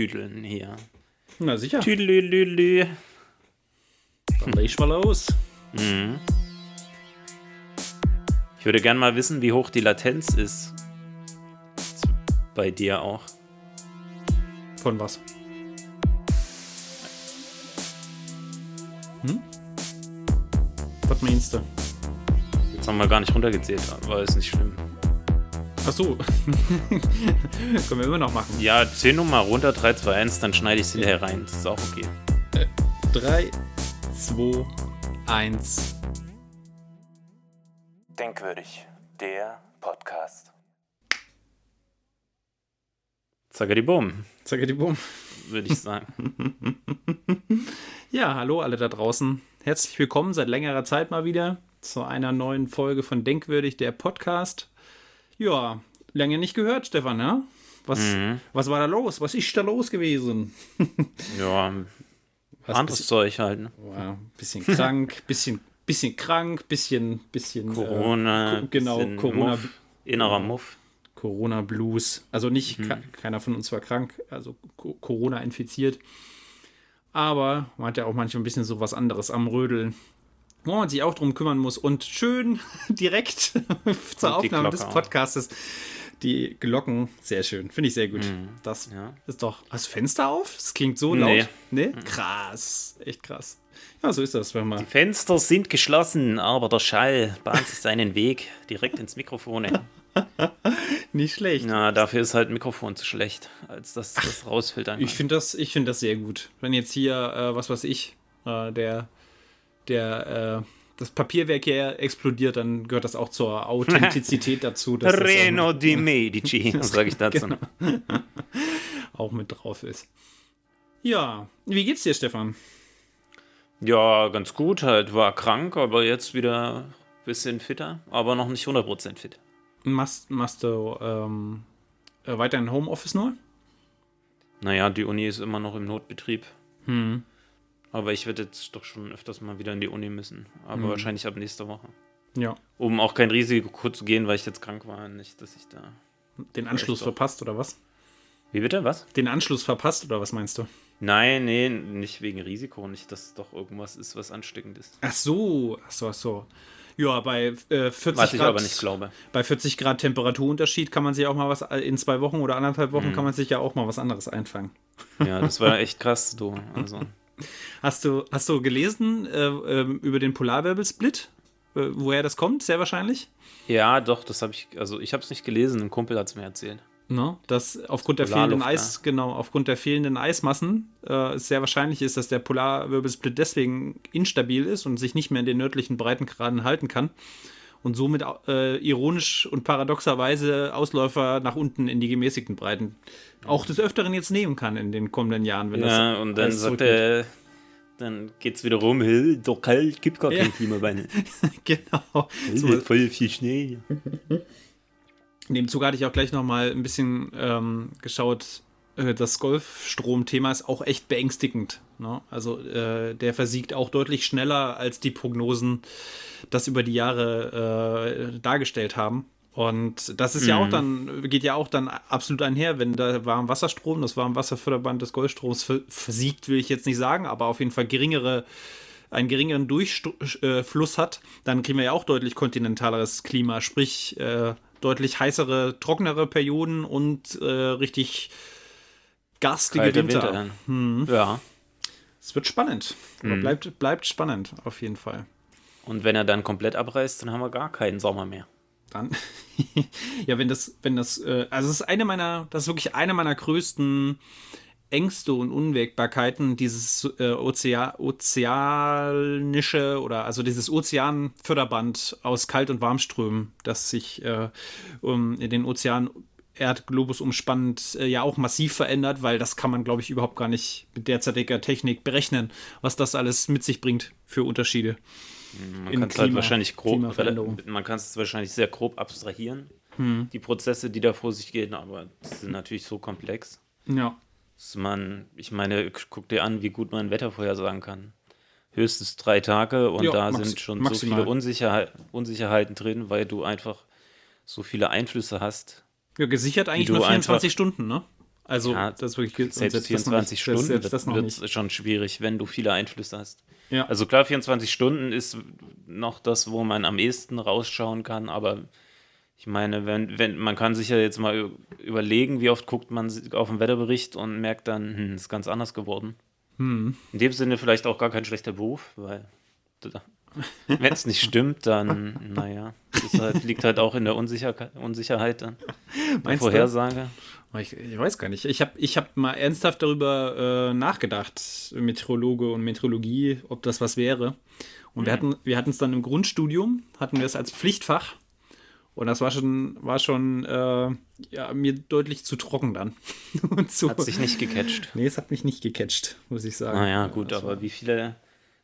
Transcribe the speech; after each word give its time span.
Tüdeln 0.00 0.42
hier. 0.44 0.76
Na 1.40 1.58
sicher. 1.58 1.80
Tüdelülülü. 1.80 2.86
Dann 4.40 4.52
leg 4.52 4.64
ich 4.64 4.78
mal 4.78 4.88
los. 4.88 5.26
Mhm. 5.74 6.18
Ich 8.58 8.64
würde 8.64 8.80
gerne 8.80 8.98
mal 8.98 9.14
wissen, 9.14 9.42
wie 9.42 9.52
hoch 9.52 9.68
die 9.68 9.80
Latenz 9.80 10.30
ist. 10.30 10.72
Bei 12.54 12.70
dir 12.70 13.02
auch. 13.02 13.20
Von 14.82 14.98
was? 14.98 15.20
Hm? 19.20 19.42
Was 21.08 21.20
meinst 21.20 21.52
du? 21.52 21.60
Jetzt 22.74 22.88
haben 22.88 22.96
wir 22.96 23.06
gar 23.06 23.20
nicht 23.20 23.34
runtergezählt, 23.34 23.82
aber 24.02 24.22
ist 24.22 24.36
nicht 24.36 24.48
schlimm. 24.48 24.74
Ach 25.90 25.92
so. 25.92 26.16
Können 27.88 28.00
wir 28.00 28.04
immer 28.04 28.18
noch 28.18 28.32
machen. 28.32 28.60
Ja, 28.60 28.86
zähl 28.86 29.12
nur 29.12 29.24
mal 29.24 29.40
runter, 29.40 29.72
3, 29.72 29.94
2, 29.94 30.14
1, 30.14 30.38
dann 30.38 30.52
schneide 30.52 30.80
ich 30.80 30.86
es 30.86 30.92
hinterher 30.92 31.20
rein. 31.20 31.42
Das 31.42 31.56
ist 31.56 31.66
auch 31.66 31.80
okay. 31.90 32.06
3, 33.12 33.50
2, 34.14 34.64
1. 35.26 35.96
Denkwürdig, 38.06 38.86
der 39.18 39.60
Podcast. 39.80 40.52
Die 44.68 44.74
Bumm. 44.74 44.96
würde 45.48 45.72
ich 45.72 45.80
sagen. 45.80 46.86
Ja, 48.12 48.34
hallo 48.34 48.60
alle 48.60 48.76
da 48.76 48.88
draußen. 48.88 49.40
Herzlich 49.64 49.98
willkommen 49.98 50.34
seit 50.34 50.48
längerer 50.48 50.84
Zeit 50.84 51.10
mal 51.10 51.24
wieder 51.24 51.58
zu 51.80 52.02
einer 52.02 52.30
neuen 52.30 52.68
Folge 52.68 53.02
von 53.02 53.24
Denkwürdig, 53.24 53.76
der 53.76 53.92
Podcast. 53.92 54.68
Ja, 55.40 55.80
lange 56.12 56.38
nicht 56.38 56.54
gehört, 56.54 56.86
Stefan, 56.86 57.16
ne? 57.16 57.42
Was, 57.86 57.98
Mhm. 57.98 58.40
was 58.52 58.68
war 58.68 58.78
da 58.78 58.84
los? 58.86 59.20
Was 59.20 59.34
ist 59.34 59.56
da 59.56 59.62
los 59.62 59.90
gewesen? 59.90 60.52
Ja, 61.38 61.72
Was 62.66 62.76
anderes 62.76 63.06
Zeug 63.06 63.38
halt. 63.38 63.60
Ne? 63.60 63.72
Ja, 63.96 64.18
bisschen 64.36 64.64
krank, 64.64 65.22
bisschen, 65.26 65.60
bisschen 65.86 66.14
krank, 66.14 66.68
bisschen, 66.68 67.20
bisschen 67.32 67.72
Corona, 67.74 68.58
Äh, 68.60 68.66
genau, 68.70 68.98
bisschen 68.98 69.16
Corona, 69.16 69.50
Muff, 69.52 69.68
innerer 70.04 70.38
Muff. 70.40 70.76
Corona 71.14 71.62
Blues. 71.62 72.26
Also 72.32 72.50
nicht, 72.50 72.78
Mhm. 72.78 72.88
ke- 72.88 73.02
keiner 73.12 73.40
von 73.40 73.54
uns 73.54 73.72
war 73.72 73.80
krank, 73.80 74.12
also 74.30 74.56
Co- 74.76 74.94
Corona 75.00 75.38
infiziert. 75.40 75.98
Aber 77.12 77.70
man 77.76 77.88
hat 77.88 77.96
ja 77.96 78.04
auch 78.04 78.14
manchmal 78.14 78.40
ein 78.40 78.44
bisschen 78.44 78.64
so 78.64 78.78
was 78.80 78.94
anderes 78.94 79.30
am 79.30 79.48
Rödeln, 79.48 79.94
wo 80.64 80.76
man 80.76 80.88
sich 80.88 81.02
auch 81.02 81.14
drum 81.14 81.34
kümmern 81.34 81.58
muss. 81.58 81.78
Und 81.78 82.04
schön 82.04 82.60
direkt 82.88 83.38
zur 84.16 84.30
die 84.30 84.46
Aufnahme 84.46 84.70
des. 84.70 84.84
Podcastes 84.84 85.48
die 86.22 86.54
Glocken, 86.60 87.08
sehr 87.22 87.42
schön, 87.42 87.70
finde 87.70 87.88
ich 87.88 87.94
sehr 87.94 88.08
gut. 88.08 88.20
Das 88.62 88.88
Mhm. 88.88 88.94
Ja. 88.96 89.14
ist 89.26 89.42
doch. 89.42 89.62
Hast 89.70 89.86
du 89.86 89.90
Fenster 89.92 90.28
auf? 90.28 90.52
Das 90.54 90.74
klingt 90.74 90.98
so 90.98 91.14
Nee. 91.14 91.22
Mhm. 91.22 91.38
laut. 91.38 91.48
Nee? 91.70 91.92
Krass, 92.04 92.96
echt 93.02 93.22
krass. 93.22 93.56
Ja, 94.02 94.12
so 94.12 94.20
ist 94.20 94.34
das, 94.34 94.54
wenn 94.54 94.68
man. 94.68 94.86
Fenster 94.86 95.38
sind 95.38 95.70
geschlossen, 95.70 96.38
aber 96.38 96.68
der 96.68 96.78
Schall 96.78 97.38
bahnt 97.42 97.66
sich 97.66 97.78
seinen 97.78 98.14
Weg 98.14 98.48
direkt 98.68 98.98
ins 98.98 99.16
Mikrofon. 99.16 99.66
Nicht 101.12 101.34
schlecht. 101.36 101.64
Na, 101.66 101.92
dafür 101.92 102.20
ist 102.20 102.34
halt 102.34 102.50
ein 102.50 102.52
Mikrofon 102.52 102.96
zu 102.96 103.04
schlecht, 103.06 103.48
als 103.68 103.94
dass 103.94 104.14
das 104.14 104.46
rausfiltern 104.46 104.96
kann. 104.98 105.04
Ich 105.04 105.14
finde 105.14 105.34
das, 105.34 105.54
ich 105.54 105.72
find 105.72 105.88
das 105.88 106.00
sehr 106.00 106.16
gut. 106.16 106.50
Wenn 106.60 106.72
jetzt 106.72 106.92
hier, 106.92 107.14
äh, 107.14 107.54
was 107.54 107.70
weiß 107.70 107.84
ich, 107.84 108.14
äh, 108.44 108.72
der, 108.72 109.08
der, 109.90 110.62
äh, 110.64 110.66
das 110.96 111.10
Papierwerk 111.10 111.64
hier 111.64 111.98
explodiert, 111.98 112.56
dann 112.56 112.86
gehört 112.86 113.04
das 113.04 113.16
auch 113.16 113.28
zur 113.28 113.68
Authentizität 113.68 114.64
dazu, 114.64 114.98
Reno 115.02 115.72
di 115.72 115.96
Medici, 115.96 116.74
sage 116.80 117.08
ich 117.08 117.16
dazu. 117.16 117.48
Genau. 117.48 117.58
auch, 119.12 119.32
mit 119.32 119.50
drauf 119.50 119.82
ist. 119.82 120.08
Ja, 121.02 121.48
wie 121.66 121.84
geht's 121.84 122.02
dir, 122.02 122.14
Stefan? 122.14 122.54
Ja, 123.80 124.28
ganz 124.28 124.54
gut 124.54 124.82
halt. 124.82 125.14
War 125.14 125.34
krank, 125.34 125.76
aber 125.76 126.04
jetzt 126.04 126.34
wieder 126.34 126.84
ein 126.84 126.94
bisschen 127.24 127.60
fitter, 127.60 128.00
aber 128.10 128.34
noch 128.34 128.48
nicht 128.48 128.66
100% 128.66 129.18
fit. 129.18 129.38
Machst, 129.84 130.30
machst 130.30 130.62
du 130.62 130.98
ähm, 131.00 131.62
äh, 132.24 132.36
weiterhin 132.36 132.70
Homeoffice 132.70 133.14
nur? 133.14 133.32
Naja, 134.60 134.90
die 134.90 135.04
Uni 135.04 135.26
ist 135.26 135.40
immer 135.40 135.58
noch 135.58 135.74
im 135.74 135.86
Notbetrieb. 135.86 136.44
Hm. 136.84 137.22
Aber 137.92 138.12
ich 138.12 138.26
werde 138.26 138.42
jetzt 138.44 138.74
doch 138.76 138.84
schon 138.84 139.12
öfters 139.12 139.40
mal 139.40 139.58
wieder 139.58 139.72
in 139.72 139.80
die 139.80 139.88
Uni 139.88 140.08
müssen. 140.10 140.46
Aber 140.66 140.76
Mhm. 140.86 140.88
wahrscheinlich 140.90 141.26
ab 141.26 141.36
nächster 141.36 141.66
Woche. 141.68 141.88
Ja. 142.36 142.54
Um 142.78 143.00
auch 143.00 143.14
kein 143.14 143.30
Risiko 143.30 143.90
zu 143.90 144.04
gehen, 144.04 144.26
weil 144.28 144.36
ich 144.36 144.46
jetzt 144.46 144.62
krank 144.62 144.86
war. 144.86 145.08
Nicht, 145.08 145.40
dass 145.42 145.56
ich 145.56 145.66
da. 145.68 145.92
Den 146.56 146.68
Anschluss 146.68 147.02
verpasst, 147.02 147.42
oder 147.42 147.58
was? 147.58 147.78
Wie 148.52 148.60
bitte? 148.60 148.84
Was? 148.84 149.06
Den 149.08 149.26
Anschluss 149.28 149.62
verpasst, 149.64 150.04
oder 150.04 150.20
was 150.20 150.32
meinst 150.32 150.56
du? 150.58 150.66
Nein, 151.00 151.44
nee, 151.44 151.68
nicht 151.68 152.20
wegen 152.22 152.40
Risiko. 152.40 152.86
Nicht, 152.86 153.10
dass 153.10 153.26
es 153.26 153.34
doch 153.34 153.52
irgendwas 153.52 153.96
ist, 153.96 154.14
was 154.16 154.30
ansteckend 154.30 154.78
ist. 154.78 154.98
Ach 155.00 155.12
so, 155.12 155.78
ach 155.86 155.90
so, 155.90 156.08
ach 156.08 156.14
so. 156.14 156.46
Ja, 156.96 157.20
bei 157.20 157.54
äh, 157.70 157.90
40 157.90 158.16
Was 158.16 158.32
ich 158.34 158.38
Grad. 158.40 158.48
aber 158.50 158.60
nicht 158.60 158.78
glaube. 158.78 159.10
bei 159.32 159.42
40 159.42 159.76
Grad 159.78 160.00
Temperaturunterschied 160.00 160.90
kann 160.92 161.02
man 161.02 161.14
sich 161.14 161.26
auch 161.26 161.34
mal 161.34 161.48
was 161.48 161.62
in 161.62 161.96
zwei 161.96 162.20
Wochen 162.20 162.36
oder 162.36 162.56
anderthalb 162.56 162.90
Mhm. 162.90 162.94
Wochen 162.94 163.12
kann 163.12 163.24
man 163.24 163.32
sich 163.32 163.48
ja 163.50 163.58
auch 163.58 163.74
mal 163.74 163.86
was 163.88 163.98
anderes 163.98 164.28
einfangen. 164.28 164.70
Ja, 165.24 165.40
das 165.40 165.60
war 165.60 165.78
echt 165.78 165.98
krass, 165.98 166.36
du. 166.36 166.54
Also. 166.74 167.00
Hast 167.82 168.04
du, 168.04 168.24
hast 168.30 168.48
du 168.48 168.60
gelesen 168.62 169.26
äh, 169.26 169.46
ähm, 169.46 169.98
über 170.02 170.18
den 170.18 170.34
Polarwirbelsplit? 170.34 171.28
Äh, 171.74 171.88
woher 171.92 172.22
das 172.22 172.36
kommt? 172.36 172.62
Sehr 172.62 172.78
wahrscheinlich. 172.78 173.28
Ja, 173.68 174.00
doch, 174.00 174.24
das 174.24 174.42
habe 174.42 174.52
ich. 174.52 174.68
Also, 174.76 175.00
ich 175.00 175.12
habe 175.12 175.22
es 175.22 175.30
nicht 175.30 175.44
gelesen. 175.44 175.82
Ein 175.82 175.90
Kumpel 175.90 176.18
hat 176.18 176.28
es 176.28 176.34
mir 176.34 176.42
erzählt. 176.42 176.80
Ne? 177.10 177.36
Dass 177.48 177.76
aufgrund 177.88 178.20
der 178.20 178.26
Polarluft, 178.26 178.62
fehlenden 178.62 178.68
Eis, 178.68 179.02
genau, 179.02 179.32
aufgrund 179.32 179.66
der 179.66 179.76
fehlenden 179.76 180.16
Eismassen 180.16 180.92
äh, 181.04 181.34
es 181.34 181.48
sehr 181.48 181.58
wahrscheinlich 181.58 182.02
ist, 182.02 182.16
dass 182.16 182.28
der 182.28 182.38
Polarwirbelsplit 182.38 183.36
deswegen 183.36 183.98
instabil 184.12 184.64
ist 184.64 184.86
und 184.86 184.96
sich 184.96 185.16
nicht 185.16 185.32
mehr 185.32 185.40
in 185.40 185.46
den 185.46 185.56
nördlichen 185.56 185.96
Breitengraden 185.96 186.62
halten 186.62 186.86
kann. 186.86 187.10
Und 187.82 187.94
somit 187.96 188.22
äh, 188.46 188.76
ironisch 188.76 189.46
und 189.46 189.64
paradoxerweise 189.64 190.74
Ausläufer 190.74 191.40
nach 191.40 191.56
unten 191.56 191.88
in 191.88 191.98
die 192.00 192.08
gemäßigten 192.08 192.54
Breiten 192.54 192.94
auch 193.46 193.64
des 193.64 193.80
Öfteren 193.80 194.12
jetzt 194.12 194.30
nehmen 194.30 194.54
kann 194.54 194.76
in 194.76 194.92
den 194.92 195.10
kommenden 195.10 195.46
Jahren, 195.46 195.72
wenn 195.72 195.80
Ja, 195.80 196.12
das 196.12 196.18
und 196.20 196.34
dann 196.36 196.52
sagt 196.52 196.80
er. 196.82 197.24
Dann 197.96 198.32
geht's 198.38 198.64
wieder 198.64 198.76
rum, 198.76 199.00
"Hä, 199.02 199.38
doch 199.42 199.60
kalt, 199.60 200.00
gibt 200.02 200.20
gar 200.20 200.32
Ja. 200.32 200.42
kein 200.42 200.52
Klimawandel. 200.54 201.06
genau. 201.64 202.28
So, 202.54 202.68
voll 202.80 203.08
viel 203.08 203.28
Schnee. 203.30 203.78
in 205.48 205.54
dem 205.54 205.68
Zuge 205.68 205.86
hatte 205.86 205.96
ich 205.96 206.04
auch 206.06 206.12
gleich 206.12 206.32
noch 206.32 206.42
mal 206.42 206.70
ein 206.70 206.82
bisschen 206.82 207.30
ähm, 207.34 207.90
geschaut. 208.02 208.62
Äh, 209.00 209.14
Das 209.14 209.38
Golfstrom-Thema 209.38 210.50
ist 210.50 210.68
auch 210.68 210.82
echt 210.82 211.08
beängstigend. 211.08 211.80
Ne? 211.98 212.20
Also 212.30 212.58
äh, 212.60 213.14
der 213.14 213.34
versiegt 213.34 213.74
auch 213.74 213.90
deutlich 213.90 214.26
schneller, 214.26 214.76
als 214.76 215.00
die 215.00 215.10
Prognosen 215.10 215.82
das 216.50 216.68
über 216.68 216.82
die 216.82 216.94
Jahre 216.94 218.30
äh, 218.32 218.38
dargestellt 218.40 218.96
haben. 218.96 219.26
Und 219.52 220.18
das 220.20 220.36
ist 220.36 220.46
ja 220.46 220.56
auch 220.58 220.68
dann, 220.68 221.28
geht 221.28 221.42
ja 221.42 221.54
auch 221.54 221.66
dann 221.66 221.88
absolut 221.88 222.40
einher, 222.40 222.78
wenn 222.78 222.92
der 222.92 223.26
Warmwasserstrom, 223.26 224.00
das 224.00 224.16
Warmwasserförderband 224.16 225.02
des 225.02 225.12
Golfstroms 225.12 225.64
ver- 225.64 225.80
versiegt, 225.88 226.48
will 226.48 226.58
ich 226.58 226.68
jetzt 226.68 226.86
nicht 226.86 226.96
sagen, 226.96 227.26
aber 227.26 227.46
auf 227.46 227.58
jeden 227.58 227.72
Fall 227.72 227.86
geringere 227.86 228.44
einen 229.10 229.28
geringeren 229.28 229.66
Durchfluss 229.66 230.98
hat, 230.98 231.20
dann 231.42 231.62
kriegen 231.62 231.78
wir 231.78 231.86
ja 231.86 231.92
auch 231.92 232.04
deutlich 232.04 232.36
kontinentaleres 232.36 233.24
Klima, 233.24 233.60
sprich 233.60 234.18
äh, 234.20 234.54
deutlich 234.80 235.18
heißere, 235.18 235.78
trockenere 235.80 236.28
Perioden 236.28 236.84
und 236.84 237.34
äh, 237.42 237.44
richtig 237.44 238.30
garstige 239.40 239.84
Kalter 239.84 240.02
Winter. 240.02 240.50
Winter. 240.66 241.12
Ja. 241.12 241.40
Es 242.20 242.34
wird 242.34 242.46
spannend. 242.46 242.94
Aber 243.22 243.36
bleibt, 243.36 243.78
bleibt 243.78 244.06
spannend, 244.06 244.52
auf 244.64 244.82
jeden 244.82 244.96
Fall. 244.96 245.26
Und 245.84 246.04
wenn 246.04 246.14
er 246.14 246.24
dann 246.24 246.44
komplett 246.44 246.76
abreißt, 246.76 247.22
dann 247.22 247.30
haben 247.30 247.40
wir 247.40 247.50
gar 247.50 247.72
keinen 247.72 248.00
Sommer 248.00 248.26
mehr. 248.26 248.46
Dann. 248.90 249.10
ja, 250.26 250.36
wenn 250.36 250.48
das, 250.48 250.76
wenn 250.82 250.96
das, 250.96 251.18
äh, 251.18 251.46
also 251.50 251.70
es 251.70 251.80
ist 251.80 251.88
eine 251.88 252.04
meiner, 252.04 252.48
das 252.50 252.64
ist 252.64 252.68
wirklich 252.68 252.94
eine 252.94 253.14
meiner 253.14 253.34
größten 253.34 254.18
Ängste 254.90 255.32
und 255.32 255.52
Unwägbarkeiten, 255.52 256.56
dieses 256.56 257.08
äh, 257.18 257.32
Ozea 257.32 257.94
ozeanische 257.98 260.00
oder 260.00 260.24
also 260.24 260.42
dieses 260.42 260.68
Ozeanförderband 260.68 262.18
aus 262.22 262.48
Kalt- 262.48 262.70
und 262.70 262.80
Warmströmen, 262.80 263.52
das 263.62 263.88
sich 263.88 264.24
äh, 264.24 264.50
um, 265.00 265.40
in 265.40 265.50
den 265.50 265.64
Ozean 265.64 266.10
Erdglobus 266.60 267.20
umspannend 267.20 267.96
äh, 267.98 268.06
ja 268.06 268.22
auch 268.22 268.36
massiv 268.36 268.74
verändert, 268.74 269.22
weil 269.22 269.38
das 269.38 269.56
kann 269.56 269.70
man, 269.70 269.82
glaube 269.82 270.02
ich, 270.02 270.10
überhaupt 270.10 270.36
gar 270.36 270.48
nicht 270.48 270.86
mit 270.94 271.08
derzeitiger 271.08 271.60
Technik 271.60 272.04
berechnen, 272.04 272.52
was 272.82 272.96
das 272.96 273.14
alles 273.14 273.48
mit 273.48 273.64
sich 273.64 273.80
bringt 273.80 274.12
für 274.26 274.44
Unterschiede. 274.44 274.96
Man 275.84 275.92
kann 275.98 276.08
es 276.10 276.18
halt 276.18 276.34
wahrscheinlich 276.34 276.76
grob, 276.76 277.00
man 277.66 277.84
kann 277.84 277.96
es 277.96 278.16
wahrscheinlich 278.16 278.52
sehr 278.52 278.68
grob 278.68 278.98
abstrahieren, 279.00 279.70
Hm. 279.96 280.28
die 280.32 280.38
Prozesse, 280.38 280.88
die 280.90 281.00
da 281.00 281.12
vor 281.12 281.32
sich 281.32 281.50
gehen, 281.50 281.74
aber 281.74 282.04
die 282.22 282.28
sind 282.36 282.52
natürlich 282.52 282.84
so 282.84 282.98
komplex, 283.00 283.60
Ja. 283.88 284.16
dass 284.56 284.76
man, 284.76 285.26
ich 285.34 285.50
meine, 285.50 285.90
guck 286.10 286.28
dir 286.28 286.44
an, 286.44 286.62
wie 286.62 286.70
gut 286.70 286.92
man 286.92 287.10
Wetter 287.10 287.32
vorhersagen 287.32 287.80
kann. 287.80 288.12
Höchstens 288.72 289.16
drei 289.16 289.40
Tage 289.40 289.90
und 289.90 290.04
Ja, 290.04 290.12
da 290.12 290.32
sind 290.32 290.60
schon 290.60 290.78
maximal. 290.78 290.94
so 290.94 291.16
viele 291.16 291.28
Unsicherheit, 291.28 291.92
Unsicherheiten 292.12 292.76
drin, 292.76 293.10
weil 293.10 293.26
du 293.26 293.42
einfach 293.42 293.84
so 294.44 294.62
viele 294.62 294.90
Einflüsse 294.90 295.40
hast. 295.40 295.84
Ja, 296.20 296.26
gesichert 296.26 296.68
eigentlich 296.68 296.88
nur 296.90 296.98
24 296.98 297.46
einfach- 297.46 297.50
Stunden, 297.50 297.86
ne? 297.86 298.02
Also, 298.44 298.72
Ja, 298.72 298.90
das 298.90 299.12
ist 299.12 299.18
wirklich 299.18 299.34
Selbst, 299.54 299.74
das 299.74 299.82
noch 299.82 299.86
24 299.86 300.30
nicht- 300.32 300.40
Stunden 300.42 300.62
selbst 300.62 300.92
das 300.92 301.06
noch 301.06 301.14
wird 301.14 301.50
schon 301.50 301.70
schwierig, 301.70 302.20
wenn 302.20 302.36
du 302.36 302.44
viele 302.46 302.72
Einflüsse 302.72 303.16
hast. 303.18 303.42
Ja. 303.70 303.86
Also 303.86 304.04
klar, 304.04 304.24
24 304.24 304.70
Stunden 304.70 305.12
ist 305.12 305.38
noch 305.86 306.18
das, 306.18 306.50
wo 306.50 306.62
man 306.64 306.84
am 306.84 306.98
ehesten 306.98 307.38
rausschauen 307.38 308.02
kann, 308.02 308.28
aber 308.28 308.64
ich 309.38 309.46
meine, 309.46 309.86
wenn, 309.86 310.18
wenn, 310.18 310.36
man 310.36 310.56
kann 310.56 310.74
sich 310.74 310.90
ja 310.90 310.98
jetzt 310.98 311.18
mal 311.18 311.50
überlegen, 311.78 312.42
wie 312.42 312.50
oft 312.50 312.66
guckt 312.66 312.90
man 312.90 313.10
auf 313.32 313.48
den 313.48 313.60
Wetterbericht 313.60 314.14
und 314.16 314.40
merkt 314.40 314.68
dann, 314.68 314.96
hm, 314.96 315.14
ist 315.14 315.30
ganz 315.30 315.48
anders 315.48 315.72
geworden. 315.72 316.16
Hm. 316.58 316.96
In 317.12 317.18
dem 317.18 317.32
Sinne 317.32 317.56
vielleicht 317.56 317.86
auch 317.86 317.96
gar 317.96 318.10
kein 318.10 318.26
schlechter 318.26 318.52
Beruf, 318.52 318.90
weil 318.96 319.24
wenn 320.66 320.92
es 320.92 321.06
nicht 321.06 321.20
stimmt, 321.20 321.66
dann, 321.66 322.32
naja, 322.34 322.74
das 322.92 323.20
halt, 323.20 323.44
liegt 323.44 323.64
halt 323.64 323.78
auch 323.78 323.94
in 323.94 324.04
der 324.04 324.16
Unsicherheit, 324.16 324.74
Unsicherheit 324.76 325.42
dann, 325.42 325.56
du? 326.24 326.36
Vorhersage. 326.36 327.08
Ich, 327.58 327.72
ich 327.72 327.98
weiß 327.98 328.18
gar 328.18 328.28
nicht. 328.28 328.44
Ich 328.44 328.60
habe 328.60 328.72
ich 328.76 328.96
hab 328.96 329.16
mal 329.16 329.32
ernsthaft 329.32 329.82
darüber 329.82 330.70
äh, 330.70 330.74
nachgedacht, 330.74 331.40
Meteorologe 331.74 332.52
und 332.52 332.62
Meteorologie, 332.62 333.40
ob 333.48 333.62
das 333.62 333.80
was 333.80 333.96
wäre. 333.96 334.36
Und 334.94 335.06
wir 335.06 335.12
hatten 335.12 335.34
wir 335.44 335.66
es 335.66 335.78
dann 335.78 335.92
im 335.92 336.02
Grundstudium, 336.02 336.82
hatten 336.98 337.18
wir 337.18 337.26
es 337.26 337.36
als 337.36 337.50
Pflichtfach. 337.50 338.14
Und 338.94 339.06
das 339.06 339.20
war 339.20 339.30
schon, 339.30 339.76
war 339.80 339.98
schon 339.98 340.44
äh, 340.44 340.90
ja, 341.30 341.54
mir 341.54 341.74
deutlich 341.74 342.24
zu 342.24 342.36
trocken 342.36 342.74
dann. 342.74 342.94
und 343.50 343.70
so. 343.70 343.90
Hat 343.90 344.00
sich 344.02 344.18
nicht 344.18 344.38
gecatcht. 344.38 344.90
nee, 344.94 345.06
es 345.06 345.16
hat 345.16 345.30
mich 345.30 345.44
nicht 345.44 345.62
gecatcht, 345.62 346.16
muss 346.28 346.44
ich 346.44 346.56
sagen. 346.56 346.78
Naja, 346.78 347.06
gut, 347.06 347.32
das 347.32 347.42
aber 347.42 347.62
wie 347.62 347.70
viele, 347.70 348.16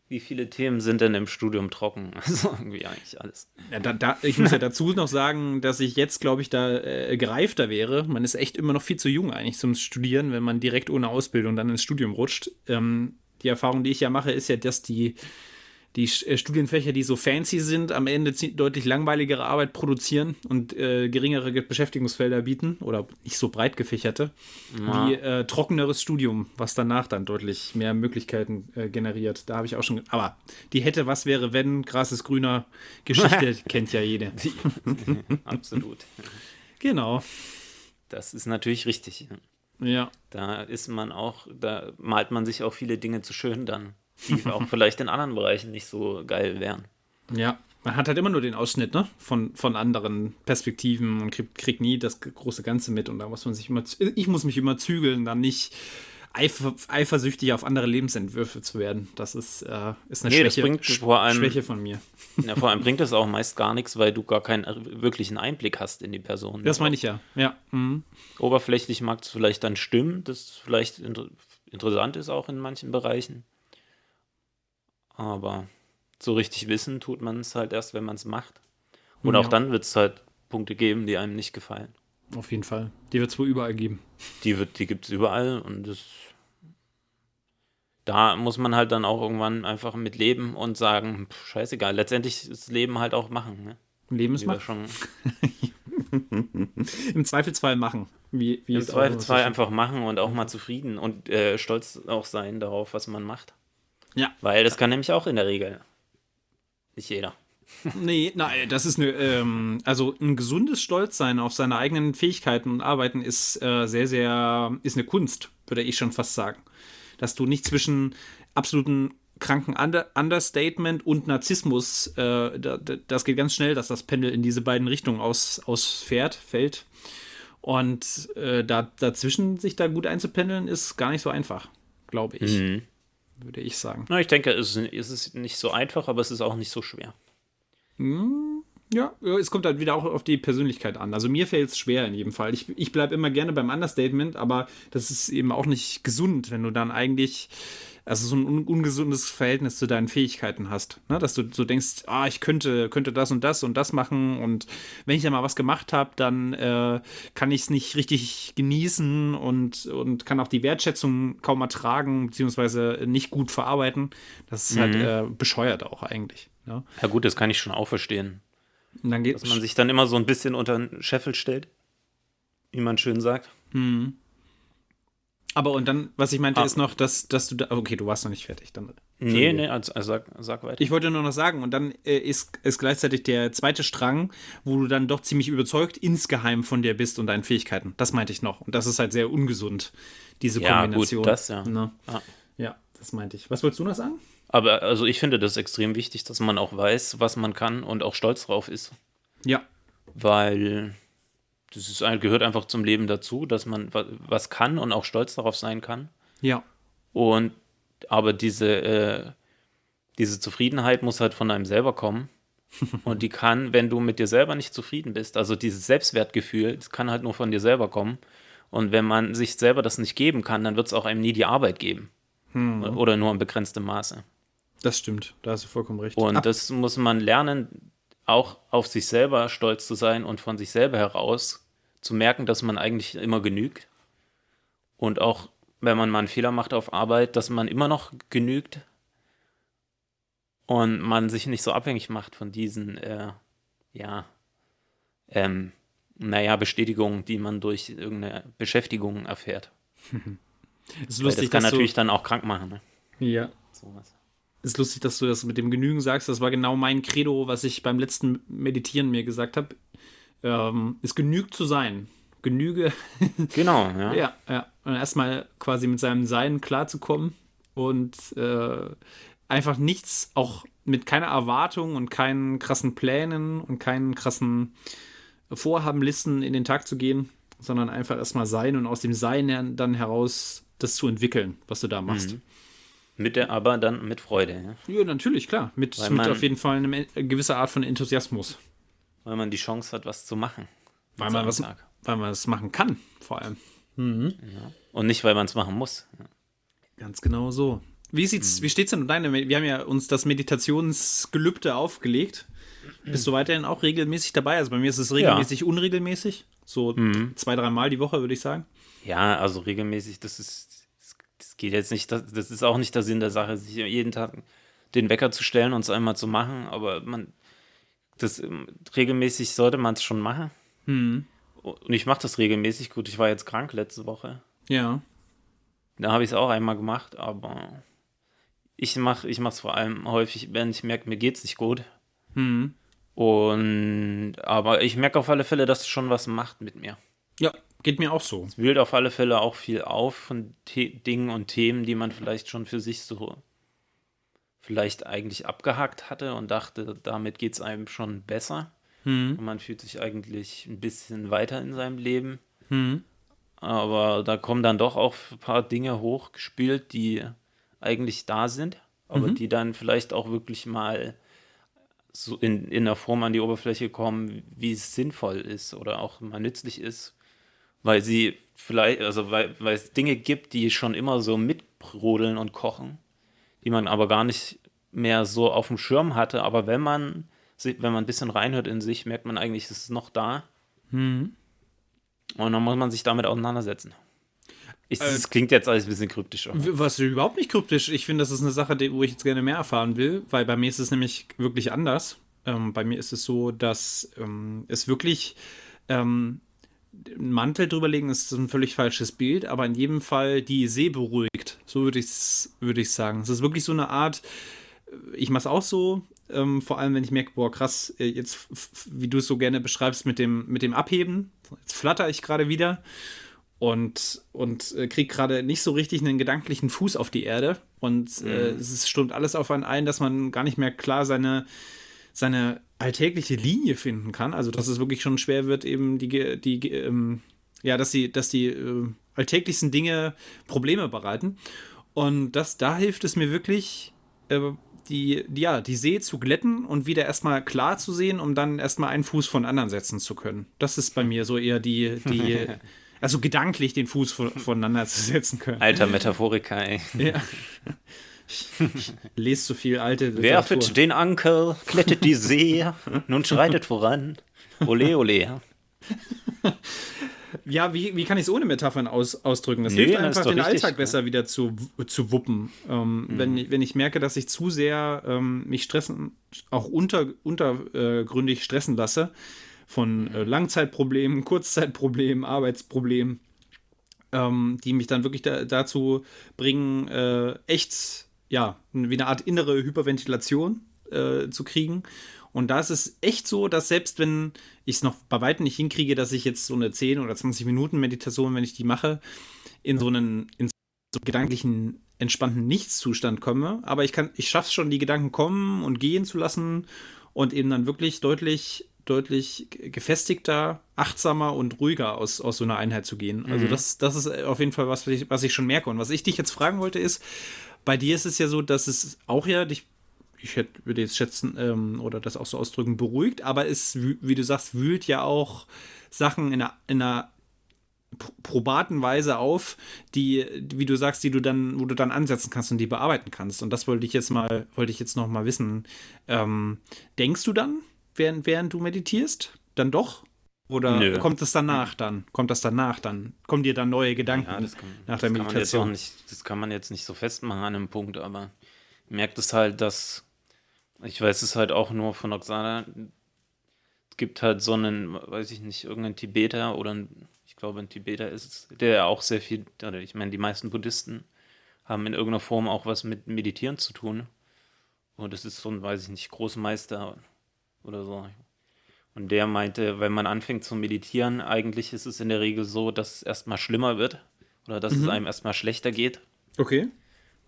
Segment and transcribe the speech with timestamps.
[0.09, 2.13] wie viele Themen sind denn im Studium trocken?
[2.25, 3.51] Also irgendwie eigentlich alles.
[3.71, 6.79] Ja, da, da, ich muss ja dazu noch sagen, dass ich jetzt, glaube ich, da
[6.79, 8.05] äh, gereifter wäre.
[8.05, 11.09] Man ist echt immer noch viel zu jung eigentlich zum Studieren, wenn man direkt ohne
[11.09, 12.51] Ausbildung dann ins Studium rutscht.
[12.69, 15.15] Ähm, die Erfahrung, die ich ja mache, ist ja, dass die,
[15.97, 21.09] die äh, Studienfächer, die so fancy sind, am Ende deutlich langweiligere Arbeit produzieren und äh,
[21.09, 24.31] geringere Ge- Beschäftigungsfelder bieten oder nicht so breit gefächerte,
[24.75, 29.49] wie äh, trockeneres Studium, was danach dann deutlich mehr Möglichkeiten äh, generiert.
[29.49, 30.03] Da habe ich auch schon.
[30.11, 30.37] Aber
[30.73, 32.67] die hätte was wäre, wenn Gras ist grüner
[33.07, 34.33] Geschichte kennt ja jede.
[35.45, 35.99] Absolut.
[36.79, 37.23] Genau.
[38.09, 39.29] Das ist natürlich richtig.
[39.81, 40.11] Ja.
[40.31, 43.95] Da ist man auch, da malt man sich auch viele Dinge zu schön dann,
[44.29, 46.85] die auch vielleicht in anderen Bereichen nicht so geil wären.
[47.35, 47.59] Ja.
[47.85, 49.07] Man hat halt immer nur den Ausschnitt, ne?
[49.17, 53.09] Von, von anderen Perspektiven und kriegt, kriegt nie das große Ganze mit.
[53.09, 53.85] Und da muss man sich immer,
[54.17, 55.73] ich muss mich immer zügeln, dann nicht
[56.33, 59.09] eifer, eifersüchtig auf andere Lebensentwürfe zu werden.
[59.15, 62.01] Das ist, äh, ist eine Nee, Schwäche, bringt allem- Schwäche von mir.
[62.45, 64.67] Ja, vor allem bringt das auch meist gar nichts, weil du gar keinen
[65.03, 66.65] wirklichen Einblick hast in die Person.
[66.65, 67.19] Das meine ich ja.
[67.35, 67.57] Ja.
[67.71, 68.03] Mhm.
[68.39, 71.29] Oberflächlich mag es vielleicht dann stimmen, das vielleicht inter
[71.71, 73.45] interessant ist auch in manchen Bereichen.
[75.17, 75.67] Aber
[76.21, 78.61] so richtig wissen tut man es halt erst, wenn man es macht.
[79.23, 79.41] Und Ja.
[79.41, 81.95] auch dann wird es halt Punkte geben, die einem nicht gefallen.
[82.37, 82.91] Auf jeden Fall.
[83.13, 84.01] Die wird es wohl überall geben.
[84.45, 86.05] Die, wird- die gibt es überall und das,
[88.05, 92.49] da muss man halt dann auch irgendwann einfach mit leben und sagen, pff, scheißegal, letztendlich
[92.49, 93.65] ist Leben halt auch machen.
[93.65, 93.77] Ne?
[94.11, 94.87] Leben ist mal schon
[97.15, 98.09] im Zweifelsfall machen.
[98.33, 102.61] Wie, wie im Zweifelsfall einfach machen und auch mal zufrieden und äh, stolz auch sein
[102.61, 103.55] darauf, was man macht.
[104.17, 104.33] Ja.
[104.41, 105.81] Weil das kann nämlich auch in der Regel
[106.97, 107.35] nicht jeder.
[107.95, 112.81] Nee, nein, das ist eine, ähm, also ein gesundes Stolzsein auf seine eigenen Fähigkeiten und
[112.81, 116.63] Arbeiten ist äh, sehr, sehr, ist eine Kunst, würde ich schon fast sagen.
[117.19, 118.15] Dass du nicht zwischen
[118.55, 124.05] absoluten kranken Under Understatement und Narzissmus, äh, da, da, das geht ganz schnell, dass das
[124.05, 126.87] Pendel in diese beiden Richtungen aus, ausfährt, fällt.
[127.61, 131.69] Und äh, da, dazwischen sich da gut einzupendeln, ist gar nicht so einfach,
[132.07, 132.83] glaube ich, Mhm.
[133.39, 134.07] Würde ich sagen.
[134.09, 137.15] Na, ich denke, es ist, nicht so einfach, aber es ist auch nicht so schwer.
[137.99, 141.13] Ja, ja, es kommt halt wieder auch auf die Persönlichkeit an.
[141.13, 142.55] Also mir fällt es schwer in jedem Fall.
[142.55, 146.63] Ich, ich bleibe immer gerne beim Understatement, aber das ist eben auch nicht gesund, wenn
[146.63, 147.49] du dann eigentlich
[148.07, 151.01] also so ein un ungesundes Verhältnis zu deinen Fähigkeiten hast.
[151.09, 151.19] Ne?
[151.19, 154.67] Dass du so denkst, ah, ich könnte, könnte das und das und das machen und
[155.05, 157.01] wenn ich dann mal was gemacht habe, dann äh,
[157.35, 163.03] kann ich es nicht richtig genießen und, und kann auch die Wertschätzung kaum ertragen, beziehungsweise
[163.07, 164.11] nicht gut verarbeiten.
[164.49, 166.49] Das ist halt äh, bescheuert auch eigentlich.
[166.65, 166.85] Ne?
[167.03, 168.41] Ja gut, das kann ich schon auch verstehen.
[169.43, 171.67] Dass man sich dann immer so ein bisschen unter den Scheffel stellt,
[172.71, 173.51] wie man schön sagt.
[175.57, 176.65] Aber und dann, was ich meinte, Ah.
[176.65, 177.69] ist noch, dass, dass du da.
[177.71, 178.75] Okay, du warst noch nicht fertig.
[178.75, 180.83] Dann, Nee, nee, also, also sag, sag weiter.
[180.83, 184.31] Ich wollte nur noch sagen, und dann äh, ist, ist gleichzeitig der zweite Strang,
[184.65, 187.95] wo du dann doch ziemlich überzeugt insgeheim von dir bist und deinen Fähigkeiten.
[187.97, 188.61] Das meinte ich noch.
[188.61, 189.93] Und das ist halt sehr ungesund,
[190.43, 191.23] diese Ja, Kombination.
[191.23, 191.63] gut, das ja.
[191.65, 191.91] Ne?
[192.07, 192.23] Ja.
[192.59, 193.49] Ja, das meinte ich.
[193.51, 194.19] Was wolltest du noch sagen?
[194.49, 198.03] Aber also ich finde das extrem wichtig, dass man auch weiß, was man kann und
[198.03, 198.93] auch stolz drauf ist.
[199.47, 199.63] Ja.
[200.15, 200.95] Weil
[201.73, 205.35] das ist, gehört einfach zum Leben dazu, dass man wa- was kann und auch stolz
[205.35, 206.09] darauf sein kann.
[206.41, 206.63] Ja.
[207.13, 207.53] Und
[208.09, 209.31] aber diese, äh,
[210.19, 212.29] diese Zufriedenheit muss halt von einem selber kommen.
[213.05, 216.91] Und die kann, wenn du mit dir selber nicht zufrieden bist, also dieses Selbstwertgefühl, das
[216.91, 218.19] kann halt nur von dir selber kommen.
[218.71, 221.33] Und wenn man sich selber das nicht geben kann, dann wird es auch einem nie
[221.33, 222.11] die Arbeit geben.
[222.55, 224.25] Oder nur in begrenztem Maße.
[224.83, 225.35] Das stimmt.
[225.43, 226.17] Da hast du vollkommen recht.
[226.19, 227.93] Und Ab- das muss man lernen,
[228.27, 231.67] auch auf sich selber stolz zu sein und von sich selber heraus
[232.01, 233.89] zu merken, dass man eigentlich immer genügt.
[234.97, 235.49] Und auch,
[235.81, 238.81] wenn man mal einen Fehler macht auf Arbeit, dass man immer noch genügt.
[240.67, 243.33] Und man sich nicht so abhängig macht von diesen, äh,
[243.93, 244.25] ja,
[245.29, 245.71] ähm,
[246.17, 249.71] naja, Bestätigungen, die man durch irgendeine Beschäftigung erfährt.
[251.09, 252.69] ist Weil lustig, das kann natürlich dann auch krank machen.
[252.69, 252.81] Ne?
[253.21, 253.51] ja.
[253.71, 254.16] Sowas.
[254.67, 256.29] Ist lustig, dass du das mit dem Genügen sagst.
[256.29, 259.77] Das war genau mein Credo, was ich beim letzten Meditieren mir gesagt habe.
[260.43, 262.09] Ähm, es genügt zu sein.
[262.43, 262.93] Genüge.
[263.55, 264.13] Genau, ja.
[264.13, 264.67] ja, ja.
[264.83, 267.35] Und erstmal quasi mit seinem Sein klarzukommen
[267.75, 268.91] und äh,
[269.47, 274.75] einfach nichts, auch mit keiner Erwartung und keinen krassen Plänen und keinen krassen
[275.53, 277.29] Vorhabenlisten in den Tag zu gehen,
[277.61, 281.87] sondern einfach erstmal sein und aus dem Sein dann heraus das zu entwickeln, was du
[281.87, 282.33] da machst.
[282.33, 282.43] Mhm.
[283.17, 284.95] Mit der, aber dann mit Freude, ja?
[284.95, 285.73] Ja, natürlich, klar.
[285.77, 288.59] Mit, Weil mit man- auf jeden Fall eine gewisse Art von Enthusiasmus.
[289.25, 290.69] weil man die Chance hat, was zu machen.
[291.17, 291.85] Weil man, was, Tag.
[292.03, 293.57] weil man es machen kann, vor allem.
[293.97, 296.07] Und nicht, weil man es machen muss.
[296.19, 296.27] Ja.
[296.99, 297.81] Ganz genau so.
[298.13, 299.33] Wie sieht's, wie steht's denn um deine?
[299.33, 302.47] Wir haben ja uns das Meditationsgelübde aufgelegt.
[303.05, 304.57] Bist du weiterhin auch regelmäßig dabei?
[304.59, 306.45] Also bei mir ist es regelmäßig, unregelmäßig.
[306.65, 306.95] So
[307.35, 308.65] zwei, dreimal die Woche, würde ich sagen.
[309.05, 310.86] Ja, also regelmäßig, das ist,
[311.57, 314.33] geht jetzt nicht, das, das ist auch nicht der Sinn der Sache, sich jeden Tag
[314.95, 317.33] den Wecker zu stellen und es einmal zu machen, aber man,
[318.19, 320.51] das ähm, regelmäßig sollte man es schon machen.
[320.87, 322.91] Und ich mache das regelmäßig.
[322.91, 324.43] Gut, ich war jetzt krank letzte Woche.
[324.69, 325.01] Ja.
[325.99, 327.83] Da habe ich es auch einmal gemacht, aber
[328.77, 331.83] ich mache ich es vor allem häufig, wenn ich merke, mir geht es nicht gut.
[332.35, 332.75] Hm.
[333.15, 336.99] Und aber ich merke auf alle Fälle, dass es schon was macht mit mir.
[337.41, 337.53] Ja,
[337.87, 338.45] geht mir auch so.
[338.45, 342.11] Es wühlt auf alle Fälle auch viel auf von The Dingen und Themen, die man
[342.11, 343.41] vielleicht schon für sich so
[344.61, 348.73] vielleicht eigentlich abgehakt hatte und dachte, damit geht es einem schon besser.
[349.05, 349.37] Hm.
[349.39, 352.41] Und man fühlt sich eigentlich ein bisschen weiter in seinem Leben.
[352.71, 353.05] Hm.
[353.61, 357.23] Aber da kommen dann doch auch ein paar Dinge hochgespült, die
[357.81, 361.15] eigentlich da sind, aber die dann vielleicht auch wirklich mal
[362.13, 366.21] so in, in der Form an die Oberfläche kommen, wie es sinnvoll ist oder auch
[366.21, 367.16] mal nützlich ist,
[367.87, 372.53] weil sie vielleicht, also weil, weil es Dinge gibt, die schon immer so mitbrodeln und
[372.53, 372.99] kochen,
[373.65, 374.59] die man aber gar nicht
[374.91, 377.29] mehr so auf dem Schirm hatte, aber wenn man,
[377.63, 380.45] wenn man ein bisschen reinhört in sich, merkt man eigentlich, es ist noch da.
[382.37, 383.93] Und dann muss man sich damit auseinandersetzen.
[384.89, 386.49] Ich, das klingt jetzt alles ein bisschen kryptisch.
[386.53, 387.89] Was überhaupt nicht kryptisch.
[387.89, 390.45] Ich finde, das ist eine Sache, die, wo ich jetzt gerne mehr erfahren will, weil
[390.45, 392.19] bei mir ist es nämlich wirklich anders.
[392.47, 395.35] Ähm, bei mir ist es so, dass ähm, es wirklich
[395.89, 396.41] ähm,
[397.15, 401.59] einen Mantel drüberlegen ist ein völlig falsches Bild, aber in jedem Fall die See beruhigt.
[401.67, 403.21] So würde ich es würde ich sagen.
[403.21, 404.23] Es ist wirklich so eine Art,
[404.91, 408.07] äh, ich mache es auch so, ähm, vor allem wenn ich merke, boah, krass, äh,
[408.07, 408.49] jetzt,
[408.91, 412.49] wie du es so gerne beschreibst mit dem, mit dem Abheben, jetzt flatter ich gerade
[412.49, 412.83] wieder
[413.59, 417.59] und, und äh, kriege gerade nicht so richtig einen gedanklichen Fuß auf die Erde.
[417.81, 421.07] Und äh, es ist- stürmt alles auf einen ein, dass man gar nicht mehr klar
[421.07, 421.47] seine,
[422.13, 424.35] seine alltägliche Linie finden kann.
[424.35, 427.21] Also dass es wirklich schon schwer wird, eben die, ge- die ähm,
[427.63, 430.15] ja, dass die, dass die äh, alltäglichsten Dinge
[430.47, 431.39] Probleme bereiten.
[431.95, 433.93] Und das, da hilft es mir wirklich,
[434.29, 434.39] äh,
[434.91, 438.91] die, ja, die See zu glätten und wieder erstmal klar zu sehen, um dann erstmal
[438.91, 440.47] einen Fuß von anderen setzen zu können.
[440.59, 442.47] Das ist bei mir so eher die, die
[443.01, 445.61] also gedanklich den Fuß von, voneinander zu setzen können.
[445.63, 446.81] Alter Metaphoriker, ey.
[446.99, 447.15] Ja.
[448.29, 450.23] Ich lese so viel alte Literatur.
[450.59, 452.65] Werfet den Anker, klettet die See,
[453.07, 454.17] nun schreitet voran.
[454.67, 455.41] Ole, ole.
[457.45, 459.65] Ja, wie, wie kann ich es ohne Metaphern aus, ausdrücken?
[459.65, 460.77] Das Nee, hilft einfach, den richtig, Alltag ja.
[460.77, 461.55] besser wieder zu,
[461.87, 462.51] zu wuppen.
[462.69, 466.17] Ähm, wenn, ich- wenn ich merke, dass ich zu sehr ähm, mich stressen,
[466.51, 469.11] auch unter, untergründig stressen lasse
[469.67, 473.21] von äh, Langzeitproblemen, Kurzzeitproblemen, Arbeitsproblemen,
[474.13, 476.05] ähm, die mich dann wirklich da, dazu
[476.37, 481.83] bringen, äh, echt, ja, wie eine Art innere Hyperventilation äh, zu kriegen.
[482.33, 484.33] Und da ist es echt so, dass selbst wenn
[484.67, 487.47] ich es noch bei weitem nicht hinkriege, dass ich jetzt so eine 10 oder 20
[487.47, 489.01] Minuten Meditation, wenn ich die mache,
[489.63, 493.61] in so einen, in so einen gedanklichen, entspannten Nichtszustand komme.
[493.63, 496.67] Aber ich kann, ich schaffe es schon, die Gedanken kommen und gehen zu lassen
[497.15, 502.85] und eben dann wirklich deutlich, deutlich gefestigter, achtsamer und ruhiger aus, aus so einer Einheit
[502.85, 503.25] zu gehen.
[503.25, 505.71] Also das, das ist auf jeden Fall was, was ich, was ich schon merke.
[505.71, 507.03] Und was ich dich jetzt fragen wollte, ist,
[507.67, 509.67] bei dir ist es ja so, dass es auch ja dich
[510.19, 514.15] ich hätte, würde jetzt schätzen ähm, oder das auch so ausdrücken, beruhigt, aber es, wie
[514.15, 515.47] du sagst, wühlt ja auch
[515.91, 517.11] Sachen in einer, in einer
[517.99, 519.59] pr- probaten Weise auf,
[519.95, 523.11] die, wie du sagst, die du dann, wo du dann ansetzen kannst und die bearbeiten
[523.11, 523.43] kannst.
[523.43, 525.65] Und das wollte ich jetzt mal, wollte ich jetzt noch mal wissen.
[526.09, 526.59] Ähm,
[526.99, 527.61] denkst du dann,
[527.95, 530.05] während, während du meditierst, dann doch?
[530.49, 530.99] Oder Nö.
[530.99, 532.05] kommt es danach dann?
[532.13, 533.15] Kommt das danach dann?
[533.27, 535.73] Kommen dir dann neue Gedanken Ja, das kann, nach der Meditation?
[535.73, 538.31] nicht, das kann man jetzt nicht so festmachen an einem Punkt, aber
[538.89, 540.07] merkt es halt, dass
[540.83, 542.67] ich weiß es halt auch nur von Oksana,
[543.97, 548.11] gibt halt so einen, weiß ich nicht, irgendeinen Tibeter oder ein, ich glaube ein Tibeter
[548.11, 551.05] ist es, der auch sehr viel, oder ich meine, die meisten Buddhisten
[551.65, 554.07] haben in irgendeiner Form auch was mit Meditieren zu tun.
[554.97, 556.97] Und das ist so ein, weiß ich nicht, Großmeister
[557.63, 558.07] oder so.
[558.97, 562.71] Und der meinte, wenn man anfängt zu meditieren, eigentlich ist es in der Regel so,
[562.71, 564.03] dass es erstmal schlimmer wird
[564.49, 564.83] oder dass mhm.
[564.83, 566.01] es einem erstmal schlechter geht.
[566.39, 566.69] Okay.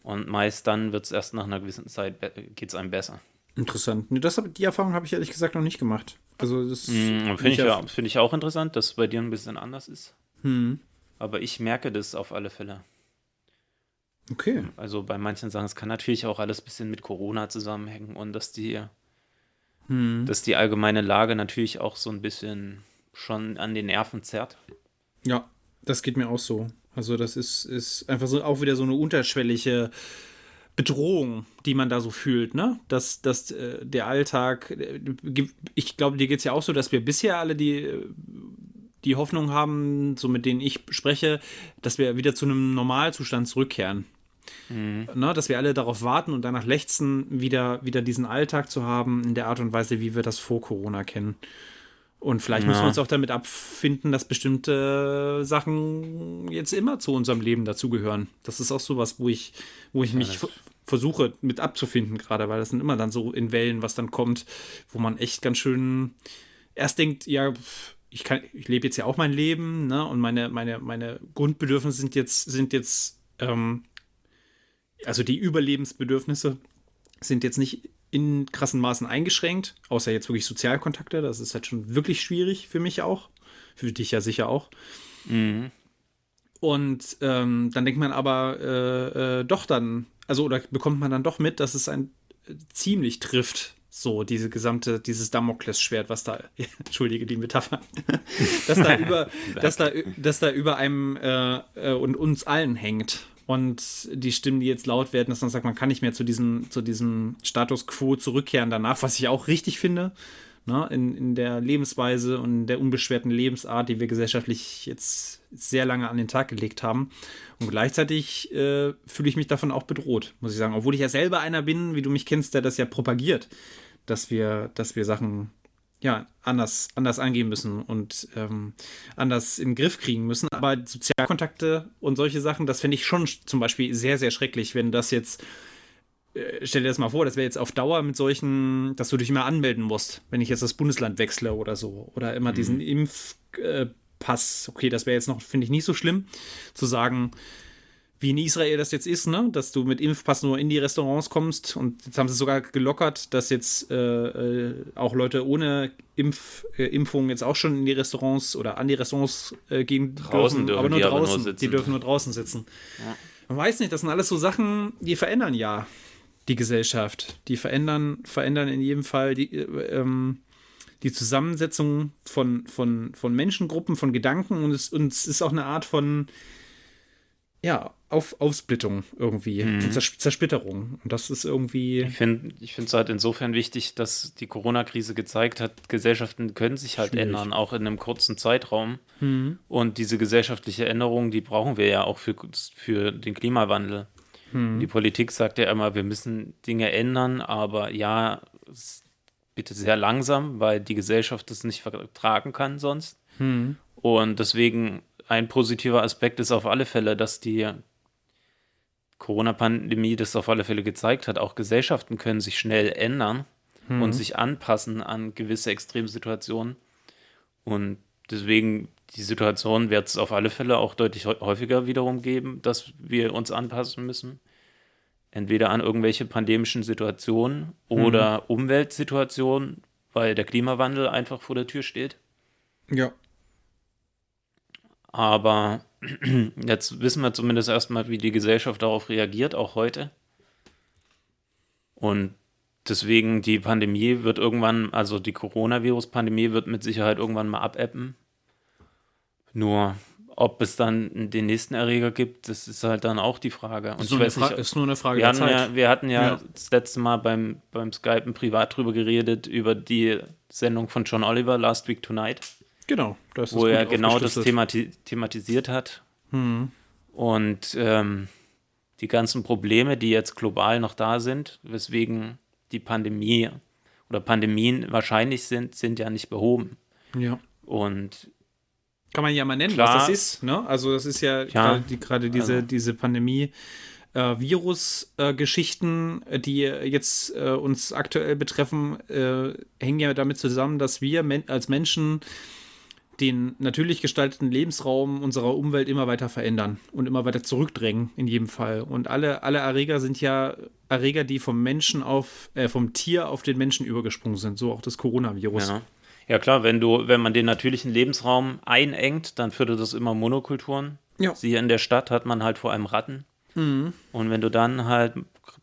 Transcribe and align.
Und 0.03 0.29
meist 0.29 0.67
dann 0.67 0.93
wird 0.93 1.05
es 1.05 1.13
erst 1.13 1.35
nach 1.35 1.45
einer 1.45 1.61
gewissen 1.61 1.87
Zeit, 1.87 2.21
geht 2.57 2.71
es 2.71 2.75
einem 2.75 2.91
besser. 2.91 3.21
Interessant. 3.55 4.11
Nee, 4.11 4.21
das, 4.21 4.41
die 4.57 4.65
Erfahrung 4.65 4.95
habe 4.95 5.05
ich 5.05 5.13
ehrlich 5.13 5.31
gesagt 5.31 5.55
noch 5.55 5.63
nicht 5.63 5.79
gemacht. 5.79 6.19
Also 6.39 6.67
das 6.67 6.89
mm, 6.89 7.37
finde 7.37 7.49
ich, 7.49 7.59
ja, 7.59 7.83
find 7.87 8.07
ich 8.07 8.19
auch 8.19 8.33
interessant, 8.33 8.75
dass 8.75 8.87
es 8.87 8.95
bei 8.95 9.07
dir 9.07 9.21
ein 9.21 9.31
bisschen 9.31 9.59
anders 9.59 9.89
ist. 9.89 10.15
Hm. 10.43 10.79
Aber 11.19 11.43
ich 11.43 11.61
merke 11.61 11.93
das 11.93 12.15
auf 12.15 12.33
alle 12.33 12.49
Fälle. 12.49 12.83
Okay. 14.31 14.65
Also 14.77 15.03
bei 15.03 15.19
manchen 15.19 15.51
Sachen, 15.51 15.67
es 15.67 15.75
kann 15.75 15.89
natürlich 15.89 16.25
auch 16.25 16.39
alles 16.39 16.61
ein 16.61 16.65
bisschen 16.65 16.91
mit 16.91 17.03
Corona 17.03 17.49
zusammenhängen 17.49 18.17
und 18.17 18.33
dass 18.33 18.53
die, 18.53 18.81
hm. 19.89 20.25
dass 20.27 20.43
die 20.43 20.57
allgemeine 20.57 21.01
Lage 21.01 21.35
natürlich 21.35 21.81
auch 21.81 21.97
so 21.97 22.11
ein 22.11 22.23
bisschen 22.23 22.85
schon 23.13 23.59
an 23.59 23.75
den 23.75 23.87
Nerven 23.87 24.23
zerrt. 24.23 24.57
Ja, 25.27 25.49
das 25.83 26.03
geht 26.03 26.17
mir 26.17 26.29
auch 26.29 26.39
so. 26.39 26.69
Also 26.95 27.17
das 27.17 27.37
ist, 27.37 27.65
ist 27.65 28.09
einfach 28.09 28.27
so 28.27 28.43
auch 28.43 28.61
wieder 28.61 28.77
so 28.77 28.85
eine 28.85 28.95
unterschwellige 28.95 29.91
Bedrohung, 30.77 31.45
die 31.67 31.75
man 31.75 31.89
da 31.89 32.01
so 32.01 32.11
fühlt, 32.11 32.55
ne? 32.55 32.79
Dass, 32.87 33.21
dass 33.21 33.51
äh, 33.51 33.85
der 33.85 34.07
Alltag, 34.07 34.71
äh, 34.71 35.01
ich 35.75 35.97
glaube, 35.97 36.17
dir 36.17 36.29
geht 36.29 36.39
es 36.39 36.45
ja 36.45 36.53
auch 36.53 36.63
so, 36.63 36.73
dass 36.73 36.93
wir 36.93 37.05
bisher 37.05 37.39
alle 37.39 37.57
die, 37.57 37.89
die 39.05 39.17
Hoffnung 39.17 39.51
haben, 39.51 40.17
so 40.17 40.29
mit 40.29 40.47
denen 40.47 40.61
ich 40.61 40.81
spreche, 40.91 41.41
dass 41.83 41.99
wir 41.99 42.17
wieder 42.17 42.35
zu 42.35 42.45
einem 42.45 42.75
Normalzustand 42.75 43.49
zurückkehren. 43.49 44.05
Mhm. 44.69 45.09
Ne, 45.15 45.33
dass 45.35 45.49
wir 45.49 45.59
alle 45.59 45.75
darauf 45.75 46.03
warten 46.03 46.33
und 46.33 46.43
danach 46.43 46.65
lechzen, 46.65 47.27
wieder, 47.29 47.85
wieder 47.85 48.03
diesen 48.03 48.27
Alltag 48.27 48.71
zu 48.71 48.83
haben, 48.83 49.23
in 49.25 49.35
der 49.35 49.47
Art 49.47 49.61
und 49.61 49.73
Weise, 49.73 50.01
wie 50.01 50.15
wir 50.15 50.23
das 50.23 50.39
vor 50.39 50.61
Corona 50.61 51.05
kennen. 51.05 51.37
Und 52.21 52.41
vielleicht 52.41 52.65
ja. 52.65 52.69
müssen 52.69 52.83
wir 52.83 52.89
uns 52.89 52.99
auch 52.99 53.07
damit 53.07 53.31
abfinden, 53.31 54.11
dass 54.11 54.25
bestimmte 54.25 55.45
Sachen 55.45 56.51
jetzt 56.51 56.73
immer 56.73 56.99
zu 56.99 57.13
unserem 57.13 57.41
Leben 57.41 57.65
dazugehören. 57.65 58.27
Das 58.43 58.59
ist 58.59 58.73
auch 58.73 58.81
sowas, 58.81 59.21
wo 59.21 59.29
ich, 59.29 59.53
wo 59.93 60.03
ich 60.03 60.15
mich 60.15 60.41
versuche 60.85 61.35
mit 61.43 61.61
abzufinden 61.61 62.19
gerade, 62.19 62.49
weil 62.49 62.59
das 62.59 62.71
sind 62.71 62.81
immer 62.81 62.97
dann 62.97 63.13
so 63.13 63.33
in 63.33 63.53
Wellen, 63.53 63.83
was 63.83 63.95
dann 63.95 64.11
kommt, 64.11 64.47
wo 64.91 64.99
man 64.99 65.19
echt 65.19 65.43
ganz 65.43 65.59
schön 65.59 66.15
erst 66.75 66.99
denkt, 66.99 67.27
ja, 67.27 67.53
ich 68.11 68.25
kann, 68.25 68.41
ich 68.53 68.69
lebe 68.69 68.87
jetzt 68.87 68.97
ja 68.97 69.05
auch 69.05 69.17
mein 69.17 69.33
Leben, 69.33 69.87
ne? 69.87 70.05
Und 70.05 70.19
meine, 70.19 70.49
meine, 70.49 70.79
meine 70.79 71.21
Grundbedürfnisse 71.35 72.01
sind 72.01 72.15
jetzt, 72.15 72.45
sind 72.51 72.73
jetzt, 72.73 73.19
ähm, 73.39 73.85
also 75.05 75.23
die 75.23 75.37
Überlebensbedürfnisse 75.37 76.59
sind 77.21 77.45
jetzt 77.45 77.59
nicht 77.59 77.89
in 78.11 78.47
krassen 78.53 78.81
Maßen 78.81 79.07
eingeschränkt, 79.07 79.75
außer 79.89 80.13
jetzt 80.13 80.29
wirklich 80.29 80.47
Sozialkontakte. 80.47 81.21
Das 81.21 81.41
ist 81.41 81.55
halt 81.55 81.67
schon 81.67 81.95
wirklich 81.95 82.23
schwierig 82.23 82.69
für 82.69 82.81
mich 82.81 83.03
auch. 83.03 83.29
Für 83.77 83.93
dich 83.93 84.11
ja 84.11 84.21
sicher 84.21 84.49
auch. 84.49 84.71
Mhm. 85.27 85.71
Und 86.61 87.17
ähm, 87.21 87.71
dann 87.73 87.85
denkt 87.85 88.01
man 88.01 88.13
aber 88.13 88.59
äh, 88.61 89.41
äh, 89.41 89.45
doch 89.45 89.67
dann, 89.67 90.07
also 90.27 90.45
oder 90.45 90.61
bekommt 90.71 90.99
man 90.99 91.11
dann 91.11 91.23
doch 91.23 91.39
mit, 91.39 91.61
dass 91.61 91.75
es 91.75 91.89
ein 91.89 92.11
äh, 92.47 92.55
ziemlich 92.73 93.21
trifft, 93.21 93.75
so 93.91 94.25
diese 94.25 94.51
gesamte, 94.51 95.01
dieses 95.01 95.31
Damoklesschwert, 95.31 96.09
was 96.09 96.25
da, 96.25 96.43
entschuldige 96.85 97.27
die 97.27 97.37
Metapher, 97.37 97.81
dass 98.67 98.79
da 98.79 98.97
über, 98.99 99.31
dass 99.61 99.77
da, 99.77 99.91
dass 100.17 100.41
da 100.41 100.51
über 100.51 100.77
einem 100.77 101.17
äh, 101.17 101.59
äh, 101.77 101.93
und 101.93 102.17
uns 102.17 102.45
allen 102.45 102.75
hängt 102.75 103.27
und 103.49 104.11
die 104.13 104.31
Stimmen, 104.31 104.61
die 104.61 104.67
jetzt 104.67 104.87
laut 104.87 105.15
werden, 105.15 105.31
dass 105.31 105.41
man 105.41 105.49
sagt, 105.49 105.65
man 105.65 105.75
kann 105.75 105.89
nicht 105.89 106.03
mehr 106.03 106.13
zu 106.13 106.23
diesem, 106.23 106.71
zu 106.71 106.83
diesem 106.83 107.37
Status 107.43 107.87
quo 107.87 108.15
zurückkehren 108.15 108.69
danach, 108.69 109.03
was 109.03 109.19
ich 109.19 109.27
auch 109.27 109.49
richtig 109.49 109.79
finde, 109.79 110.13
ne, 110.67 110.87
in, 110.91 111.17
in 111.17 111.35
der 111.35 111.59
Lebensweise 111.63 112.41
und 112.41 112.67
der 112.67 112.79
unbeschwerten 112.79 113.31
Lebensart, 113.31 113.89
die 113.89 114.01
wir 114.01 114.07
gesellschaftlich 114.07 114.85
jetzt 114.85 115.41
sehr 115.51 115.87
lange 115.87 116.11
an 116.11 116.19
den 116.19 116.29
Tag 116.29 116.49
gelegt 116.49 116.83
haben. 116.83 117.09
Und 117.59 117.71
gleichzeitig 117.71 118.53
äh, 118.53 118.93
fühle 119.07 119.31
ich 119.31 119.37
mich 119.37 119.47
davon 119.47 119.71
auch 119.71 119.85
bedroht, 119.85 120.35
muss 120.41 120.53
ich 120.53 120.59
sagen. 120.59 120.75
Obwohl 120.75 120.93
ich 120.93 121.01
ja 121.01 121.09
selber 121.09 121.41
einer 121.41 121.63
bin, 121.63 121.95
wie 121.95 122.03
du 122.03 122.11
mich 122.11 122.27
kennst, 122.27 122.53
der 122.53 122.61
das 122.61 122.77
ja 122.77 122.85
propagiert, 122.85 123.49
dass 124.05 124.31
wir, 124.31 124.71
dass 124.75 124.95
wir 124.95 125.07
Sachen 125.07 125.53
ja, 126.01 126.27
anders, 126.43 126.89
anders 126.95 127.19
angehen 127.19 127.49
müssen 127.49 127.83
und 127.83 128.29
ähm, 128.37 128.75
anders 129.17 129.59
in 129.59 129.71
den 129.71 129.75
Griff 129.75 129.99
kriegen 129.99 130.27
müssen. 130.27 130.49
Aber 130.53 130.77
Sozialkontakte 130.85 131.91
und 132.01 132.17
solche 132.17 132.41
Sachen, 132.41 132.67
das 132.67 132.81
finde 132.81 132.97
ich 132.97 133.07
schon 133.07 133.27
zum 133.27 133.61
Beispiel 133.61 133.95
sehr, 133.95 134.19
sehr 134.19 134.31
schrecklich, 134.31 134.75
wenn 134.75 134.93
das 134.93 135.11
jetzt, 135.11 135.43
äh, 136.35 136.65
stell 136.65 136.83
dir 136.83 136.89
das 136.89 136.99
mal 136.99 137.09
vor, 137.09 137.25
das 137.25 137.37
wäre 137.37 137.45
jetzt 137.45 137.59
auf 137.59 137.73
Dauer 137.73 138.03
mit 138.03 138.17
solchen, 138.17 138.95
dass 138.97 139.09
du 139.09 139.17
dich 139.17 139.31
immer 139.31 139.45
anmelden 139.45 139.83
musst, 139.83 140.23
wenn 140.31 140.41
ich 140.41 140.49
jetzt 140.49 140.63
das 140.63 140.75
Bundesland 140.75 141.19
wechsle 141.19 141.53
oder 141.53 141.75
so. 141.75 142.13
Oder 142.15 142.35
immer 142.35 142.53
mhm. 142.53 142.57
diesen 142.57 142.81
Impfpass. 142.81 144.71
okay, 144.73 144.89
das 144.91 145.05
wäre 145.05 145.15
jetzt 145.15 145.29
noch, 145.29 145.43
finde 145.43 145.65
ich, 145.65 145.71
nicht 145.71 145.85
so 145.85 145.95
schlimm, 145.95 146.27
zu 146.75 146.87
sagen, 146.87 147.33
wie 148.21 148.31
in 148.31 148.39
Israel 148.39 148.77
das 148.77 148.91
jetzt 148.91 149.07
ist, 149.07 149.27
ne? 149.27 149.49
dass 149.53 149.71
du 149.71 149.85
mit 149.85 150.01
Impfpass 150.01 150.43
nur 150.43 150.59
in 150.59 150.69
die 150.69 150.79
Restaurants 150.79 151.31
kommst. 151.31 151.77
Und 151.77 152.05
jetzt 152.05 152.19
haben 152.19 152.29
sie 152.29 152.35
sogar 152.35 152.61
gelockert, 152.61 153.33
dass 153.33 153.49
jetzt 153.49 153.91
äh, 153.91 153.97
äh, 153.97 154.75
auch 154.97 155.15
Leute 155.15 155.47
ohne 155.47 155.93
Impf, 156.17 156.65
äh, 156.77 156.87
Impfung 156.87 157.29
jetzt 157.29 157.45
auch 157.45 157.55
schon 157.55 157.77
in 157.77 157.87
die 157.87 157.93
Restaurants 157.93 158.57
oder 158.57 158.77
an 158.79 158.89
die 158.89 158.95
Restaurants 158.95 159.55
äh, 159.71 159.85
gehen 159.85 160.17
draußen 160.17 160.67
dürfen, 160.67 160.79
aber 160.79 160.89
nur 160.89 161.01
draußen. 161.01 161.35
Aber 161.35 161.45
nur 161.45 161.53
die 161.53 161.69
dürfen 161.69 161.91
nur 161.91 162.01
draußen 162.01 162.33
sitzen. 162.33 162.67
Ja. 162.99 163.17
Man 163.49 163.59
weiß 163.59 163.79
nicht, 163.81 163.93
das 163.93 164.01
sind 164.01 164.11
alles 164.11 164.29
so 164.29 164.37
Sachen, 164.37 164.95
die 165.01 165.15
verändern 165.15 165.55
ja 165.55 165.87
die 166.49 166.57
Gesellschaft. 166.57 167.39
Die 167.47 167.57
verändern, 167.57 168.19
verändern 168.25 168.69
in 168.69 168.81
jedem 168.81 169.05
Fall 169.05 169.35
die, 169.35 169.55
äh, 169.55 169.65
ähm, 169.93 170.39
die 171.05 171.13
Zusammensetzung 171.13 172.11
von, 172.25 172.67
von, 172.67 173.13
von 173.15 173.33
Menschengruppen, 173.33 173.95
von 173.95 174.13
Gedanken 174.13 174.65
und 174.65 174.73
es, 174.73 174.89
und 174.89 175.13
es 175.13 175.29
ist 175.29 175.41
auch 175.41 175.53
eine 175.53 175.65
Art 175.65 175.85
von 175.85 176.27
ja, 177.63 177.93
auf 178.11 178.41
Aufsplittung 178.41 179.05
irgendwie, 179.19 179.63
mhm. 179.65 179.93
Zersplitterung. 179.93 180.99
Und 181.03 181.13
das 181.13 181.29
ist 181.29 181.45
irgendwie. 181.45 182.01
Ich 182.03 182.17
finde 182.17 182.55
es 182.61 182.95
halt 182.95 183.11
insofern 183.11 183.53
wichtig, 183.53 183.95
dass 183.95 184.35
die 184.35 184.47
Corona-Krise 184.47 185.15
gezeigt 185.15 185.61
hat, 185.61 185.89
Gesellschaften 185.89 186.55
können 186.55 186.79
sich 186.79 186.99
halt 186.99 187.11
Schwierig. 187.11 187.27
ändern, 187.27 187.53
auch 187.53 187.73
in 187.75 187.87
einem 187.87 187.99
kurzen 187.99 188.39
Zeitraum. 188.39 188.99
Mhm. 189.21 189.59
Und 189.69 189.99
diese 189.99 190.17
gesellschaftliche 190.17 190.87
Änderung, 190.87 191.31
die 191.31 191.43
brauchen 191.43 191.77
wir 191.77 191.87
ja 191.87 192.05
auch 192.05 192.19
für, 192.19 192.35
für 192.75 193.13
den 193.13 193.35
Klimawandel. 193.35 194.07
Mhm. 194.53 194.81
Die 194.81 194.87
Politik 194.87 195.31
sagt 195.31 195.59
ja 195.59 195.71
immer, 195.71 195.95
wir 195.95 196.05
müssen 196.05 196.55
Dinge 196.67 196.91
ändern, 196.93 197.43
aber 197.43 197.93
ja, 197.93 198.41
bitte 199.55 199.75
sehr 199.75 199.97
langsam, 199.97 200.61
weil 200.61 200.81
die 200.81 200.95
Gesellschaft 200.95 201.51
das 201.51 201.65
nicht 201.65 201.83
vertragen 201.83 202.53
kann 202.53 202.79
sonst. 202.79 203.21
Mhm. 203.39 203.77
Und 203.97 204.39
deswegen 204.39 205.03
ein 205.27 205.49
positiver 205.49 206.03
Aspekt 206.03 206.41
ist 206.41 206.53
auf 206.53 206.65
alle 206.65 206.87
Fälle, 206.87 207.17
dass 207.17 207.41
die 207.41 207.69
Corona-Pandemie 209.19 210.17
das 210.17 210.37
auf 210.37 210.49
alle 210.49 210.65
Fälle 210.65 210.83
gezeigt 210.83 211.29
hat. 211.29 211.39
Auch 211.39 211.55
Gesellschaften 211.55 212.19
können 212.19 212.41
sich 212.41 212.59
schnell 212.59 212.93
ändern 212.93 213.45
mhm. 213.89 214.03
und 214.03 214.13
sich 214.13 214.37
anpassen 214.37 215.03
an 215.03 215.35
gewisse 215.35 215.71
Extremsituationen. 215.71 216.77
Und 217.65 217.99
deswegen, 218.31 218.89
die 219.17 219.23
Situation 219.23 219.91
wird 219.91 220.09
es 220.09 220.17
auf 220.17 220.33
alle 220.33 220.51
Fälle 220.51 220.79
auch 220.79 220.95
deutlich 220.95 221.27
häufiger 221.27 221.87
wiederum 221.87 222.23
geben, 222.23 222.63
dass 222.63 222.93
wir 222.99 223.35
uns 223.35 223.51
anpassen 223.51 224.07
müssen. 224.07 224.41
Entweder 225.31 225.71
an 225.71 225.81
irgendwelche 225.81 226.25
pandemischen 226.25 226.83
Situationen 226.83 227.75
mhm. 227.91 228.05
oder 228.05 228.49
Umweltsituationen, 228.49 229.83
weil 230.13 230.35
der 230.35 230.45
Klimawandel 230.45 231.09
einfach 231.09 231.43
vor 231.43 231.55
der 231.55 231.67
Tür 231.67 231.83
steht. 231.83 232.17
Ja. 232.91 233.13
Aber 235.11 235.85
jetzt 236.01 237.01
wissen 237.01 237.23
wir 237.23 237.35
zumindest 237.35 237.69
erstmal, 237.69 238.09
wie 238.09 238.19
die 238.19 238.33
Gesellschaft 238.33 238.83
darauf 238.83 239.09
reagiert, 239.09 239.55
auch 239.55 239.75
heute. 239.75 240.11
Und 241.95 242.35
deswegen 242.89 243.43
die 243.43 243.59
Pandemie 243.59 244.23
wird 244.23 244.39
irgendwann, 244.39 244.93
also 244.93 245.19
die 245.19 245.33
Coronavirus-Pandemie 245.33 246.53
wird 246.53 246.67
mit 246.67 246.83
Sicherheit 246.83 247.19
irgendwann 247.19 247.49
mal 247.49 247.61
abebben. 247.61 248.15
Nur 249.53 249.97
ob 250.41 250.63
es 250.63 250.77
dann 250.77 251.31
den 251.31 251.47
nächsten 251.47 251.75
Erreger 251.75 252.13
gibt, 252.13 252.49
das 252.49 252.69
ist 252.69 252.85
halt 252.85 253.03
dann 253.03 253.19
auch 253.19 253.41
die 253.41 253.51
Frage. 253.51 253.95
Und 253.95 254.03
ist, 254.03 254.11
nur, 254.13 254.21
nicht, 254.21 254.39
ist 254.53 254.77
nur 254.77 254.85
eine 254.85 254.95
Frage 254.95 255.19
wir 255.19 255.25
der 255.25 255.35
Zeit. 255.35 255.51
Ja, 255.51 255.75
wir 255.75 255.89
hatten 255.89 256.11
ja, 256.11 256.23
ja, 256.23 256.41
das 256.53 256.71
letzte 256.71 257.01
Mal 257.01 257.17
beim, 257.17 257.61
beim 257.73 257.93
Skypen 257.93 258.35
privat 258.35 258.77
drüber 258.77 258.93
geredet, 258.93 259.49
über 259.49 259.75
die 259.75 260.21
Sendung 260.49 260.89
von 260.89 261.03
John 261.03 261.25
Oliver, 261.25 261.59
Last 261.59 261.89
Week 261.89 262.01
Tonight. 262.01 262.41
Genau, 262.89 263.17
das 263.35 263.55
wo 263.55 263.67
er 263.67 263.87
genau 263.87 264.19
das 264.19 264.35
themati 264.35 264.91
thematisiert 265.05 265.69
hat. 265.69 266.03
Hm. 266.31 266.73
Und 267.13 267.77
ähm, 267.79 268.29
die 269.01 269.09
ganzen 269.09 269.45
Probleme, 269.45 269.97
die 269.97 270.11
jetzt 270.11 270.35
global 270.35 270.81
noch 270.81 270.95
da 270.95 271.21
sind, 271.21 271.61
weswegen 271.63 272.39
die 272.73 272.81
Pandemie 272.81 273.51
oder 274.09 274.21
Pandemien 274.21 274.87
wahrscheinlich 274.91 275.45
sind, 275.45 275.75
sind 275.75 275.99
ja 275.99 276.11
nicht 276.11 276.31
behoben. 276.31 276.79
Ja. 277.17 277.39
Und 277.65 278.31
Kann 279.13 279.23
man 279.23 279.35
ja 279.35 279.45
mal 279.45 279.57
nennen, 279.57 279.75
Klar. 279.75 279.97
was 279.97 280.07
das 280.07 280.09
ist. 280.09 280.43
Ne? 280.43 280.67
Also 280.67 280.93
das 280.93 281.05
ist 281.07 281.21
ja, 281.21 281.45
gerade 281.45 281.83
die, 281.89 281.99
diese, 282.31 282.55
also- 282.55 282.67
diese 282.67 282.95
Pandemie. 282.95 283.53
Äh, 284.15 284.41
Virus-Geschichten, 284.41 286.23
äh, 286.23 286.41
die 286.41 286.61
jetzt 286.61 287.37
äh, 287.37 287.51
uns 287.51 287.93
aktuell 287.93 288.37
betreffen, 288.37 288.99
äh, 289.11 289.53
hängen 289.79 290.01
ja 290.01 290.15
damit 290.15 290.39
zusammen, 290.39 290.79
dass 290.79 291.03
wir 291.03 291.23
men 291.23 291.45
als 291.49 291.69
Menschen 291.69 292.21
den 293.21 293.57
natürlich 293.59 294.01
gestalteten 294.01 294.51
Lebensraum 294.51 295.23
unserer 295.23 295.57
Umwelt 295.57 295.89
immer 295.89 296.07
weiter 296.07 296.29
verändern 296.29 296.79
und 296.93 297.07
immer 297.07 297.25
weiter 297.25 297.43
zurückdrängen, 297.43 298.11
in 298.17 298.27
jedem 298.27 298.47
Fall. 298.47 298.83
Und 298.83 299.09
alle, 299.09 299.43
alle 299.43 299.59
Erreger 299.59 300.01
sind 300.01 300.21
ja 300.21 300.57
Erreger, 300.89 301.25
die 301.25 301.39
vom 301.39 301.63
Menschen 301.63 302.03
auf, 302.03 302.51
äh, 302.55 302.69
vom 302.69 302.93
Tier 302.93 303.29
auf 303.29 303.43
den 303.43 303.59
Menschen 303.59 303.87
übergesprungen 303.87 304.39
sind, 304.39 304.59
so 304.59 304.73
auch 304.73 304.81
das 304.81 304.99
Coronavirus. 304.99 305.69
ja. 305.69 305.83
Ja 306.29 306.39
klar, 306.39 306.63
wenn 306.63 306.79
du, 306.79 307.09
wenn 307.09 307.23
man 307.23 307.33
den 307.33 307.47
natürlichen 307.47 307.91
Lebensraum 307.91 308.59
einengt, 308.67 309.39
dann 309.39 309.51
fördert 309.51 309.81
das 309.81 309.95
immer 309.95 310.13
Monokulturen. 310.13 310.99
Ja. 311.19 311.35
Siehe 311.35 311.59
in 311.59 311.69
der 311.69 311.79
Stadt 311.79 312.11
hat 312.11 312.27
man 312.27 312.43
halt 312.43 312.59
vor 312.59 312.71
allem 312.71 312.85
Ratten. 312.85 313.25
Mhm. 313.55 313.95
Und 314.13 314.29
wenn 314.29 314.43
du 314.43 314.51
dann 314.51 314.85
halt 314.85 315.15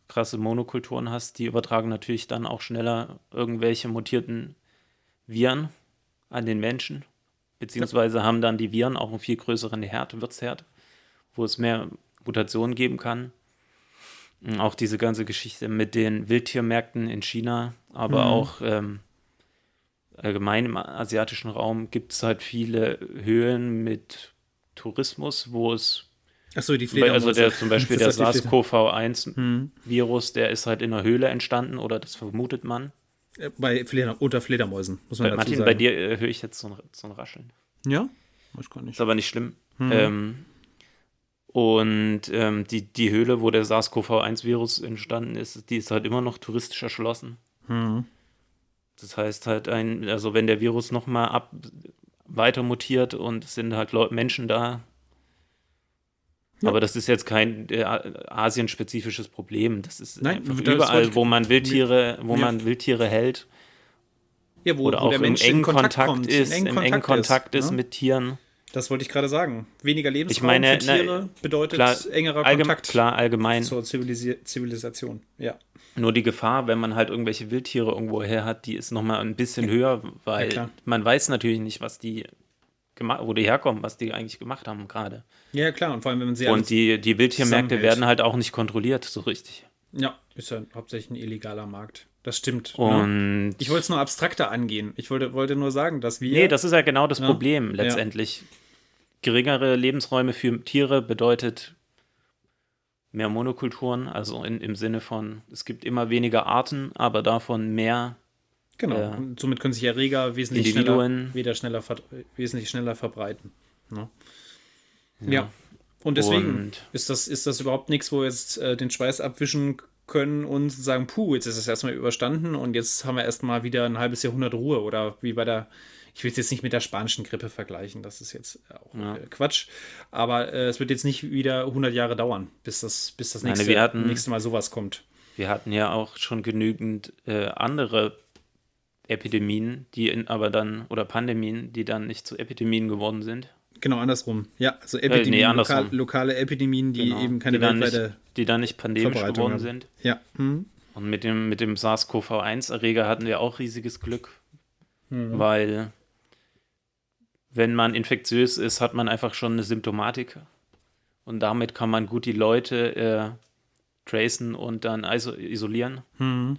krasse 0.07 0.39
Monokulturen 0.39 1.11
hast, 1.11 1.37
die 1.37 1.45
übertragen 1.45 1.87
natürlich 1.89 2.27
dann 2.27 2.47
auch 2.47 2.61
schneller 2.61 3.19
irgendwelche 3.31 3.87
mutierten 3.87 4.55
Viren 5.27 5.69
an 6.29 6.47
den 6.47 6.59
Menschen. 6.59 7.05
Beziehungsweise 7.59 8.23
haben 8.23 8.41
dann 8.41 8.57
die 8.57 8.71
Viren 8.71 8.97
auch 8.97 9.09
einen 9.09 9.19
viel 9.19 9.37
größeren 9.37 9.81
Herd, 9.83 10.19
Wirtsherd, 10.21 10.65
wo 11.35 11.43
es 11.45 11.57
mehr 11.57 11.87
Mutationen 12.25 12.75
geben 12.75 12.97
kann. 12.97 13.31
Und 14.41 14.59
Auch 14.59 14.75
diese 14.75 14.97
ganze 14.97 15.25
Geschichte 15.25 15.67
mit 15.69 15.95
den 15.95 16.27
Wildtiermärkten 16.29 17.07
in 17.09 17.21
China, 17.21 17.73
aber 17.93 18.25
Mhm. 18.25 18.31
auch 18.31 18.61
ähm, 18.61 18.99
allgemein 20.17 20.65
im 20.65 20.77
asiatischen 20.77 21.49
Raum 21.49 21.89
gibt 21.91 22.11
es 22.13 22.23
halt 22.23 22.41
viele 22.43 22.99
Höhlen 23.23 23.83
mit 23.83 24.33
Tourismus, 24.75 25.51
wo 25.51 25.73
es 25.73 26.09
Achso, 26.55 26.77
die 26.77 26.85
also 26.85 27.27
der, 27.33 27.33
Fledermäuse. 27.35 27.57
zum 27.57 27.69
Beispiel 27.69 27.97
der 27.97 28.07
Das 28.07 28.19
heißt, 28.19 28.35
die 28.35 28.47
Fleder- 28.47 28.63
SARS-CoV-1-Virus, 28.63 30.33
der 30.33 30.49
ist 30.51 30.67
halt 30.67 30.81
in 30.81 30.93
einer 30.93 31.03
Höhle 31.03 31.27
entstanden 31.27 31.77
oder 31.77 31.99
das 31.99 32.15
vermutet 32.15 32.63
man. 32.63 32.91
Äh, 33.38 33.50
Bei 33.58 33.86
Fleder 33.86 34.15
unter 34.21 34.41
Fledermäusen, 34.41 35.00
muss 35.10 35.19
man 35.19 35.26
Bei 35.26 35.30
dazu 35.32 35.38
Martin, 35.38 35.56
sagen. 35.58 35.65
bei 35.65 35.74
dir 35.74 35.91
äh, 35.98 36.17
höre 36.19 36.30
ich 36.30 36.41
jetzt 36.41 36.60
so 36.60 36.67
ein, 36.67 36.76
so 36.91 37.08
ein 37.08 37.12
Rascheln. 37.12 37.52
Ja? 37.86 38.10
Weiß 38.54 38.69
gar 38.69 38.82
nicht. 38.82 38.93
Ist 38.95 39.02
aber 39.02 39.15
nicht 39.15 39.28
schlimm. 39.28 39.56
Ähm, 39.80 40.45
und 41.48 42.21
ähm, 42.32 42.65
die, 42.67 42.82
die 42.82 43.12
Höhle, 43.12 43.41
wo 43.41 43.52
der 43.52 43.65
SARS-CoV-1-Virus 43.65 44.80
entstanden 44.80 45.36
ist, 45.36 45.69
die 45.69 45.78
ist 45.78 45.91
halt 45.91 46.06
immer 46.06 46.21
noch 46.21 46.38
touristisch 46.38 46.82
erschlossen. 46.84 47.38
Mhm. 47.67 48.06
Das 49.00 49.17
heißt 49.17 49.48
halt, 49.48 49.67
ein, 49.67 50.08
also 50.08 50.34
wenn 50.34 50.48
der 50.48 50.62
Virus 50.62 50.91
nochmal 50.91 51.30
ab 51.30 51.52
weiter 52.26 52.63
mutiert 52.63 53.13
und 53.13 53.43
es 53.43 53.56
sind 53.56 53.74
halt 53.74 53.91
Leu 53.91 54.08
Menschen 54.10 54.48
da. 54.48 54.82
Ja. 56.61 56.69
Aber 56.69 56.79
das 56.79 56.95
ist 56.95 57.07
jetzt 57.07 57.25
kein 57.25 57.67
äh, 57.69 57.83
asienspezifisches 57.83 59.27
Problem. 59.27 59.81
Das 59.81 59.99
ist 59.99 60.21
Nein, 60.21 60.37
einfach 60.37 60.61
das 60.61 60.75
überall, 60.75 61.03
ich- 61.09 61.15
wo 61.15 61.25
man 61.25 61.49
Wildtiere, 61.49 62.17
wo 62.21 62.35
Ja. 62.35 62.41
man 62.41 62.65
Wildtiere 62.65 63.07
hält 63.07 63.47
Ja, 64.63 64.77
wo, 64.77 64.83
oder 64.85 64.99
wo 64.99 65.03
auch 65.05 65.09
der 65.09 65.17
im 65.17 65.21
Mensch 65.23 65.43
engen 65.43 65.57
in 65.57 65.63
Kontakt, 65.63 65.95
Kontakt, 65.95 66.07
kommt, 66.09 66.27
ist, 66.27 66.53
im 66.57 66.77
engen 66.77 67.01
Kontakt 67.01 67.55
ist, 67.55 67.71
ne? 67.71 67.77
mit 67.77 67.91
Tieren. 67.91 68.37
Das 68.73 68.89
wollte 68.89 69.03
ich 69.03 69.09
gerade 69.09 69.29
sagen. 69.29 69.67
Weniger 69.83 70.11
Lebensraum 70.11 70.47
meine, 70.47 70.79
für 70.79 70.87
na, 70.87 70.93
Tiere 70.97 71.29
bedeutet 71.41 71.77
Klar, 71.77 71.95
engerer 72.11 72.43
Kontakt 72.43 72.87
klar, 72.89 73.15
allgemein. 73.15 73.63
zur 73.63 73.83
Zivilisi 73.83 74.37
Zivilisation. 74.43 75.21
Ja. 75.37 75.55
Nur 75.97 76.11
die 76.11 76.23
Gefahr, 76.23 76.67
wenn 76.67 76.77
man 76.79 76.95
halt 76.95 77.09
irgendwelche 77.09 77.51
Wildtiere 77.51 77.91
irgendwo 77.91 78.21
her 78.21 78.43
hat, 78.43 78.65
die 78.65 78.75
ist 78.75 78.91
nochmal 78.91 79.21
ein 79.21 79.35
bisschen 79.35 79.69
höher, 79.69 80.01
weil 80.25 80.49
klar. 80.49 80.69
man 80.83 81.05
weiß 81.05 81.29
natürlich 81.29 81.59
nicht, 81.61 81.79
was 81.79 81.99
die 81.99 82.25
gemacht, 82.95 83.21
wo 83.23 83.34
die 83.34 83.43
herkommen, 83.43 83.84
was 83.84 83.97
die 83.97 84.13
eigentlich 84.13 84.39
gemacht 84.39 84.67
haben 84.67 84.88
gerade. 84.88 85.23
ja, 85.51 85.71
klar. 85.71 85.93
Und 85.93 86.01
vor 86.01 86.12
allem, 86.12 86.19
wenn 86.19 86.27
man 86.27 86.36
sie 86.36 86.47
Und 86.47 86.69
die, 86.69 86.99
die 86.99 87.17
Wildtiermärkte 87.17 87.81
werden 87.81 88.05
halt 88.05 88.21
auch 88.21 88.36
nicht 88.36 88.51
kontrolliert, 88.51 89.03
so 89.03 89.21
richtig. 89.21 89.65
Ja, 89.91 90.17
ist 90.36 90.51
ja 90.51 90.62
hauptsächlich 90.73 91.12
ein 91.12 91.15
illegaler 91.15 91.65
Markt. 91.65 92.08
Das 92.23 92.38
stimmt. 92.38 92.77
ne? 92.77 92.86
Und 92.86 93.55
Ich 93.60 93.69
wollte 93.69 93.81
es 93.81 93.89
nur 93.89 93.99
abstrakter 93.99 94.49
angehen. 94.51 94.93
Ich 94.95 95.10
wollte, 95.12 95.34
wollte 95.34 95.55
nur 95.55 95.71
sagen, 95.71 96.01
dass 96.01 96.21
wir. 96.21 96.31
nee, 96.31 96.47
das 96.47 96.63
ist 96.63 96.71
ja 96.71 96.81
genau 96.81 97.08
das 97.08 97.19
Ja. 97.19 97.27
Problem 97.27 97.73
letztendlich. 97.73 98.43
Geringere 99.21 99.75
Lebensräume 99.75 100.34
für 100.34 100.63
Tiere 100.63 101.01
bedeutet 101.01 101.75
mehr 103.12 103.29
Monokulturen, 103.29 104.08
also 104.08 104.43
in, 104.43 104.60
im 104.60 104.75
Sinne 104.75 104.99
von, 105.01 105.41
es 105.51 105.65
gibt 105.65 105.86
immer 105.86 106.10
weniger 106.10 106.45
Arten, 106.45 106.91
aber 106.95 107.23
davon 107.23 107.73
mehr 107.73 108.17
Genau. 108.77 108.99
Ja. 108.99 109.09
Und 109.15 109.39
somit 109.39 109.59
können 109.59 109.73
sich 109.73 109.83
Erreger 109.83 110.35
wesentlich 110.35 110.69
schneller, 110.71 111.33
wieder 111.33 111.55
schneller 111.55 111.81
wesentlich 112.35 112.69
schneller 112.69 112.95
verbreiten. 112.95 113.51
Ne? 113.89 114.09
Ja. 115.21 115.49
Und 116.03 116.17
deswegen 116.17 116.55
Und- 116.65 116.81
ist, 116.93 117.09
das, 117.09 117.27
ist 117.27 117.47
das 117.47 117.59
überhaupt 117.61 117.89
nichts, 117.89 118.11
wo 118.11 118.19
wir 118.19 118.25
jetzt 118.25 118.57
äh, 118.57 118.75
den 118.77 118.91
Schweiß 118.91 119.21
abwischen 119.21 119.77
können 120.07 120.45
und 120.45 120.69
sagen, 120.69 121.07
puh, 121.07 121.33
jetzt 121.33 121.47
ist 121.47 121.57
es 121.57 121.67
erstmal 121.67 121.93
überstanden 121.93 122.53
und 122.53 122.75
jetzt 122.75 123.05
haben 123.05 123.15
wir 123.15 123.23
erstmal 123.23 123.63
wieder 123.63 123.85
ein 123.85 123.97
halbes 123.97 124.21
Jahrhundert 124.21 124.53
Ruhe 124.53 124.81
oder 124.83 125.17
wie 125.21 125.33
bei 125.33 125.45
der, 125.45 125.67
ich 126.13 126.23
will 126.23 126.29
es 126.29 126.38
jetzt 126.38 126.51
nicht 126.51 126.61
mit 126.61 126.73
der 126.73 126.79
spanischen 126.79 127.23
Grippe 127.23 127.49
vergleichen, 127.49 128.03
das 128.03 128.21
ist 128.21 128.31
jetzt 128.33 128.59
auch 128.69 128.93
Ja. 128.93 129.15
äh, 129.15 129.25
Quatsch, 129.31 129.65
aber 130.11 130.53
äh, 130.53 130.67
es 130.67 130.79
wird 130.79 130.91
jetzt 130.91 131.05
nicht 131.05 131.31
wieder 131.31 131.65
100 131.65 131.91
Jahre 131.91 132.15
dauern, 132.15 132.49
bis 132.63 132.81
das, 132.81 133.13
bis 133.17 133.31
das 133.31 133.41
Nein, 133.41 133.53
nächste, 133.53 133.67
wir 133.67 133.81
hatten- 133.81 134.05
nächste 134.05 134.29
Mal 134.29 134.39
sowas 134.39 134.69
kommt. 134.69 135.03
Wir 135.38 135.49
hatten 135.49 135.71
ja 135.71 135.91
auch 135.91 136.17
schon 136.17 136.43
genügend 136.43 137.11
äh, 137.25 137.45
andere 137.47 138.15
Epidemien, 139.07 139.85
die 139.95 140.09
in, 140.09 140.27
aber 140.27 140.49
dann, 140.49 140.85
oder 140.89 141.05
Pandemien, 141.05 141.71
die 141.73 141.85
dann 141.85 142.07
nicht 142.07 142.25
zu 142.27 142.37
Epidemien 142.37 142.87
geworden 142.87 143.21
sind. 143.21 143.49
Genau, 143.81 143.97
andersrum. 143.99 144.47
Ja, 144.57 144.77
also 144.81 144.97
Epidemien, 144.97 145.49
nee, 145.51 145.55
lokal, 145.57 145.87
lokale 145.91 146.35
Epidemien, 146.37 146.93
die 146.93 147.09
Genau. 147.09 147.21
eben 147.23 147.39
keine 147.39 147.57
die 147.57 147.61
dann, 147.61 147.79
weltweite 147.81 148.03
nicht, 148.07 148.37
die 148.37 148.45
dann 148.45 148.61
nicht 148.61 148.77
pandemisch 148.77 149.21
geworden 149.23 149.53
haben. 149.53 149.59
sind. 149.59 149.87
Ja. 150.01 150.19
Hm. 150.37 150.65
Und 150.93 151.09
mit 151.09 151.23
dem, 151.25 151.49
mit 151.49 151.59
dem 151.59 151.75
SARS-CoV-1-Erreger 151.75 153.05
hatten 153.07 153.25
wir 153.25 153.41
auch 153.41 153.59
riesiges 153.59 153.99
Glück, 153.99 154.29
Mhm. 155.09 155.37
weil 155.37 155.91
wenn 157.51 157.75
man 157.75 157.95
infektiös 157.95 158.57
ist, 158.57 158.81
hat 158.81 158.93
man 158.93 159.07
einfach 159.07 159.33
schon 159.33 159.53
eine 159.53 159.63
Symptomatik. 159.63 160.37
Und 161.25 161.39
damit 161.41 161.73
kann 161.75 161.89
man 161.89 162.05
gut 162.07 162.25
die 162.25 162.31
Leute 162.33 162.95
äh, 162.95 164.09
tracen 164.09 164.55
und 164.55 164.85
dann 164.85 165.03
iso 165.03 165.33
isolieren. 165.33 166.01
Hm. 166.17 166.57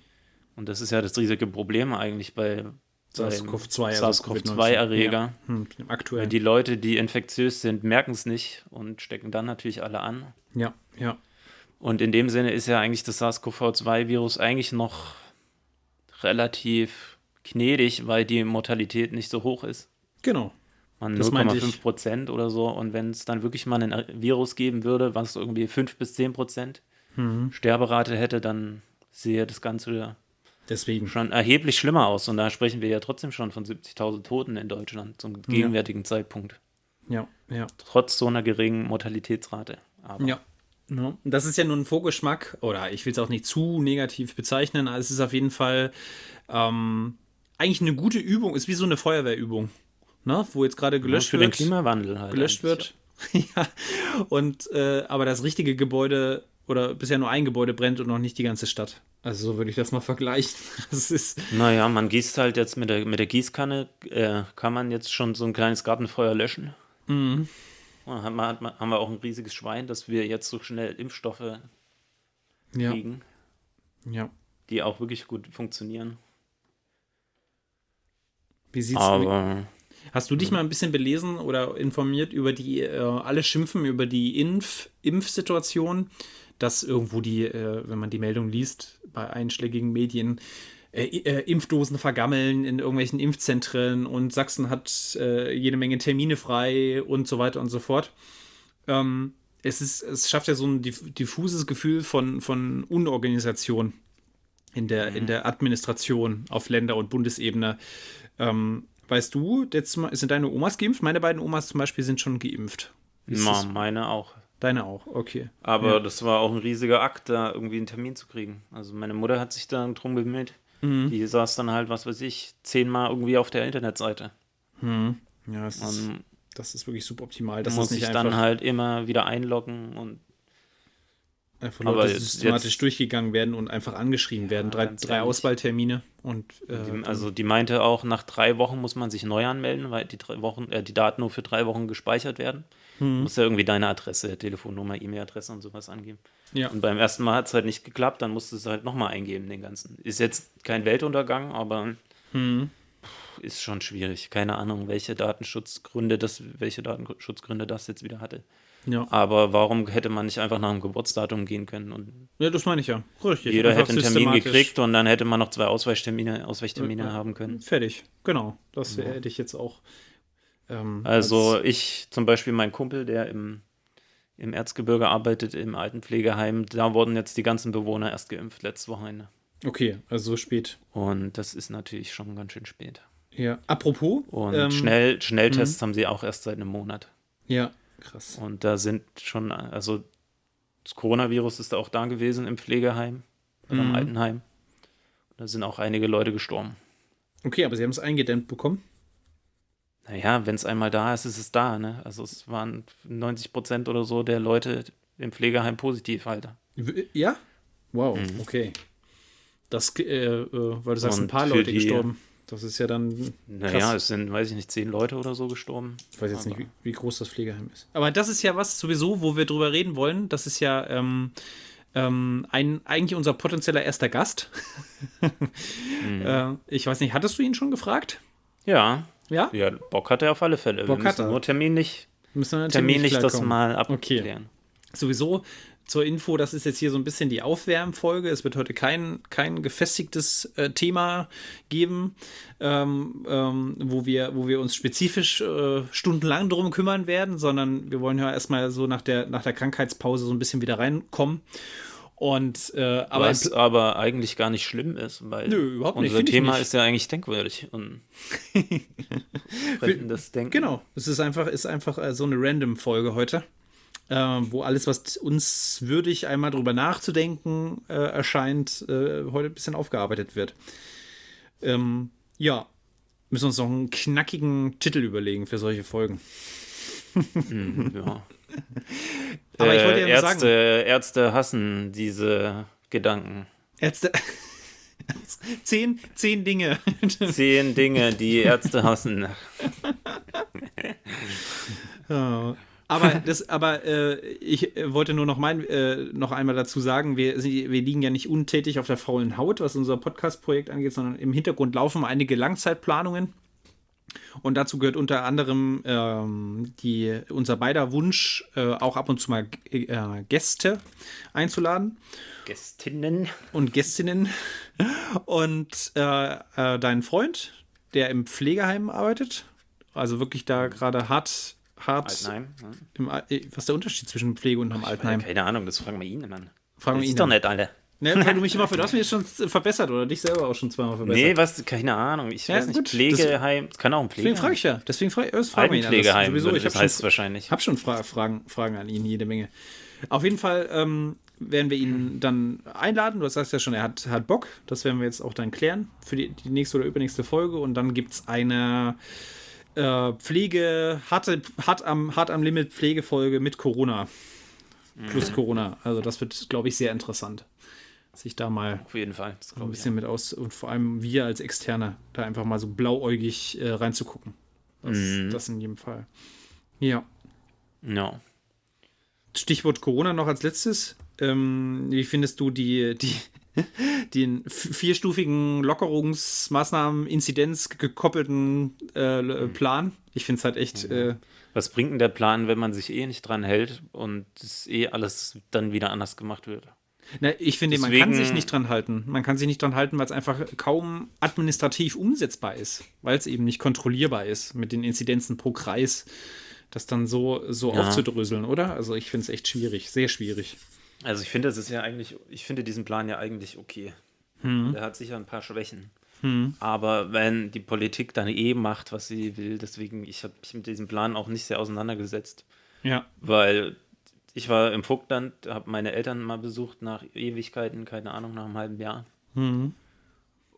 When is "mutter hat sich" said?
119.12-119.68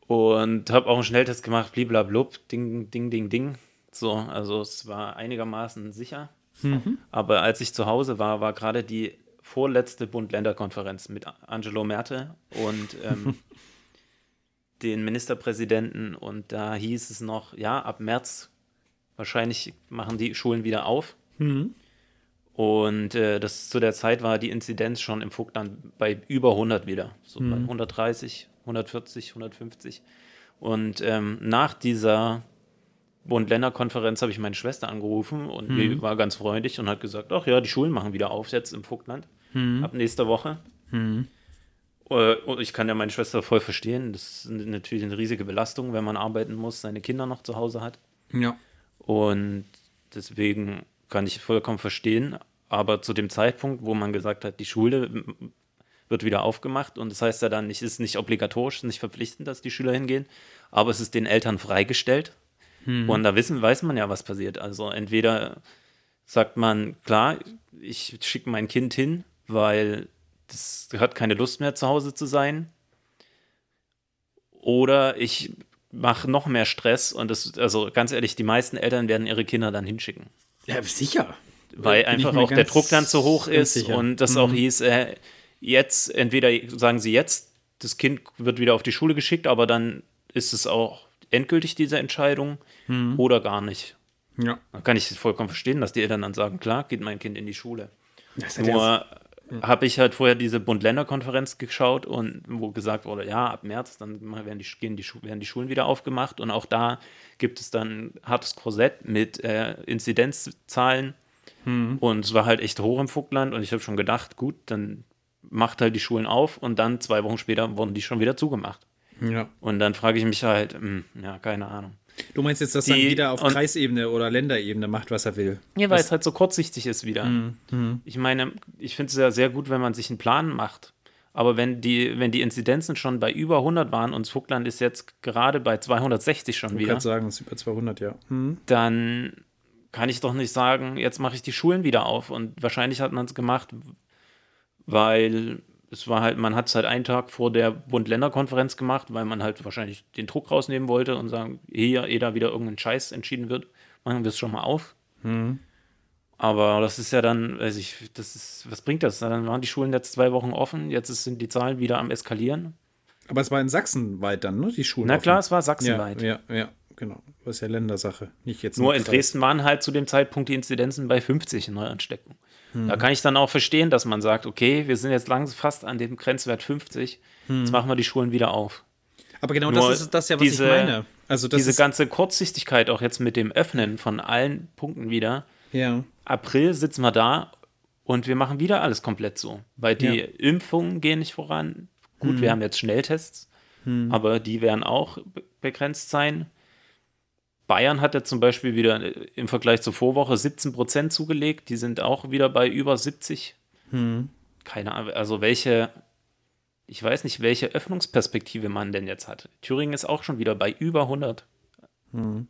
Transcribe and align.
Und 0.09 0.71
habe 0.71 0.89
auch 0.89 0.95
einen 0.95 1.05
Schnelltest 1.05 1.45
gemacht, 1.45 1.75
bliblablub, 1.75 2.49
ding, 2.49 2.91
ding, 2.91 3.09
ding, 3.09 3.31
ding. 3.31 3.55
So, 3.93 4.15
also 4.15 4.63
es 4.63 4.89
war 4.89 5.15
einigermaßen 5.15 5.93
sicher. 5.93 6.29
Mhm. 6.63 6.99
Aber 7.13 7.43
als 7.43 7.61
ich 7.61 7.73
zu 7.73 7.87
Hause 7.87 8.19
war, 8.19 8.41
war 8.41 8.53
gerade 8.53 8.83
die 8.83 9.15
vorletzte 9.43 10.09
Bund-Länder-Konferenz 10.09 11.09
mit 11.09 11.29
Angelo 11.47 11.85
Merte 11.85 12.35
und 12.65 12.97
ähm, 13.05 13.37
den 14.83 15.05
Ministerpräsidenten. 15.05 16.17
Und 16.17 16.51
da 16.51 16.75
hieß 16.75 17.11
es 17.11 17.21
noch, 17.21 17.57
ja, 17.57 17.81
ab 17.81 18.01
März 18.01 18.51
wahrscheinlich 19.15 19.73
machen 19.89 20.19
die 20.19 20.35
Schulen 20.35 20.65
wieder 20.65 20.85
auf. 20.85 21.15
Mhm. 21.39 21.77
Und 22.59 23.15
äh, 23.15 23.39
das 23.39 23.71
zu 23.71 23.79
der 23.79 23.93
Zeit 23.93 24.21
war 24.21 24.37
die 24.37 24.51
Inzidenz 24.51 25.01
schon 25.01 25.23
im 25.23 25.31
Vogtland 25.31 25.97
bei 25.97 26.21
über 26.27 26.51
100 26.51 26.89
wieder. 26.89 27.15
So 27.23 27.39
mhm. 27.39 27.51
bei 27.51 27.57
130, 27.59 28.49
140, 28.63 29.29
150. 29.31 30.03
Und 30.59 31.01
ähm, 31.01 31.39
nach 31.41 31.73
dieser 31.73 32.43
Bund-Länder-Konferenz 33.27 34.23
habe 34.23 34.33
ich 34.33 34.41
meine 34.41 34.57
Schwester 34.57 34.89
angerufen 34.89 35.49
und 35.49 35.69
mhm. 35.69 35.77
die 35.77 36.03
war 36.03 36.17
ganz 36.17 36.35
freundlich 36.35 36.81
und 36.81 36.89
hat 36.89 37.01
gesagt, 37.01 37.33
ach 37.33 37.47
ja, 37.47 37.61
die 37.61 37.69
Schulen 37.69 37.93
machen 37.93 38.13
wieder 38.13 38.33
auf 38.33 38.49
jetzt 38.49 38.73
im 38.73 38.83
Vogtland. 38.83 39.29
Mhm. 39.53 39.85
Ab 39.85 39.95
nächster 39.95 40.27
Woche. 40.27 40.59
Mhm. 40.91 41.29
Äh, 42.11 42.35
und 42.39 42.61
ich 42.61 42.73
kann 42.73 42.89
ja 42.89 42.95
meine 42.97 43.13
Schwester 43.13 43.41
voll 43.41 43.61
verstehen. 43.61 44.13
Das 44.13 44.47
ist 44.47 44.51
natürlich 44.51 45.05
eine 45.05 45.17
riesige 45.17 45.45
Belastung, 45.45 45.93
wenn 45.93 46.03
man 46.03 46.17
arbeiten 46.17 46.57
muss, 46.57 46.81
seine 46.81 47.01
Kinder 47.03 47.25
noch 47.25 47.43
zu 47.43 47.55
Hause 47.55 47.83
hat. 47.83 48.01
Ja. 48.33 48.57
Und 48.99 49.67
deswegen 50.13 50.83
kann 51.09 51.25
ich 51.25 51.39
vollkommen 51.41 51.79
verstehen. 51.79 52.37
Aber 52.69 53.03
zu 53.03 53.15
dem 53.15 53.31
Zeitpunkt, 53.31 53.85
wo 53.85 53.95
man 53.95 54.13
gesagt 54.13 54.45
hat, 54.45 54.61
die 54.61 54.67
Schule 54.67 55.25
wird 56.09 56.25
wieder 56.25 56.43
aufgemacht 56.43 56.99
und 56.99 57.11
das 57.11 57.23
heißt 57.23 57.43
ja 57.43 57.49
dann, 57.49 57.71
es 57.71 57.83
ist 57.83 58.01
nicht 58.01 58.17
obligatorisch, 58.19 58.83
nicht 58.83 58.99
verpflichtend, 58.99 59.47
dass 59.47 59.63
die 59.63 59.71
Schüler 59.71 59.93
hingehen, 59.93 60.27
aber 60.71 60.91
es 60.91 61.01
ist 61.01 61.15
den 61.15 61.27
Eltern 61.27 61.59
freigestellt. 61.59 62.33
Hm. 62.85 63.09
Und 63.09 63.23
da 63.23 63.35
wissen, 63.35 63.61
weiß 63.61 63.83
man 63.83 63.97
ja, 63.97 64.09
was 64.09 64.23
passiert. 64.23 64.59
Also 64.59 64.91
entweder 64.91 65.61
sagt 66.25 66.57
man, 66.57 66.97
klar, 67.05 67.39
ich 67.81 68.19
schicke 68.23 68.51
mein 68.51 68.69
Kind 68.69 68.95
hin, 68.95 69.25
weil 69.47 70.09
das 70.47 70.89
hat 70.99 71.15
keine 71.15 71.35
Lust 71.35 71.61
mehr 71.61 71.75
zu 71.75 71.87
Hause 71.87 72.15
zu 72.15 72.27
sein. 72.27 72.71
Oder 74.51 75.17
ich 75.19 75.53
mache 75.91 76.31
noch 76.31 76.47
mehr 76.47 76.67
Stress 76.67 77.13
und 77.13 77.31
das, 77.31 77.57
also 77.59 77.91
ganz 77.93 78.13
ehrlich, 78.13 78.37
die 78.37 78.43
meisten 78.43 78.77
Eltern 78.77 79.09
werden 79.09 79.27
ihre 79.27 79.45
Kinder 79.45 79.71
dann 79.71 79.87
hinschicken. 79.87 80.27
Ja, 80.67 80.83
sicher. 80.83 81.35
Weil 81.81 82.05
einfach 82.07 82.35
auch 82.35 82.49
der 82.49 82.65
Druck 82.65 82.89
dann 82.89 83.07
zu 83.07 83.23
hoch 83.23 83.47
ist 83.47 83.75
sicher. 83.75 83.97
und 83.97 84.17
das 84.17 84.33
mhm. 84.33 84.39
auch 84.39 84.53
hieß, 84.53 84.81
äh, 84.81 85.15
jetzt, 85.61 86.15
entweder 86.15 86.51
sagen 86.69 86.99
sie 86.99 87.13
jetzt, 87.13 87.53
das 87.79 87.97
Kind 87.97 88.21
wird 88.37 88.59
wieder 88.59 88.75
auf 88.75 88.83
die 88.83 88.93
Schule 88.93 89.15
geschickt, 89.15 89.47
aber 89.47 89.67
dann 89.67 90.03
ist 90.33 90.53
es 90.53 90.67
auch 90.67 91.07
endgültig 91.31 91.77
diese 91.77 91.99
Entscheidung 91.99 92.59
mhm. 92.89 93.15
oder 93.17 93.41
gar 93.41 93.61
nicht. 93.61 93.97
Ja. 94.37 94.59
Da 94.73 94.81
kann 94.81 94.97
ich 94.97 95.09
vollkommen 95.09 95.49
verstehen, 95.49 95.81
dass 95.81 95.93
die 95.93 96.03
Eltern 96.03 96.23
dann 96.23 96.35
sagen, 96.35 96.59
klar, 96.59 96.85
geht 96.85 97.01
mein 97.01 97.19
Kind 97.19 97.39
in 97.39 97.47
die 97.47 97.55
Schule. 97.55 97.91
Nur 98.61 99.05
habe 99.63 99.87
ich 99.87 99.99
halt 99.99 100.15
vorher 100.15 100.35
diese 100.35 100.61
Bund-Länder-Konferenz 100.61 101.59
geschaut 101.59 102.07
und 102.07 102.43
wo 102.47 102.71
gesagt 102.71 103.05
wurde, 103.05 103.27
ja, 103.27 103.47
ab 103.47 103.65
März, 103.65 103.97
dann 103.99 104.21
werden 104.45 104.59
die, 104.59 104.67
gehen 104.81 104.97
die, 104.97 105.05
werden 105.23 105.41
die 105.41 105.47
Schulen 105.47 105.69
wieder 105.69 105.87
aufgemacht 105.87 106.41
und 106.41 106.51
auch 106.51 106.67
da 106.67 107.01
gibt 107.39 107.61
es 107.61 107.71
dann 107.71 107.89
ein 107.89 108.15
hartes 108.25 108.57
Korsett 108.57 109.05
mit 109.09 109.43
äh, 109.43 109.75
Inzidenzzahlen 109.85 111.15
hm. 111.65 111.99
und 111.99 112.25
es 112.25 112.35
war 112.35 112.47
halt 112.47 112.61
echt 112.61 112.81
hoch 112.81 113.01
im 113.01 113.09
Vogtland 113.09 113.55
und 113.55 113.63
ich 113.63 113.73
habe 113.73 113.83
schon 113.83 113.97
gedacht, 113.97 114.37
gut, 114.37 114.55
dann 114.67 115.05
macht 115.43 115.81
halt 115.81 115.95
die 115.95 116.01
Schulen 116.01 116.27
auf 116.27 116.59
und 116.59 116.79
dann 116.79 117.01
zwei 117.01 117.25
Wochen 117.25 117.39
später 117.39 117.77
wurden 117.77 117.95
die 117.95 118.03
schon 118.03 118.21
wieder 118.21 118.37
zugemacht. 118.37 118.87
Ja. 119.21 119.49
Und 119.61 119.79
dann 119.79 119.95
frage 119.95 120.19
ich 120.19 120.25
mich 120.25 120.45
halt, 120.45 120.75
mh, 120.75 120.81
hm, 120.81 121.05
ja, 121.23 121.39
keine 121.39 121.67
Ahnung. 121.67 121.93
Du 122.35 122.43
meinst 122.43 122.61
jetzt, 122.61 122.75
dass 122.75 122.87
die, 122.87 122.93
dann 122.93 123.01
jeder 123.01 123.33
auf 123.33 123.43
Kreisebene 123.43 124.11
oder 124.11 124.31
Länderebene 124.31 124.89
macht, 124.89 125.11
was 125.11 125.25
er 125.25 125.37
will? 125.37 125.61
Ja, 125.77 125.89
weil 125.89 125.99
was? 125.99 126.07
es 126.07 126.11
halt 126.11 126.25
so 126.25 126.33
kurzsichtig 126.33 126.87
ist 126.87 127.05
wieder. 127.05 127.25
Mhm. 127.25 128.01
Ich 128.05 128.19
meine, 128.19 128.53
ich 128.79 128.97
finde 128.97 129.11
es 129.11 129.17
ja 129.17 129.31
sehr 129.31 129.51
gut, 129.51 129.71
wenn 129.71 129.81
man 129.81 129.95
sich 129.95 130.11
einen 130.11 130.19
Plan 130.19 130.49
macht. 130.49 130.95
Aber 131.33 131.57
wenn 131.57 131.81
die, 131.81 132.19
wenn 132.19 132.33
die 132.33 132.41
Inzidenzen 132.41 132.97
schon 132.97 133.21
bei 133.21 133.31
über 133.31 133.59
100 133.59 133.93
waren 133.93 134.13
und 134.13 134.27
Vogtland 134.27 134.67
ist 134.67 134.81
jetzt 134.81 135.23
gerade 135.23 135.61
bei 135.61 135.77
260 135.77 136.57
schon 136.57 136.71
ich 136.71 136.79
wieder. 136.79 136.83
Ich 136.83 136.89
kann 136.95 137.01
sagen, 137.01 137.29
es 137.29 137.41
ist 137.41 137.47
über 137.47 137.57
200, 137.57 138.01
ja. 138.01 138.15
Mhm. 138.29 138.59
Dann 138.67 139.33
kann 139.93 140.09
ich 140.09 140.21
doch 140.21 140.35
nicht 140.35 140.53
sagen, 140.53 140.97
jetzt 140.97 141.19
mache 141.19 141.35
ich 141.35 141.43
die 141.43 141.53
Schulen 141.53 141.85
wieder 141.85 142.07
auf. 142.07 142.31
Und 142.31 142.63
wahrscheinlich 142.63 143.01
hat 143.01 143.13
man 143.13 143.27
es 143.27 143.35
gemacht, 143.35 143.71
weil 144.87 145.63
es 145.91 146.07
war 146.09 146.21
halt, 146.21 146.37
man 146.37 146.55
hat 146.55 146.69
es 146.69 146.75
halt 146.75 146.85
einen 146.85 147.05
Tag 147.05 147.31
vor 147.31 147.51
der 147.51 147.71
Bund-Länder-Konferenz 147.71 148.77
gemacht, 148.77 149.13
weil 149.13 149.25
man 149.25 149.43
halt 149.43 149.65
wahrscheinlich 149.65 150.05
den 150.13 150.27
Druck 150.27 150.51
rausnehmen 150.51 150.89
wollte 150.89 151.17
und 151.17 151.29
sagen, 151.29 151.61
hier, 151.71 152.07
ehe 152.07 152.19
da 152.19 152.35
wieder 152.35 152.51
irgendein 152.51 152.79
Scheiß 152.79 153.13
entschieden 153.13 153.49
wird, 153.49 153.67
machen 154.05 154.25
wir 154.25 154.29
es 154.29 154.39
schon 154.39 154.53
mal 154.53 154.63
auf. 154.63 154.95
Mhm. 155.23 155.61
Aber 156.37 156.81
das 156.81 156.99
ist 156.99 157.11
ja 157.11 157.21
dann, 157.21 157.59
weiß 157.59 157.77
ich, 157.77 158.11
das 158.15 158.37
ist, 158.37 158.71
was 158.71 158.83
bringt 158.83 159.03
das? 159.03 159.19
Dann 159.19 159.47
waren 159.47 159.61
die 159.61 159.67
Schulen 159.67 159.93
jetzt 159.93 160.13
zwei 160.13 160.31
Wochen 160.31 160.53
offen, 160.53 160.91
jetzt 160.91 161.09
sind 161.09 161.43
die 161.43 161.49
Zahlen 161.49 161.79
wieder 161.79 161.99
am 161.99 162.11
Eskalieren. 162.11 162.75
Aber 163.29 163.41
es 163.41 163.51
war 163.51 163.61
in 163.61 163.69
Sachsen 163.69 164.21
weit 164.21 164.45
dann, 164.45 164.61
ne? 164.61 164.73
Die 164.73 164.85
Schulen. 164.85 165.09
Na 165.09 165.15
offen. 165.15 165.23
klar, 165.23 165.39
es 165.39 165.51
war 165.51 165.63
sachsenweit. 165.63 166.23
Ja, 166.23 166.39
ja, 166.49 166.55
ja, 166.55 166.69
genau. 166.99 167.23
Das 167.45 167.57
ist 167.57 167.61
ja 167.63 167.69
Ländersache, 167.69 168.31
nicht 168.45 168.63
jetzt. 168.63 168.79
Nur 168.79 168.95
in 168.95 169.05
Dresden 169.05 169.41
waren 169.41 169.65
halt 169.65 169.83
zu 169.83 169.91
dem 169.91 170.07
Zeitpunkt 170.07 170.51
die 170.51 170.55
Inzidenzen 170.55 171.09
bei 171.09 171.21
50 171.21 171.69
in 171.69 171.75
Neuansteckung. 171.75 172.37
Da 172.75 172.97
kann 172.97 173.13
ich 173.13 173.23
dann 173.23 173.37
auch 173.37 173.49
verstehen, 173.49 173.89
dass 173.91 174.05
man 174.05 174.21
sagt, 174.21 174.45
okay, 174.45 174.87
wir 174.87 174.97
sind 174.97 175.11
jetzt 175.11 175.29
langsam 175.29 175.57
fast 175.57 175.85
an 175.85 175.97
dem 175.99 176.17
Grenzwert 176.17 176.63
50, 176.63 177.19
hm. 177.47 177.61
jetzt 177.61 177.73
machen 177.73 177.89
wir 177.89 177.97
die 177.97 178.05
Schulen 178.05 178.31
wieder 178.31 178.53
auf. 178.53 178.85
Aber 179.41 179.55
genau 179.55 179.71
Nur 179.71 179.89
das 179.89 180.03
ist 180.03 180.15
das 180.15 180.29
ja, 180.29 180.37
was 180.37 180.43
diese, 180.43 180.65
ich 180.65 180.71
meine. 180.71 181.07
Also 181.29 181.49
diese 181.49 181.75
ganze 181.75 182.07
Kurzsichtigkeit 182.07 182.91
auch 182.91 183.01
jetzt 183.01 183.21
mit 183.21 183.37
dem 183.37 183.53
Öffnen 183.53 183.99
von 183.99 184.21
allen 184.21 184.69
Punkten 184.77 185.11
wieder. 185.11 185.47
Ja. 185.73 186.05
April 186.25 186.75
sitzen 186.75 187.03
wir 187.03 187.13
da 187.13 187.53
und 188.05 188.27
wir 188.27 188.37
machen 188.37 188.61
wieder 188.61 188.83
alles 188.83 189.03
komplett 189.03 189.39
so. 189.39 189.61
Weil 189.77 189.95
die 189.95 190.07
ja. 190.07 190.25
Impfungen 190.39 191.01
gehen 191.01 191.21
nicht 191.21 191.33
voran. 191.33 191.89
Gut, 192.19 192.35
hm. 192.35 192.41
wir 192.41 192.51
haben 192.51 192.61
jetzt 192.61 192.79
Schnelltests, 192.79 193.49
hm. 193.85 194.13
aber 194.13 194.41
die 194.41 194.61
werden 194.61 194.83
auch 194.83 195.19
begrenzt 195.61 196.11
sein. 196.11 196.47
Bayern 197.69 198.01
hat 198.01 198.15
ja 198.15 198.25
zum 198.25 198.41
Beispiel 198.41 198.75
wieder 198.75 199.01
äh, 199.01 199.29
im 199.37 199.47
Vergleich 199.47 199.83
zur 199.83 199.93
Vorwoche 199.93 200.37
17 200.37 200.73
Prozent 200.73 201.13
zugelegt. 201.13 201.69
Die 201.69 201.77
sind 201.77 202.01
auch 202.01 202.31
wieder 202.33 202.49
bei 202.49 202.69
über 202.69 202.97
70. 202.97 203.55
Hm. 203.91 204.31
Keine 204.65 204.93
Ahnung, 204.93 205.13
also 205.13 205.41
welche, 205.41 205.91
ich 206.87 207.01
weiß 207.01 207.23
nicht, 207.25 207.41
welche 207.41 207.69
Öffnungsperspektive 207.69 208.69
man 208.69 208.91
denn 208.91 209.07
jetzt 209.07 209.29
hat. 209.29 209.49
Thüringen 209.63 209.95
ist 209.95 210.07
auch 210.07 210.25
schon 210.25 210.39
wieder 210.39 210.55
bei 210.55 210.75
über 210.79 211.03
100. 211.03 211.47
Hm. 212.13 212.49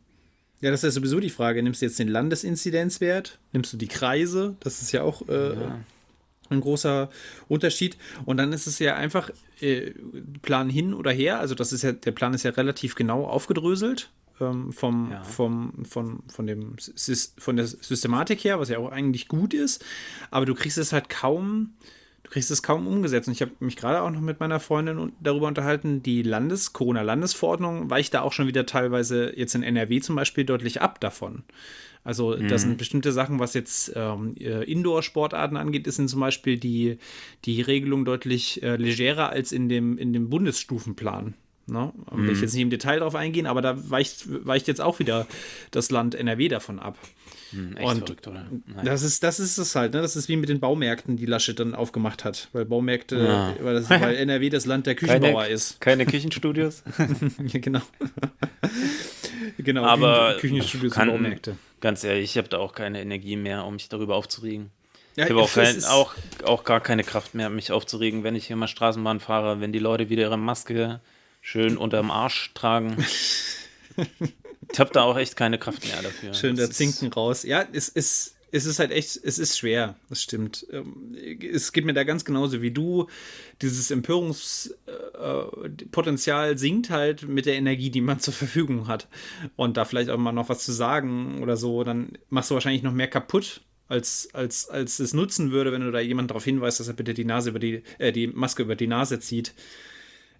Ja, 0.61 0.71
das 0.71 0.83
ist 0.83 0.95
ja 0.95 0.99
sowieso 1.01 1.19
die 1.19 1.29
Frage. 1.29 1.61
Nimmst 1.63 1.81
du 1.81 1.85
jetzt 1.85 1.99
den 1.99 2.07
Landesinzidenzwert? 2.07 3.39
Nimmst 3.51 3.71
du 3.71 3.77
die 3.77 3.87
Kreise? 3.87 4.55
Das 4.61 4.81
ist 4.81 4.91
ja 4.91 5.03
auch 5.03 5.27
äh, 5.27 5.53
ja. 5.53 5.79
ein 6.49 6.61
großer 6.61 7.09
Unterschied. 7.47 7.97
Und 8.25 8.37
dann 8.37 8.51
ist 8.51 8.67
es 8.67 8.79
ja 8.79 8.95
einfach 8.95 9.31
äh, 9.61 9.91
Plan 10.41 10.69
hin 10.69 10.93
oder 10.93 11.11
her. 11.11 11.39
Also 11.39 11.55
das 11.55 11.71
ist 11.71 11.83
ja, 11.83 11.91
der 11.91 12.11
Plan 12.11 12.33
ist 12.33 12.43
ja 12.43 12.51
relativ 12.51 12.95
genau 12.95 13.25
aufgedröselt 13.25 14.11
ähm, 14.41 14.71
vom, 14.71 15.11
ja. 15.11 15.23
vom, 15.23 15.73
von, 15.85 16.23
von, 16.27 16.47
dem, 16.47 16.75
von 17.37 17.55
der 17.55 17.67
Systematik 17.67 18.43
her, 18.43 18.59
was 18.59 18.69
ja 18.69 18.77
auch 18.77 18.91
eigentlich 18.91 19.27
gut 19.27 19.53
ist, 19.53 19.83
aber 20.31 20.45
du 20.45 20.55
kriegst 20.55 20.77
es 20.77 20.93
halt 20.93 21.09
kaum, 21.09 21.73
du 22.23 22.29
kriegst 22.31 22.51
es 22.51 22.63
kaum 22.63 22.87
umgesetzt. 22.87 23.27
Und 23.27 23.33
ich 23.33 23.41
habe 23.41 23.51
mich 23.59 23.75
gerade 23.75 24.01
auch 24.01 24.09
noch 24.09 24.21
mit 24.21 24.39
meiner 24.39 24.59
Freundin 24.59 25.13
darüber 25.19 25.47
unterhalten, 25.47 26.03
die 26.03 26.21
Landes-, 26.21 26.73
Corona-Landesverordnung 26.73 27.89
weicht 27.89 28.13
da 28.13 28.21
auch 28.21 28.33
schon 28.33 28.47
wieder 28.47 28.65
teilweise 28.65 29.33
jetzt 29.35 29.55
in 29.55 29.63
NRW 29.63 29.99
zum 29.99 30.15
Beispiel 30.15 30.45
deutlich 30.45 30.81
ab 30.81 30.99
davon. 30.99 31.43
Also 32.03 32.35
mhm. 32.35 32.47
das 32.47 32.61
sind 32.61 32.77
bestimmte 32.77 33.11
Sachen, 33.11 33.39
was 33.39 33.53
jetzt 33.53 33.91
ähm, 33.95 34.35
äh, 34.39 34.63
Indoor-Sportarten 34.63 35.57
angeht, 35.57 35.85
ist 35.85 35.95
zum 36.07 36.19
Beispiel 36.19 36.57
die, 36.57 36.97
die 37.45 37.61
Regelung 37.61 38.05
deutlich 38.05 38.63
äh, 38.63 38.77
legerer 38.77 39.29
als 39.29 39.51
in 39.51 39.69
dem, 39.69 39.97
in 39.97 40.13
dem 40.13 40.29
Bundesstufenplan. 40.29 41.33
Ne? 41.69 41.91
Mhm. 42.11 42.27
Will 42.27 42.33
ich 42.33 42.41
jetzt 42.41 42.53
nicht 42.53 42.61
im 42.61 42.69
Detail 42.69 42.99
drauf 42.99 43.15
eingehen, 43.15 43.45
aber 43.45 43.61
da 43.61 43.75
weicht, 43.89 44.25
weicht 44.45 44.67
jetzt 44.67 44.81
auch 44.81 44.99
wieder 44.99 45.27
das 45.71 45.91
Land 45.91 46.15
NRW 46.15 46.47
davon 46.47 46.79
ab. 46.79 46.97
Hm, 47.51 47.75
echt 47.77 47.87
Und 47.87 47.97
verrückt, 47.99 48.27
oder? 48.27 48.45
Nein. 48.67 48.85
Das 48.85 49.01
ist, 49.01 49.23
das 49.23 49.39
ist 49.39 49.57
es 49.57 49.75
halt, 49.75 49.93
ne? 49.93 50.01
Das 50.01 50.15
ist 50.15 50.29
wie 50.29 50.35
mit 50.35 50.49
den 50.49 50.59
Baumärkten, 50.59 51.17
die 51.17 51.25
Laschet 51.25 51.59
dann 51.59 51.73
aufgemacht 51.73 52.23
hat. 52.23 52.47
Weil 52.53 52.65
Baumärkte, 52.65 53.17
Ja. 53.17 53.55
weil, 53.63 53.73
das, 53.73 53.89
weil 53.89 54.15
NRW 54.17 54.49
das 54.49 54.65
Land 54.67 54.85
der 54.85 54.93
Küchenbauer 54.95 55.47
ist. 55.47 55.81
keine 55.81 56.05
Küchenstudios. 56.05 56.83
Ja, 57.47 57.59
genau. 57.59 57.81
genau, 59.57 59.83
Aber 59.83 60.35
Küchen- 60.39 60.39
Küchenstudios 60.59 60.91
und 60.93 60.97
kann- 60.97 61.09
Baumärkte. 61.09 61.55
Ganz 61.81 62.03
ehrlich, 62.03 62.25
ich 62.31 62.37
habe 62.37 62.49
da 62.49 62.57
auch 62.57 62.73
keine 62.73 63.01
Energie 63.01 63.35
mehr, 63.37 63.65
um 63.65 63.73
mich 63.75 63.87
darüber 63.89 64.15
aufzuregen. 64.15 64.69
Ja, 65.15 65.25
Ich 65.25 65.31
habe 65.31 65.41
auch, 65.41 65.51
kein, 65.53 65.83
auch, 65.85 66.13
auch 66.45 66.63
gar 66.65 66.81
keine 66.81 67.03
Kraft 67.03 67.35
mehr, 67.35 67.49
mich 67.49 67.71
aufzuregen, 67.71 68.23
wenn 68.23 68.35
ich 68.35 68.47
hier 68.47 68.55
mal 68.57 68.67
Straßenbahn 68.67 69.19
fahre, 69.19 69.59
wenn 69.61 69.71
die 69.73 69.79
Leute 69.79 70.09
wieder 70.09 70.23
ihre 70.23 70.37
Maske 70.37 70.99
schön 71.49 71.77
unterm 71.77 72.11
Arsch 72.11 72.51
tragen. 72.53 72.95
ich 74.71 74.79
habe 74.79 74.91
da 74.93 75.01
auch 75.01 75.17
echt 75.17 75.35
keine 75.35 75.57
Kraft 75.57 75.83
mehr 75.87 76.03
dafür. 76.03 76.35
Schön 76.35 76.55
Das 76.55 76.67
der 76.67 76.75
Zinken 76.75 77.11
raus. 77.11 77.41
Ja, 77.41 77.65
es 77.71 77.89
ist, 77.89 78.35
es 78.51 78.67
ist 78.67 78.77
halt 78.77 78.91
echt, 78.91 79.19
es 79.23 79.39
ist 79.39 79.57
schwer, 79.57 79.95
das 80.09 80.21
stimmt. 80.21 80.67
Ähm, 80.71 81.15
Es 81.51 81.71
geht 81.71 81.85
mir 81.85 81.93
da 81.93 82.03
ganz 82.03 82.23
genauso 82.23 82.61
wie 82.61 82.69
du. 82.69 83.07
Dieses 83.63 83.89
Empörungspotenzial 83.89 86.59
sinkt 86.59 86.91
halt 86.91 87.27
mit 87.27 87.47
der 87.47 87.55
Energie, 87.55 87.89
die 87.89 88.01
man 88.01 88.19
zur 88.19 88.35
Verfügung 88.35 88.87
hat. 88.87 89.07
Und 89.55 89.75
da 89.77 89.85
vielleicht 89.85 90.11
auch 90.11 90.19
mal 90.19 90.31
noch 90.31 90.49
was 90.49 90.63
zu 90.63 90.71
sagen 90.71 91.41
oder 91.41 91.57
so, 91.57 91.83
dann 91.83 92.11
machst 92.29 92.51
du 92.51 92.53
wahrscheinlich 92.53 92.83
noch 92.83 92.93
mehr 92.93 93.07
kaputt. 93.07 93.61
Als, 93.87 94.29
als, 94.33 94.69
als 94.69 94.99
es 94.99 95.15
nutzen 95.15 95.49
würde, 95.49 95.71
wenn 95.71 95.81
du 95.81 95.89
da 95.89 95.99
jemand 95.99 96.29
darauf 96.29 96.43
hinweist, 96.43 96.79
dass 96.79 96.87
er 96.87 96.93
bitte 96.93 97.15
die 97.15 97.25
Nase 97.25 97.49
über 97.49 97.57
die, 97.57 97.81
äh, 97.97 98.11
die 98.11 98.27
Maske 98.27 98.61
über 98.61 98.75
die 98.75 98.85
Nase 98.85 99.19
zieht. 99.19 99.55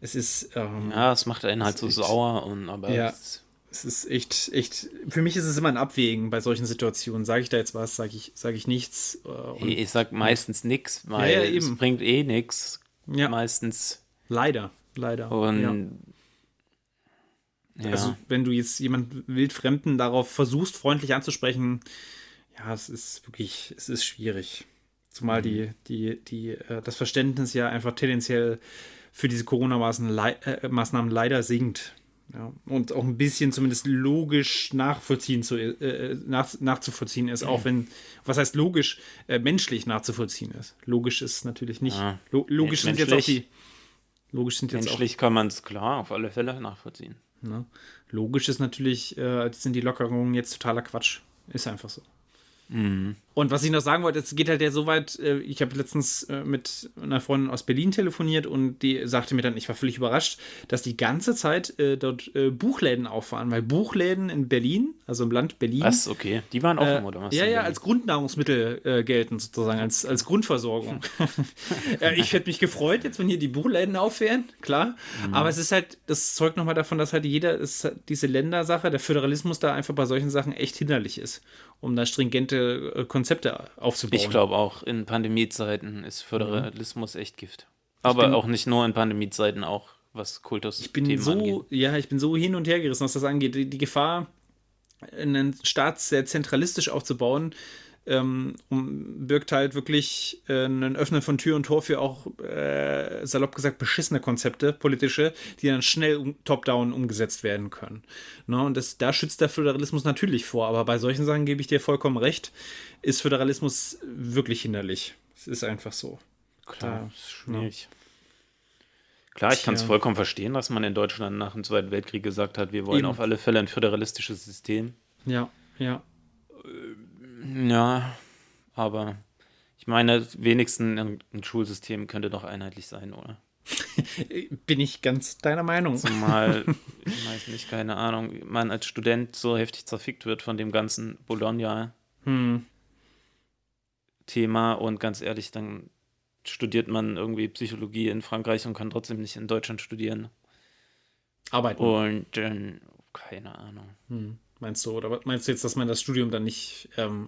Es 0.01 0.15
ist, 0.15 0.51
ähm, 0.55 0.91
Ja, 0.91 1.11
es 1.11 1.25
macht 1.25 1.45
einen 1.45 1.63
halt 1.63 1.77
so 1.77 1.87
echt- 1.87 1.95
sauer 1.95 2.45
und 2.45 2.69
aber 2.69 2.89
Ja. 2.91 3.09
es- 3.09 3.43
es 3.71 3.85
ist 3.85 4.09
echt, 4.09 4.49
echt, 4.53 4.89
für 5.09 5.21
mich 5.21 5.35
ist 5.37 5.43
es 5.45 5.57
immer 5.57 5.69
ein 5.69 5.77
Abwägen 5.77 6.29
bei 6.29 6.41
solchen 6.41 6.65
Situationen. 6.65 7.25
Sage 7.25 7.43
ich 7.43 7.49
da 7.49 7.57
jetzt 7.57 7.75
was, 7.75 7.95
sage 7.95 8.15
ich, 8.15 8.31
sage 8.33 8.55
ich 8.57 8.65
nichts. 8.65 9.19
äh, 9.25 9.65
ich 9.67 9.89
sag 9.89 10.11
meistens 10.11 10.63
nix, 10.63 11.03
weil 11.09 11.31
Ja, 11.33 11.43
ja, 11.43 11.57
es 11.57 11.75
bringt 11.77 12.01
eh 12.01 12.23
nix. 12.23 12.79
Ja. 13.07 13.29
Meistens. 13.29 14.03
leider, 14.27 14.71
leider. 14.95 15.31
Und 15.31 15.61
ja. 15.61 15.75
Also, 17.91 18.15
wenn 18.27 18.43
du 18.43 18.51
jetzt 18.51 18.79
jemand 18.79 19.27
Wildfremden 19.27 19.97
darauf 19.97 20.29
versuchst, 20.29 20.75
freundlich 20.75 21.13
anzusprechen, 21.13 21.79
ja, 22.57 22.73
es 22.73 22.89
ist 22.89 23.25
wirklich, 23.27 23.73
es 23.77 23.87
ist 23.89 24.03
schwierig. 24.03 24.65
Zumal 25.09 25.41
die, 25.41 25.71
die, 25.87 26.19
die, 26.25 26.49
äh, 26.49 26.81
das 26.83 26.95
Verständnis 26.97 27.53
ja 27.53 27.69
einfach 27.69 27.93
tendenziell 27.93 28.59
für 29.11 29.27
diese 29.27 29.43
Corona-Maßnahmen 29.43 31.11
äh, 31.11 31.13
leider 31.13 31.43
sinkt. 31.43 31.95
Ja, 32.31 32.53
und 32.67 32.91
auch 32.91 33.03
ein 33.03 33.17
bisschen 33.17 33.51
zumindest 33.51 33.87
logisch 33.87 34.71
nachvollziehen 34.73 35.41
zu, 35.41 35.55
äh, 35.57 36.15
nach, 36.27 36.47
nachzuvollziehen 36.59 37.27
ist, 37.27 37.41
auch 37.41 37.65
wenn, 37.65 37.87
was 38.23 38.37
heißt 38.37 38.55
logisch, 38.55 38.99
äh, 39.27 39.39
menschlich 39.39 39.87
nachzuvollziehen 39.87 40.51
ist. 40.51 40.75
Logisch 40.85 41.23
ist 41.23 41.43
natürlich 41.43 41.81
nicht. 41.81 41.97
Ja. 41.97 42.19
Lo 42.29 42.45
logisch 42.47 42.83
sind 42.83 42.99
jetzt 42.99 43.13
auch 43.13 43.19
die. 43.19 43.31
Menschlich. 43.33 43.49
Logisch 44.31 44.59
sind 44.59 44.71
jetzt 44.73 44.85
auch 44.85 44.91
menschlich 44.91 45.17
kann 45.17 45.33
man 45.33 45.47
es 45.47 45.63
klar 45.63 45.97
auf 45.97 46.11
alle 46.11 46.29
Fälle 46.29 46.61
nachvollziehen. 46.61 47.15
Ne? 47.41 47.65
Logisch 48.11 48.47
ist 48.47 48.59
natürlich, 48.59 49.17
äh, 49.17 49.49
sind 49.51 49.73
die 49.73 49.81
Lockerungen 49.81 50.35
jetzt 50.35 50.53
totaler 50.53 50.83
Quatsch. 50.83 51.21
Ist 51.47 51.67
einfach 51.67 51.89
so. 51.89 52.03
Und 53.39 53.51
was 53.51 53.63
ich 53.63 53.71
noch 53.71 53.79
sagen 53.79 54.03
wollte, 54.03 54.19
es 54.19 54.35
geht 54.35 54.49
halt 54.49 54.61
ja 54.61 54.69
so 54.69 54.85
weit, 54.85 55.17
äh, 55.17 55.37
ich 55.39 55.61
habe 55.61 55.73
letztens 55.77 56.23
äh, 56.23 56.43
mit 56.43 56.89
einer 57.01 57.21
Freundin 57.21 57.49
aus 57.49 57.63
Berlin 57.63 57.91
telefoniert 57.91 58.45
und 58.45 58.79
die 58.79 59.07
sagte 59.07 59.33
mir 59.33 59.41
dann, 59.41 59.55
ich 59.55 59.69
war 59.69 59.77
völlig 59.77 59.95
überrascht, 59.95 60.39
dass 60.67 60.81
die 60.81 60.97
ganze 60.97 61.33
Zeit 61.35 61.79
äh, 61.79 61.95
dort 61.95 62.31
Buchläden 62.51 63.07
auffahren, 63.07 63.49
weil 63.49 63.61
Buchläden 63.61 64.29
in 64.29 64.49
Berlin, 64.49 64.93
also 65.07 65.23
im 65.23 65.31
Land 65.31 65.57
Berlin, 65.57 65.83
Was? 65.83 66.09
Okay. 66.09 66.41
Die 66.51 66.61
waren 66.63 66.79
offen, 66.79 67.03
äh, 67.03 67.07
oder 67.07 67.21
was? 67.21 67.33
Ja, 67.33 67.45
ja, 67.45 67.61
als 67.61 67.79
Grundnahrungsmittel 67.79 68.81
äh, 68.83 69.03
gelten 69.05 69.39
sozusagen, 69.39 69.79
als, 69.79 70.05
als 70.05 70.25
Grundversorgung. 70.25 70.99
ich 72.17 72.33
hätte 72.33 72.49
mich 72.49 72.59
gefreut, 72.59 73.05
jetzt 73.05 73.19
wenn 73.19 73.29
hier 73.29 73.39
die 73.39 73.47
Buchläden 73.47 73.95
aufwären, 73.95 74.49
klar. 74.59 74.97
Mhm. 75.25 75.33
Aber 75.33 75.47
es 75.47 75.57
ist 75.57 75.71
halt, 75.71 75.97
das 76.07 76.35
zeugt 76.35 76.57
nochmal 76.57 76.75
davon, 76.75 76.97
dass 76.97 77.13
halt 77.13 77.23
jeder, 77.23 77.57
ist 77.57 77.89
diese 78.09 78.27
Ländersache, 78.27 78.89
der 78.89 78.99
Föderalismus 78.99 79.59
da 79.59 79.73
einfach 79.73 79.95
bei 79.95 80.05
solchen 80.05 80.29
Sachen 80.29 80.51
echt 80.51 80.75
hinderlich 80.75 81.19
ist, 81.19 81.41
um 81.79 81.95
da 81.95 82.05
stringente 82.05 82.91
äh, 82.95 83.05
Konzepte 83.29 83.69
aufzubauen. 83.77 84.19
Ich 84.19 84.29
glaube 84.29 84.55
auch, 84.55 84.83
in 84.83 85.05
Pandemiezeiten 85.05 86.03
ist 86.03 86.21
Föderalismus 86.21 87.15
echt 87.15 87.37
Gift. 87.37 87.67
Aber 88.01 88.23
bin- 88.23 88.33
auch 88.33 88.45
nicht 88.47 88.65
nur 88.67 88.85
in 88.85 88.93
Pandemiezeiten, 88.93 89.63
auch 89.63 89.89
was 90.13 90.41
Kultus 90.41 90.79
Ich 90.79 90.91
bin 90.93 91.17
so, 91.21 91.65
ja, 91.69 91.95
ich 91.97 92.09
bin 92.09 92.19
so 92.19 92.35
hin 92.35 92.55
und 92.55 92.67
her 92.67 92.79
gerissen, 92.79 93.03
was 93.03 93.13
das 93.13 93.23
angeht. 93.23 93.53
Die, 93.55 93.69
die 93.69 93.77
Gefahr, 93.77 94.27
einen 95.17 95.55
Staat 95.63 95.99
sehr 96.01 96.25
zentralistisch 96.25 96.89
aufzubauen, 96.89 97.53
ähm, 98.09 98.55
um, 98.69 99.27
birgt 99.27 99.51
halt 99.51 99.75
wirklich 99.75 100.41
äh, 100.49 100.65
ein 100.65 100.95
Öffnen 100.95 101.21
von 101.21 101.37
Tür 101.37 101.55
und 101.55 101.67
Tor 101.67 101.81
für 101.81 101.99
auch, 101.99 102.27
äh, 102.39 103.25
salopp 103.25 103.55
gesagt, 103.55 103.77
beschissene 103.77 104.19
Konzepte, 104.19 104.73
politische, 104.73 105.33
die 105.61 105.67
dann 105.67 105.81
schnell 105.81 106.17
um, 106.17 106.35
top-down 106.43 106.91
umgesetzt 106.91 107.43
werden 107.43 107.69
können. 107.69 108.03
Ne? 108.47 108.61
Und 108.61 108.75
das, 108.75 108.97
da 108.97 109.13
schützt 109.13 109.41
der 109.41 109.49
Föderalismus 109.49 110.03
natürlich 110.03 110.45
vor, 110.45 110.67
aber 110.67 110.83
bei 110.85 110.97
solchen 110.97 111.25
Sachen 111.25 111.45
gebe 111.45 111.61
ich 111.61 111.67
dir 111.67 111.79
vollkommen 111.79 112.17
recht, 112.17 112.51
ist 113.01 113.21
Föderalismus 113.21 113.99
wirklich 114.03 114.61
hinderlich. 114.63 115.15
Es 115.35 115.47
ist 115.47 115.63
einfach 115.63 115.93
so. 115.93 116.19
Klar, 116.65 117.01
Da- 117.01 117.07
ist 117.07 117.29
schwierig. 117.31 117.87
Klar, 119.35 119.53
ich 119.53 119.63
kann 119.63 119.75
es 119.75 119.83
vollkommen 119.83 120.17
verstehen, 120.17 120.53
dass 120.53 120.69
man 120.69 120.83
in 120.83 120.93
Deutschland 120.93 121.37
nach 121.37 121.53
dem 121.53 121.63
Zweiten 121.63 121.91
Weltkrieg 121.91 122.23
gesagt 122.23 122.57
hat, 122.57 122.73
wir 122.73 122.85
wollen 122.85 122.99
Eben. 122.99 123.07
auf 123.07 123.21
alle 123.21 123.37
Fälle 123.37 123.59
ein 123.59 123.69
föderalistisches 123.69 124.43
System. 124.43 124.95
Ja, 125.25 125.49
ja. 125.77 126.01
Ja, 127.43 128.15
aber 128.73 129.17
ich 129.77 129.87
meine, 129.87 130.25
wenigstens 130.37 130.99
ein, 130.99 131.43
Schulsystem 131.43 132.07
könnte 132.07 132.29
doch 132.29 132.43
einheitlich 132.43 132.87
sein, 132.87 133.13
oder? 133.13 133.37
Bin 134.65 134.79
ich 134.79 135.01
ganz 135.01 135.37
deiner 135.37 135.63
Meinung. 135.63 135.97
Zumal, 135.97 136.65
ich 137.05 137.27
weiß 137.27 137.47
nicht, 137.49 137.69
keine 137.69 137.97
Ahnung, 137.97 138.39
man 138.45 138.71
als 138.71 138.85
Student 138.85 139.35
so 139.35 139.57
heftig 139.57 139.85
zerfickt 139.85 140.25
wird 140.25 140.41
von 140.41 140.57
dem 140.57 140.71
ganzen 140.71 141.17
Bologna-Thema 141.27 141.93
Hm. 142.25 142.65
und 144.81 144.99
ganz 144.99 145.21
ehrlich, 145.21 145.51
dann 145.51 145.89
studiert 146.45 146.87
man 146.87 147.17
irgendwie 147.17 147.47
Psychologie 147.47 148.09
in 148.09 148.21
Frankreich 148.21 148.65
und 148.65 148.73
kann 148.73 148.89
trotzdem 148.89 149.21
nicht 149.21 149.35
in 149.35 149.47
Deutschland 149.47 149.81
studieren. 149.81 150.29
Arbeiten. 151.51 151.83
Und 151.83 152.25
dann, 152.33 152.81
keine 153.13 153.57
Ahnung. 153.57 153.89
Hm, 154.09 154.39
meinst 154.59 154.85
du, 154.85 154.91
oder 154.91 155.19
meinst 155.25 155.47
du 155.47 155.51
jetzt, 155.51 155.63
dass 155.63 155.75
man 155.75 155.87
das 155.87 156.01
Studium 156.01 156.31
dann 156.31 156.43
nicht, 156.43 156.89
ähm, 156.97 157.27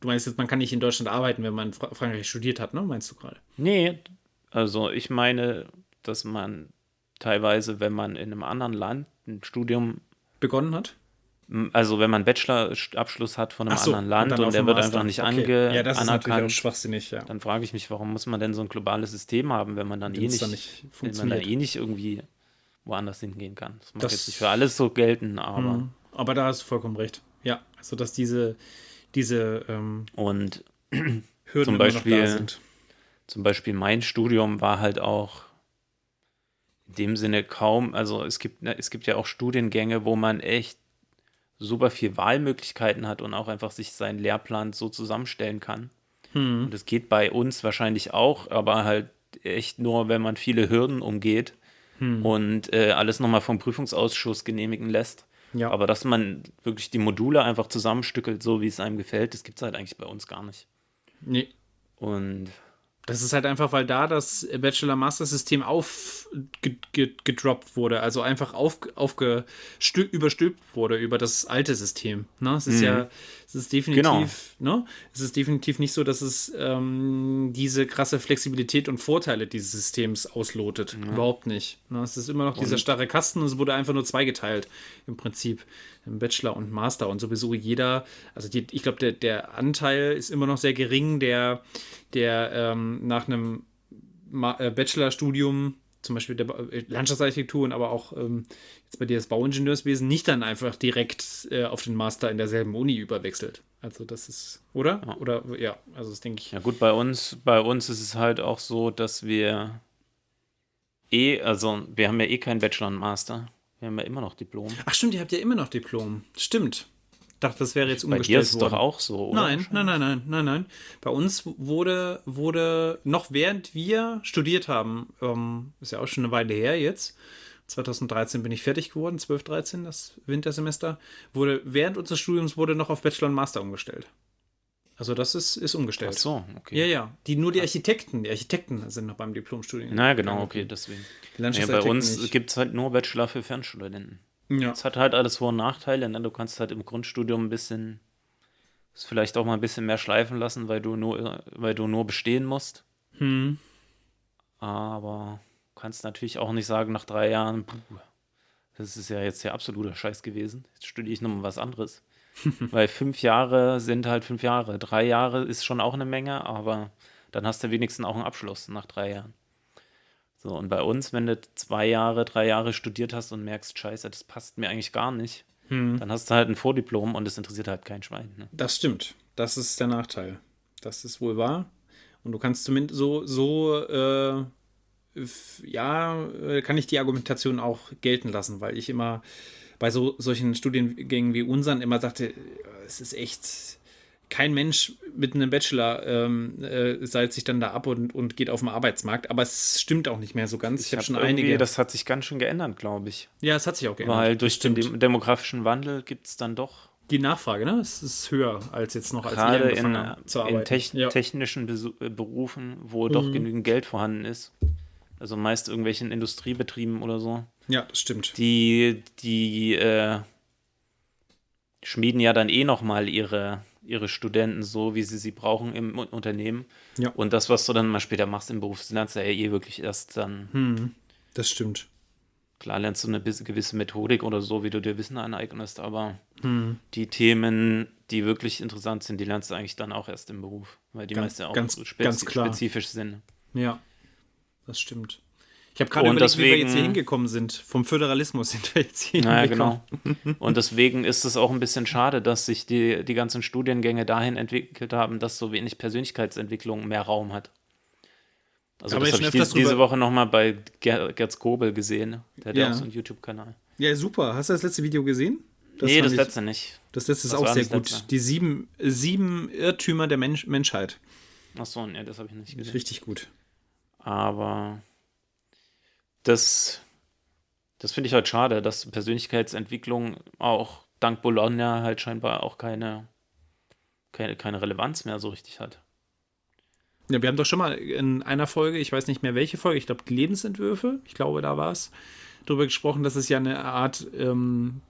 du 0.00 0.08
meinst 0.08 0.26
jetzt, 0.26 0.38
man 0.38 0.46
kann 0.46 0.58
nicht 0.58 0.72
in 0.72 0.80
Deutschland 0.80 1.08
arbeiten, 1.08 1.42
wenn 1.42 1.54
man 1.54 1.68
in 1.68 1.72
Fra 1.74 1.92
Frankreich 1.94 2.28
studiert 2.28 2.60
hat, 2.60 2.74
ne? 2.74 2.82
Meinst 2.82 3.10
du 3.10 3.14
gerade? 3.14 3.36
Nee, 3.56 3.98
also 4.50 4.90
ich 4.90 5.10
meine, 5.10 5.66
dass 6.02 6.24
man 6.24 6.68
teilweise, 7.18 7.80
wenn 7.80 7.92
man 7.92 8.16
in 8.16 8.32
einem 8.32 8.42
anderen 8.42 8.72
Land 8.72 9.06
ein 9.26 9.42
Studium, 9.42 10.00
Begonnen 10.40 10.74
hat? 10.74 10.96
also 11.72 12.00
wenn 12.00 12.10
man 12.10 12.18
einen 12.22 12.24
Bachelorabschluss 12.24 13.38
hat 13.38 13.52
von 13.52 13.68
einem 13.68 13.78
so, 13.78 13.94
anderen 13.94 14.08
Land 14.08 14.32
und, 14.32 14.44
auf 14.46 14.52
der 14.52 14.66
wird 14.66 14.76
Master. 14.76 14.94
einfach 14.98 15.06
nicht 15.06 15.20
Okay. 15.20 15.28
ange 15.28 15.74
Ja, 15.76 15.82
das 15.84 15.96
ist 16.00 16.08
anerkannt, 16.08 16.50
schwachsinnig, 16.52 17.12
ja. 17.12 17.22
dann 17.24 17.38
frage 17.40 17.62
ich 17.64 17.72
mich, 17.72 17.88
warum 17.90 18.12
muss 18.12 18.26
man 18.26 18.40
denn 18.40 18.52
so 18.52 18.62
ein 18.62 18.68
globales 18.68 19.12
System 19.12 19.52
haben, 19.52 19.76
wenn 19.76 19.86
man 19.86 20.00
dann 20.00 20.14
eh 20.14 20.18
nicht, 20.26 20.42
dann 20.42 20.50
nicht 20.50 20.84
wenn 21.00 21.14
man 21.16 21.30
dann 21.30 21.40
eh 21.40 21.54
nicht 21.56 21.76
irgendwie 21.76 22.22
woanders 22.84 23.20
hingehen 23.20 23.54
kann. 23.54 23.76
Das 23.80 23.94
mag 23.94 24.02
Das- 24.02 24.12
jetzt 24.12 24.26
nicht 24.28 24.38
für 24.38 24.48
alles 24.48 24.76
so 24.76 24.90
gelten, 24.90 25.38
aber 25.38 25.74
Hm. 25.74 25.90
Aber 26.16 26.34
da 26.34 26.46
hast 26.46 26.62
du 26.62 26.66
vollkommen 26.66 26.96
recht. 26.96 27.22
Ja, 27.42 27.60
also 27.78 27.96
dass 27.96 28.12
diese, 28.12 28.56
diese 29.14 29.64
ähm, 29.68 30.06
und 30.14 30.64
Hürden 30.90 31.64
Zum 31.64 31.78
Beispiel- 31.78 32.20
da 32.20 32.26
sind. 32.26 32.60
zum 33.26 33.42
Beispiel 33.42 33.72
mein 33.74 34.02
Studium 34.02 34.60
war 34.60 34.80
halt 34.80 34.98
auch 34.98 35.42
in 36.88 36.94
dem 36.94 37.16
Sinne 37.16 37.42
kaum, 37.44 37.94
also 37.94 38.24
es 38.24 38.38
gibt, 38.38 38.62
ne, 38.62 38.76
es 38.78 38.90
gibt 38.90 39.06
ja 39.06 39.16
auch 39.16 39.26
Studiengänge, 39.26 40.04
wo 40.04 40.16
man 40.16 40.40
echt 40.40 40.78
super 41.58 41.90
viel 41.90 42.16
Wahlmöglichkeiten 42.16 43.06
hat 43.08 43.22
und 43.22 43.34
auch 43.34 43.48
einfach 43.48 43.70
sich 43.70 43.92
seinen 43.92 44.18
Lehrplan 44.18 44.72
so 44.72 44.88
zusammenstellen 44.88 45.58
kann. 45.60 45.90
Hm. 46.32 46.64
Und 46.64 46.74
das 46.74 46.84
geht 46.84 47.08
bei 47.08 47.30
uns 47.32 47.64
wahrscheinlich 47.64 48.12
auch, 48.14 48.50
aber 48.50 48.84
halt 48.84 49.10
echt 49.42 49.78
nur, 49.78 50.08
wenn 50.08 50.22
man 50.22 50.36
viele 50.36 50.68
Hürden 50.70 51.00
umgeht 51.02 51.54
Hm. 51.98 52.24
und 52.26 52.72
äh, 52.74 52.90
alles 52.92 53.20
nochmal 53.20 53.40
vom 53.40 53.58
Prüfungsausschuss 53.58 54.44
genehmigen 54.44 54.90
lässt. 54.90 55.26
Ja. 55.56 55.70
Aber 55.70 55.86
dass 55.86 56.04
man 56.04 56.42
wirklich 56.62 56.90
die 56.90 56.98
Module 56.98 57.42
einfach 57.42 57.66
zusammenstückelt, 57.66 58.42
so 58.42 58.60
wie 58.60 58.66
es 58.66 58.80
einem 58.80 58.96
gefällt, 58.96 59.34
das 59.34 59.42
gibt 59.42 59.58
es 59.58 59.62
halt 59.62 59.74
eigentlich 59.74 59.96
bei 59.96 60.06
uns 60.06 60.26
gar 60.26 60.42
nicht. 60.42 60.68
Nee. 61.20 61.48
Und 61.96 62.50
Das 63.06 63.22
ist 63.22 63.32
halt 63.32 63.46
einfach, 63.46 63.70
weil 63.70 63.86
da 63.86 64.08
das 64.08 64.48
Bachelor-Master-System 64.58 65.62
aufgedroppt 65.62 67.76
wurde, 67.76 68.00
also 68.00 68.20
einfach 68.20 68.52
auf, 68.52 68.80
überstülpt 69.94 70.58
wurde 70.74 70.96
über 70.96 71.16
das 71.16 71.46
alte 71.46 71.76
System. 71.76 72.24
Ne? 72.40 72.56
Es 72.56 72.66
ist 72.66 72.80
mhm. 72.80 72.84
ja, 72.84 73.08
es 73.46 73.54
ist 73.54 73.72
definitiv, 73.72 74.56
genau. 74.58 74.78
ne? 74.78 74.84
Es 75.14 75.20
ist 75.20 75.36
definitiv 75.36 75.78
nicht 75.78 75.92
so, 75.92 76.02
dass 76.02 76.20
es 76.20 76.52
ähm, 76.58 77.52
diese 77.54 77.86
krasse 77.86 78.18
Flexibilität 78.18 78.88
und 78.88 78.98
Vorteile 78.98 79.46
dieses 79.46 79.70
Systems 79.70 80.26
auslotet. 80.26 80.98
Ja. 81.00 81.12
Überhaupt 81.12 81.46
nicht. 81.46 81.78
Ne? 81.90 82.02
Es 82.02 82.16
ist 82.16 82.28
immer 82.28 82.44
noch 82.44 82.58
dieser 82.58 82.76
starre 82.76 83.06
Kasten 83.06 83.38
und 83.38 83.46
es 83.46 83.56
wurde 83.56 83.72
einfach 83.72 83.94
nur 83.94 84.04
zweigeteilt 84.04 84.66
im 85.06 85.16
Prinzip. 85.16 85.64
Im 86.06 86.18
Bachelor 86.18 86.56
und 86.56 86.70
Master 86.70 87.08
und 87.08 87.20
sowieso 87.20 87.52
jeder, 87.52 88.04
also 88.34 88.48
die, 88.48 88.66
ich 88.70 88.82
glaube, 88.82 88.98
der, 88.98 89.12
der 89.12 89.54
Anteil 89.54 90.12
ist 90.12 90.30
immer 90.30 90.46
noch 90.46 90.58
sehr 90.58 90.72
gering, 90.72 91.20
der, 91.20 91.62
der 92.14 92.52
ähm, 92.52 93.06
nach 93.06 93.26
einem 93.26 93.64
äh, 94.58 94.70
Bachelorstudium 94.70 95.74
zum 96.06 96.14
Beispiel 96.14 96.36
der 96.36 96.48
äh, 96.72 96.84
Landschaftsarchitektur 96.88 97.64
und 97.64 97.72
aber 97.72 97.90
auch 97.90 98.16
ähm, 98.16 98.46
jetzt 98.84 98.98
bei 98.98 99.04
dir 99.04 99.16
das 99.16 99.26
Bauingenieurswesen 99.26 100.08
nicht 100.08 100.28
dann 100.28 100.42
einfach 100.42 100.76
direkt 100.76 101.48
äh, 101.50 101.64
auf 101.64 101.82
den 101.82 101.94
Master 101.94 102.30
in 102.30 102.38
derselben 102.38 102.74
Uni 102.74 102.96
überwechselt. 102.96 103.62
Also 103.82 104.04
das 104.04 104.28
ist, 104.28 104.62
oder? 104.72 105.02
Ja. 105.06 105.16
Oder 105.16 105.44
ja, 105.58 105.76
also 105.94 106.10
das 106.10 106.20
denke 106.20 106.40
ich. 106.40 106.52
Ja 106.52 106.60
gut, 106.60 106.78
bei 106.78 106.92
uns, 106.92 107.38
bei 107.44 107.60
uns 107.60 107.90
ist 107.90 108.00
es 108.00 108.14
halt 108.14 108.40
auch 108.40 108.58
so, 108.58 108.90
dass 108.90 109.24
wir 109.26 109.80
eh, 111.10 111.40
also 111.42 111.82
wir 111.94 112.08
haben 112.08 112.20
ja 112.20 112.26
eh 112.26 112.38
keinen 112.38 112.60
Bachelor 112.60 112.88
und 112.88 112.96
Master. 112.96 113.48
Wir 113.80 113.88
haben 113.88 113.98
ja 113.98 114.04
immer 114.04 114.20
noch 114.20 114.34
Diplom. 114.34 114.72
Ach 114.86 114.94
stimmt, 114.94 115.14
ihr 115.14 115.20
habt 115.20 115.32
ja 115.32 115.38
immer 115.38 115.54
noch 115.54 115.68
Diplom. 115.68 116.24
Stimmt. 116.36 116.88
Ich 117.28 117.40
dachte, 117.40 117.58
das 117.58 117.74
wäre 117.74 117.88
jetzt 117.88 118.04
umgestellt 118.04 118.26
Bei 118.26 118.32
dir 118.32 118.40
ist 118.40 118.54
es 118.54 118.58
doch 118.58 118.72
auch 118.72 118.98
so, 118.98 119.28
oder? 119.28 119.42
Nein, 119.42 119.66
nein, 119.70 119.84
nein, 119.84 120.00
nein, 120.00 120.22
nein, 120.26 120.44
nein. 120.46 120.66
Bei 121.02 121.10
uns 121.10 121.42
wurde, 121.44 122.22
wurde 122.24 122.98
noch 123.04 123.26
während 123.30 123.74
wir 123.74 124.20
studiert 124.22 124.68
haben, 124.68 125.12
ähm, 125.20 125.72
ist 125.82 125.92
ja 125.92 126.00
auch 126.00 126.06
schon 126.06 126.24
eine 126.24 126.32
Weile 126.32 126.54
her 126.54 126.80
jetzt, 126.80 127.14
2013 127.66 128.42
bin 128.42 128.52
ich 128.52 128.62
fertig 128.62 128.90
geworden, 128.90 129.18
12, 129.18 129.42
13, 129.42 129.84
das 129.84 130.14
Wintersemester, 130.24 130.98
wurde 131.34 131.60
während 131.64 131.98
unseres 131.98 132.20
Studiums 132.20 132.56
wurde 132.56 132.74
noch 132.74 132.88
auf 132.88 133.02
Bachelor 133.02 133.28
und 133.28 133.34
Master 133.34 133.60
umgestellt. 133.60 134.06
Also 134.98 135.14
das 135.14 135.34
ist, 135.34 135.56
ist 135.56 135.74
umgestellt. 135.74 136.14
Ach 136.14 136.18
so, 136.18 136.44
okay. 136.56 136.78
Ja, 136.78 136.86
ja. 136.86 137.14
Die, 137.26 137.36
nur 137.36 137.52
die 137.52 137.60
Architekten, 137.60 138.24
die 138.24 138.30
Architekten 138.30 138.88
sind 138.88 139.06
noch 139.06 139.16
beim 139.16 139.34
Diplomstudium. 139.34 139.90
Na 139.94 140.14
genau, 140.14 140.42
okay, 140.42 140.64
deswegen. 140.64 141.04
Ja, 141.36 141.66
bei 141.66 141.82
uns 141.82 142.30
gibt 142.30 142.50
es 142.50 142.56
halt 142.56 142.72
nur 142.72 142.90
Bachelor 142.90 143.28
für 143.28 143.42
Fernstudenten. 143.42 144.20
Ja. 144.48 144.70
Es 144.70 144.84
hat 144.84 144.96
halt 144.96 145.14
alles 145.14 145.38
Vor- 145.38 145.50
und 145.50 145.56
Nachteile. 145.56 146.08
Ne? 146.08 146.20
Du 146.20 146.30
kannst 146.30 146.60
halt 146.60 146.72
im 146.72 146.84
Grundstudium 146.84 147.46
ein 147.46 147.48
bisschen, 147.50 148.00
es 148.94 149.04
vielleicht 149.04 149.36
auch 149.36 149.44
mal 149.44 149.54
ein 149.54 149.60
bisschen 149.60 149.84
mehr 149.84 149.98
schleifen 149.98 150.38
lassen, 150.38 150.68
weil 150.68 150.80
du 150.80 150.96
nur, 150.96 151.42
weil 151.52 151.74
du 151.74 151.86
nur 151.86 152.06
bestehen 152.06 152.44
musst. 152.44 152.84
Hm. 153.18 153.58
Aber 154.58 155.40
kannst 155.74 156.04
natürlich 156.04 156.38
auch 156.38 156.52
nicht 156.52 156.66
sagen, 156.66 156.92
nach 156.92 157.04
drei 157.04 157.28
Jahren, 157.28 157.64
puh, 157.64 157.76
das 158.78 158.96
ist 158.96 159.10
ja 159.10 159.20
jetzt 159.20 159.44
der 159.44 159.52
absolute 159.52 159.94
Scheiß 159.94 160.22
gewesen. 160.22 160.64
Jetzt 160.74 160.86
studiere 160.86 161.12
ich 161.12 161.20
nochmal 161.20 161.42
was 161.42 161.58
anderes. 161.58 162.02
Weil 162.60 162.88
fünf 162.88 163.22
Jahre 163.22 163.80
sind 163.80 164.06
halt 164.06 164.24
fünf 164.24 164.42
Jahre. 164.42 164.78
Drei 164.78 165.04
Jahre 165.04 165.44
ist 165.44 165.64
schon 165.64 165.80
auch 165.80 165.94
eine 165.94 166.04
Menge, 166.04 166.44
aber 166.44 166.90
dann 167.32 167.46
hast 167.46 167.64
du 167.64 167.70
wenigstens 167.70 168.06
auch 168.06 168.14
einen 168.14 168.24
Abschluss 168.24 168.68
nach 168.68 168.86
drei 168.86 169.10
Jahren. 169.10 169.34
So, 170.36 170.56
und 170.56 170.68
bei 170.68 170.82
uns, 170.82 171.12
wenn 171.12 171.26
du 171.26 171.40
zwei 171.54 171.86
Jahre, 171.86 172.24
drei 172.24 172.46
Jahre 172.46 172.72
studiert 172.72 173.12
hast 173.12 173.32
und 173.32 173.44
merkst, 173.44 173.78
scheiße, 173.78 174.08
das 174.10 174.22
passt 174.22 174.58
mir 174.58 174.68
eigentlich 174.68 174.92
gar 174.92 175.10
nicht, 175.10 175.44
hm. 175.68 175.98
dann 175.98 176.12
hast 176.12 176.30
du 176.30 176.34
halt 176.34 176.48
ein 176.48 176.56
Vordiplom 176.56 177.14
und 177.14 177.26
es 177.26 177.38
interessiert 177.38 177.68
halt 177.68 177.84
kein 177.84 178.02
Schwein. 178.02 178.32
Ne? 178.36 178.48
Das 178.52 178.76
stimmt. 178.76 179.14
Das 179.34 179.56
ist 179.56 179.80
der 179.80 179.88
Nachteil. 179.88 180.38
Das 180.82 181.04
ist 181.04 181.20
wohl 181.20 181.36
wahr. 181.36 181.70
Und 182.22 182.32
du 182.32 182.38
kannst 182.38 182.64
zumindest 182.64 182.98
so, 182.98 183.24
so 183.26 183.76
äh, 183.86 184.44
ja, 185.64 186.26
äh, 186.26 186.62
kann 186.62 186.76
ich 186.76 186.86
die 186.86 186.98
Argumentation 186.98 187.60
auch 187.60 187.80
gelten 188.00 188.30
lassen, 188.30 188.60
weil 188.60 188.76
ich 188.76 188.88
immer 188.88 189.22
bei 189.78 189.90
so 189.90 190.14
solchen 190.18 190.54
Studiengängen 190.54 191.34
wie 191.34 191.42
unseren 191.42 191.82
immer 191.82 191.98
dachte, 191.98 192.32
es 192.86 193.00
ist 193.00 193.14
echt 193.14 193.78
kein 194.28 194.54
Mensch 194.54 194.92
mit 195.14 195.34
einem 195.34 195.50
Bachelor 195.50 196.04
ähm, 196.06 196.62
äh, 196.62 197.06
seilt 197.06 197.32
sich 197.32 197.44
dann 197.44 197.60
da 197.60 197.70
ab 197.70 197.86
und, 197.86 198.14
und 198.14 198.36
geht 198.36 198.50
auf 198.50 198.60
den 198.60 198.68
Arbeitsmarkt. 198.68 199.30
Aber 199.30 199.42
es 199.42 199.80
stimmt 199.80 200.08
auch 200.08 200.18
nicht 200.18 200.34
mehr 200.34 200.48
so 200.48 200.58
ganz. 200.58 200.80
Ich, 200.80 200.86
ich 200.88 200.92
habe 200.92 201.00
hab 201.00 201.06
schon 201.06 201.16
einige. 201.16 201.56
Das 201.58 201.78
hat 201.78 201.90
sich 201.90 202.04
ganz 202.04 202.24
schön 202.24 202.38
geändert, 202.38 202.76
glaube 202.76 203.08
ich. 203.08 203.28
Ja, 203.40 203.56
es 203.56 203.66
hat 203.66 203.76
sich 203.76 203.88
auch 203.88 203.96
geändert. 203.96 204.18
Weil 204.18 204.36
durch 204.36 204.58
den 204.58 204.74
demografischen 204.98 205.64
Wandel 205.64 206.02
gibt 206.02 206.26
es 206.26 206.36
dann 206.36 206.56
doch. 206.56 206.88
Die 207.10 207.20
Nachfrage, 207.20 207.64
ne? 207.64 207.78
Es 207.78 208.02
ist 208.02 208.32
höher 208.32 208.58
als 208.72 208.94
jetzt 208.94 209.12
noch, 209.12 209.26
als 209.26 209.36
Gerade 209.36 209.70
in, 209.70 209.94
in 209.94 210.64
Tech 210.64 210.92
ja. 210.92 211.08
technischen 211.08 211.66
Berufen, 211.98 212.78
wo 212.82 213.06
mhm. 213.06 213.12
doch 213.12 213.32
genügend 213.32 213.62
Geld 213.62 213.86
vorhanden 213.86 214.24
ist. 214.24 214.52
Also 215.20 215.36
meist 215.36 215.68
irgendwelchen 215.68 216.10
Industriebetrieben 216.10 217.02
oder 217.02 217.20
so. 217.20 217.44
Ja, 217.68 217.82
das 217.82 218.00
stimmt. 218.00 218.36
Die, 218.38 219.02
die 219.20 219.74
äh, 219.74 220.20
schmieden 221.82 222.20
ja 222.20 222.32
dann 222.32 222.48
eh 222.48 222.64
nochmal 222.64 223.08
ihre, 223.08 223.62
ihre 223.82 224.08
Studenten 224.08 224.62
so, 224.62 224.94
wie 224.94 225.02
sie 225.02 225.18
sie 225.18 225.30
brauchen 225.30 225.74
im 225.74 225.98
Unternehmen. 225.98 226.66
Ja. 226.98 227.10
Und 227.10 227.32
das, 227.32 227.48
was 227.48 227.66
du 227.66 227.72
dann 227.72 227.88
mal 227.88 228.00
später 228.00 228.26
machst 228.26 228.50
im 228.50 228.60
Beruf, 228.60 228.88
lernst 228.90 229.16
du 229.16 229.20
ja 229.20 229.26
eh 229.26 229.50
wirklich 229.50 229.82
erst 229.82 230.16
dann. 230.16 230.48
Hm, 230.52 230.94
das 231.34 231.50
stimmt. 231.50 231.88
Klar 232.58 232.78
lernst 232.78 233.04
du 233.04 233.08
eine 233.08 233.20
gewisse 233.20 233.76
Methodik 233.76 234.22
oder 234.22 234.40
so, 234.40 234.64
wie 234.64 234.70
du 234.70 234.80
dir 234.80 234.96
Wissen 234.96 235.18
aneignest, 235.18 235.78
aber 235.78 236.18
hm. 236.40 236.78
die 236.94 237.06
Themen, 237.06 237.88
die 238.10 238.24
wirklich 238.24 238.62
interessant 238.62 239.02
sind, 239.02 239.20
die 239.20 239.24
lernst 239.24 239.50
du 239.50 239.54
eigentlich 239.54 239.76
dann 239.76 239.92
auch 239.92 240.08
erst 240.08 240.30
im 240.30 240.40
Beruf, 240.40 240.78
weil 240.94 241.06
die 241.06 241.14
meisten 241.14 241.42
auch 241.42 241.52
ganz, 241.52 241.78
spez 241.86 242.04
ganz 242.04 242.20
spezifisch 242.22 242.88
sind. 242.88 243.20
Ja, 243.52 243.78
das 244.66 244.80
stimmt. 244.80 245.20
Ich 245.76 245.80
habe 245.80 245.90
gerade 245.90 246.06
überlegt, 246.06 246.22
deswegen, 246.22 246.46
wie 246.46 246.50
wir 246.52 246.58
jetzt 246.58 246.72
hier 246.72 246.82
hingekommen 246.84 247.28
sind. 247.28 247.52
Vom 247.52 247.84
Föderalismus 247.84 248.50
sind 248.52 248.74
wir 248.74 248.80
jetzt 248.80 249.02
hier 249.02 249.20
naja, 249.20 249.44
genau. 249.44 249.84
Und 250.38 250.56
deswegen 250.56 251.04
ist 251.04 251.26
es 251.26 251.36
auch 251.36 251.50
ein 251.50 251.60
bisschen 251.60 251.86
schade, 251.86 252.22
dass 252.22 252.46
sich 252.46 252.64
die, 252.64 253.04
die 253.04 253.12
ganzen 253.12 253.42
Studiengänge 253.42 254.06
dahin 254.06 254.38
entwickelt 254.38 254.94
haben, 254.94 255.18
dass 255.18 255.36
so 255.36 255.52
wenig 255.52 255.76
Persönlichkeitsentwicklung 255.76 256.88
mehr 256.88 257.02
Raum 257.02 257.34
hat. 257.34 257.50
Also 258.82 258.96
Aber 258.96 259.04
das 259.04 259.16
habe 259.16 259.24
ich 259.24 259.30
dies, 259.30 259.50
diese 259.50 259.76
Woche 259.76 259.98
nochmal 259.98 260.26
bei 260.26 260.56
Ger 260.80 261.12
Gerz 261.12 261.38
Kobel 261.38 261.74
gesehen. 261.74 262.22
Der 262.38 262.50
hat 262.50 262.56
ja 262.56 262.70
auch 262.70 262.74
so 262.74 262.84
einen 262.84 262.92
YouTube-Kanal. 262.92 263.54
Ja, 263.76 263.94
super. 263.94 264.34
Hast 264.34 264.48
du 264.48 264.54
das 264.54 264.62
letzte 264.62 264.82
Video 264.82 265.04
gesehen? 265.04 265.40
Das 265.78 265.90
nee, 265.90 266.00
das 266.00 266.12
ich, 266.12 266.16
letzte 266.16 266.40
nicht. 266.40 266.80
Das 266.92 267.06
letzte 267.06 267.26
ist 267.26 267.34
das 267.34 267.40
auch 267.40 267.52
sehr 267.52 267.64
gut. 267.64 267.90
Letzte. 267.90 268.06
Die 268.08 268.18
sieben, 268.18 268.68
sieben 268.78 269.50
Irrtümer 269.50 270.06
der 270.06 270.16
Mensch 270.16 270.46
Menschheit. 270.46 270.98
Achso, 271.58 271.86
nee, 271.86 272.02
das 272.02 272.18
habe 272.18 272.30
ich 272.30 272.34
nicht 272.34 272.56
gesehen. 272.56 272.72
Richtig 272.72 273.02
gut. 273.02 273.28
Aber 273.98 274.80
das, 276.26 276.80
das 277.78 277.92
finde 277.92 278.08
ich 278.08 278.14
halt 278.14 278.28
schade, 278.28 278.62
dass 278.62 278.86
Persönlichkeitsentwicklung 278.86 280.16
auch 280.38 280.84
dank 281.00 281.22
Bologna 281.22 281.82
halt 281.82 282.00
scheinbar 282.00 282.42
auch 282.42 282.58
keine, 282.58 283.06
keine, 284.12 284.36
keine 284.36 284.60
Relevanz 284.60 285.04
mehr 285.04 285.18
so 285.18 285.28
richtig 285.28 285.60
hat. 285.60 285.80
Ja, 287.08 287.22
wir 287.22 287.28
haben 287.28 287.36
doch 287.36 287.46
schon 287.46 287.60
mal 287.60 287.74
in 287.74 288.22
einer 288.22 288.48
Folge, 288.48 288.78
ich 288.78 288.90
weiß 288.90 289.06
nicht 289.06 289.22
mehr 289.22 289.34
welche 289.34 289.58
Folge, 289.58 289.78
ich 289.78 289.86
glaube 289.86 290.02
Lebensentwürfe, 290.08 291.00
ich 291.04 291.14
glaube, 291.14 291.40
da 291.42 291.56
war 291.56 291.70
es, 291.70 291.92
darüber 292.46 292.64
gesprochen, 292.64 293.02
dass 293.02 293.14
es 293.14 293.28
ja 293.28 293.38
eine 293.38 293.64
Art 293.64 294.06
ähm, 294.16 294.80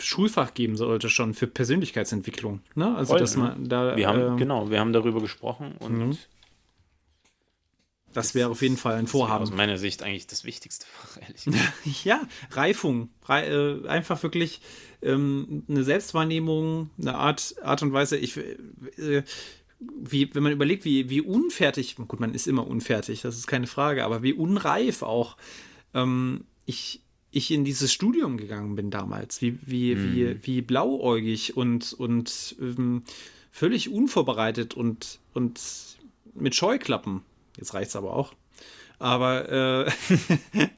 Schulfach 0.00 0.54
geben 0.54 0.76
sollte 0.76 1.08
schon 1.08 1.34
für 1.34 1.46
Persönlichkeitsentwicklung. 1.46 2.60
Ne? 2.74 2.96
Also, 2.96 3.12
Voll, 3.12 3.20
dass 3.20 3.36
man 3.36 3.68
da. 3.68 3.96
Wir 3.96 4.08
haben, 4.08 4.20
ähm, 4.20 4.36
genau, 4.36 4.70
wir 4.70 4.80
haben 4.80 4.92
darüber 4.92 5.20
gesprochen 5.20 5.74
und 5.78 5.98
mhm. 5.98 6.18
Das 8.12 8.34
wäre 8.34 8.50
auf 8.50 8.62
jeden 8.62 8.76
Fall 8.76 8.94
ein 8.94 9.06
Vorhaben. 9.06 9.42
Aus 9.42 9.50
meiner 9.50 9.78
Sicht 9.78 10.02
eigentlich 10.02 10.26
das 10.26 10.44
wichtigste 10.44 10.86
ehrlich 11.20 11.44
gesagt. 11.44 11.72
ja, 12.04 12.20
Reifung. 12.50 13.10
Re 13.28 13.82
äh, 13.84 13.88
einfach 13.88 14.22
wirklich 14.22 14.60
ähm, 15.02 15.64
eine 15.68 15.84
Selbstwahrnehmung, 15.84 16.90
eine 17.00 17.14
Art, 17.14 17.54
Art 17.62 17.82
und 17.82 17.92
Weise. 17.92 18.16
Ich, 18.16 18.36
äh, 18.36 19.22
wie, 19.78 20.34
wenn 20.34 20.42
man 20.42 20.52
überlegt, 20.52 20.84
wie, 20.84 21.10
wie 21.10 21.20
unfertig, 21.20 21.96
gut, 21.96 22.20
man 22.20 22.34
ist 22.34 22.46
immer 22.46 22.66
unfertig, 22.66 23.22
das 23.22 23.36
ist 23.36 23.46
keine 23.46 23.66
Frage, 23.66 24.04
aber 24.04 24.22
wie 24.22 24.32
unreif 24.32 25.02
auch 25.02 25.36
ähm, 25.94 26.44
ich, 26.66 27.00
ich 27.30 27.50
in 27.50 27.64
dieses 27.64 27.92
Studium 27.92 28.36
gegangen 28.36 28.76
bin 28.76 28.90
damals. 28.90 29.42
Wie, 29.42 29.58
wie, 29.62 29.94
hm. 29.94 30.14
wie, 30.14 30.46
wie 30.46 30.62
blauäugig 30.62 31.56
und, 31.56 31.92
und 31.94 32.56
ähm, 32.60 33.02
völlig 33.50 33.90
unvorbereitet 33.90 34.74
und, 34.74 35.18
und 35.34 35.60
mit 36.34 36.54
Scheuklappen 36.54 37.22
Jetzt 37.56 37.74
reicht 37.74 37.90
es 37.90 37.96
aber 37.96 38.14
auch. 38.14 38.32
Aber 39.02 39.48
äh, 39.50 39.90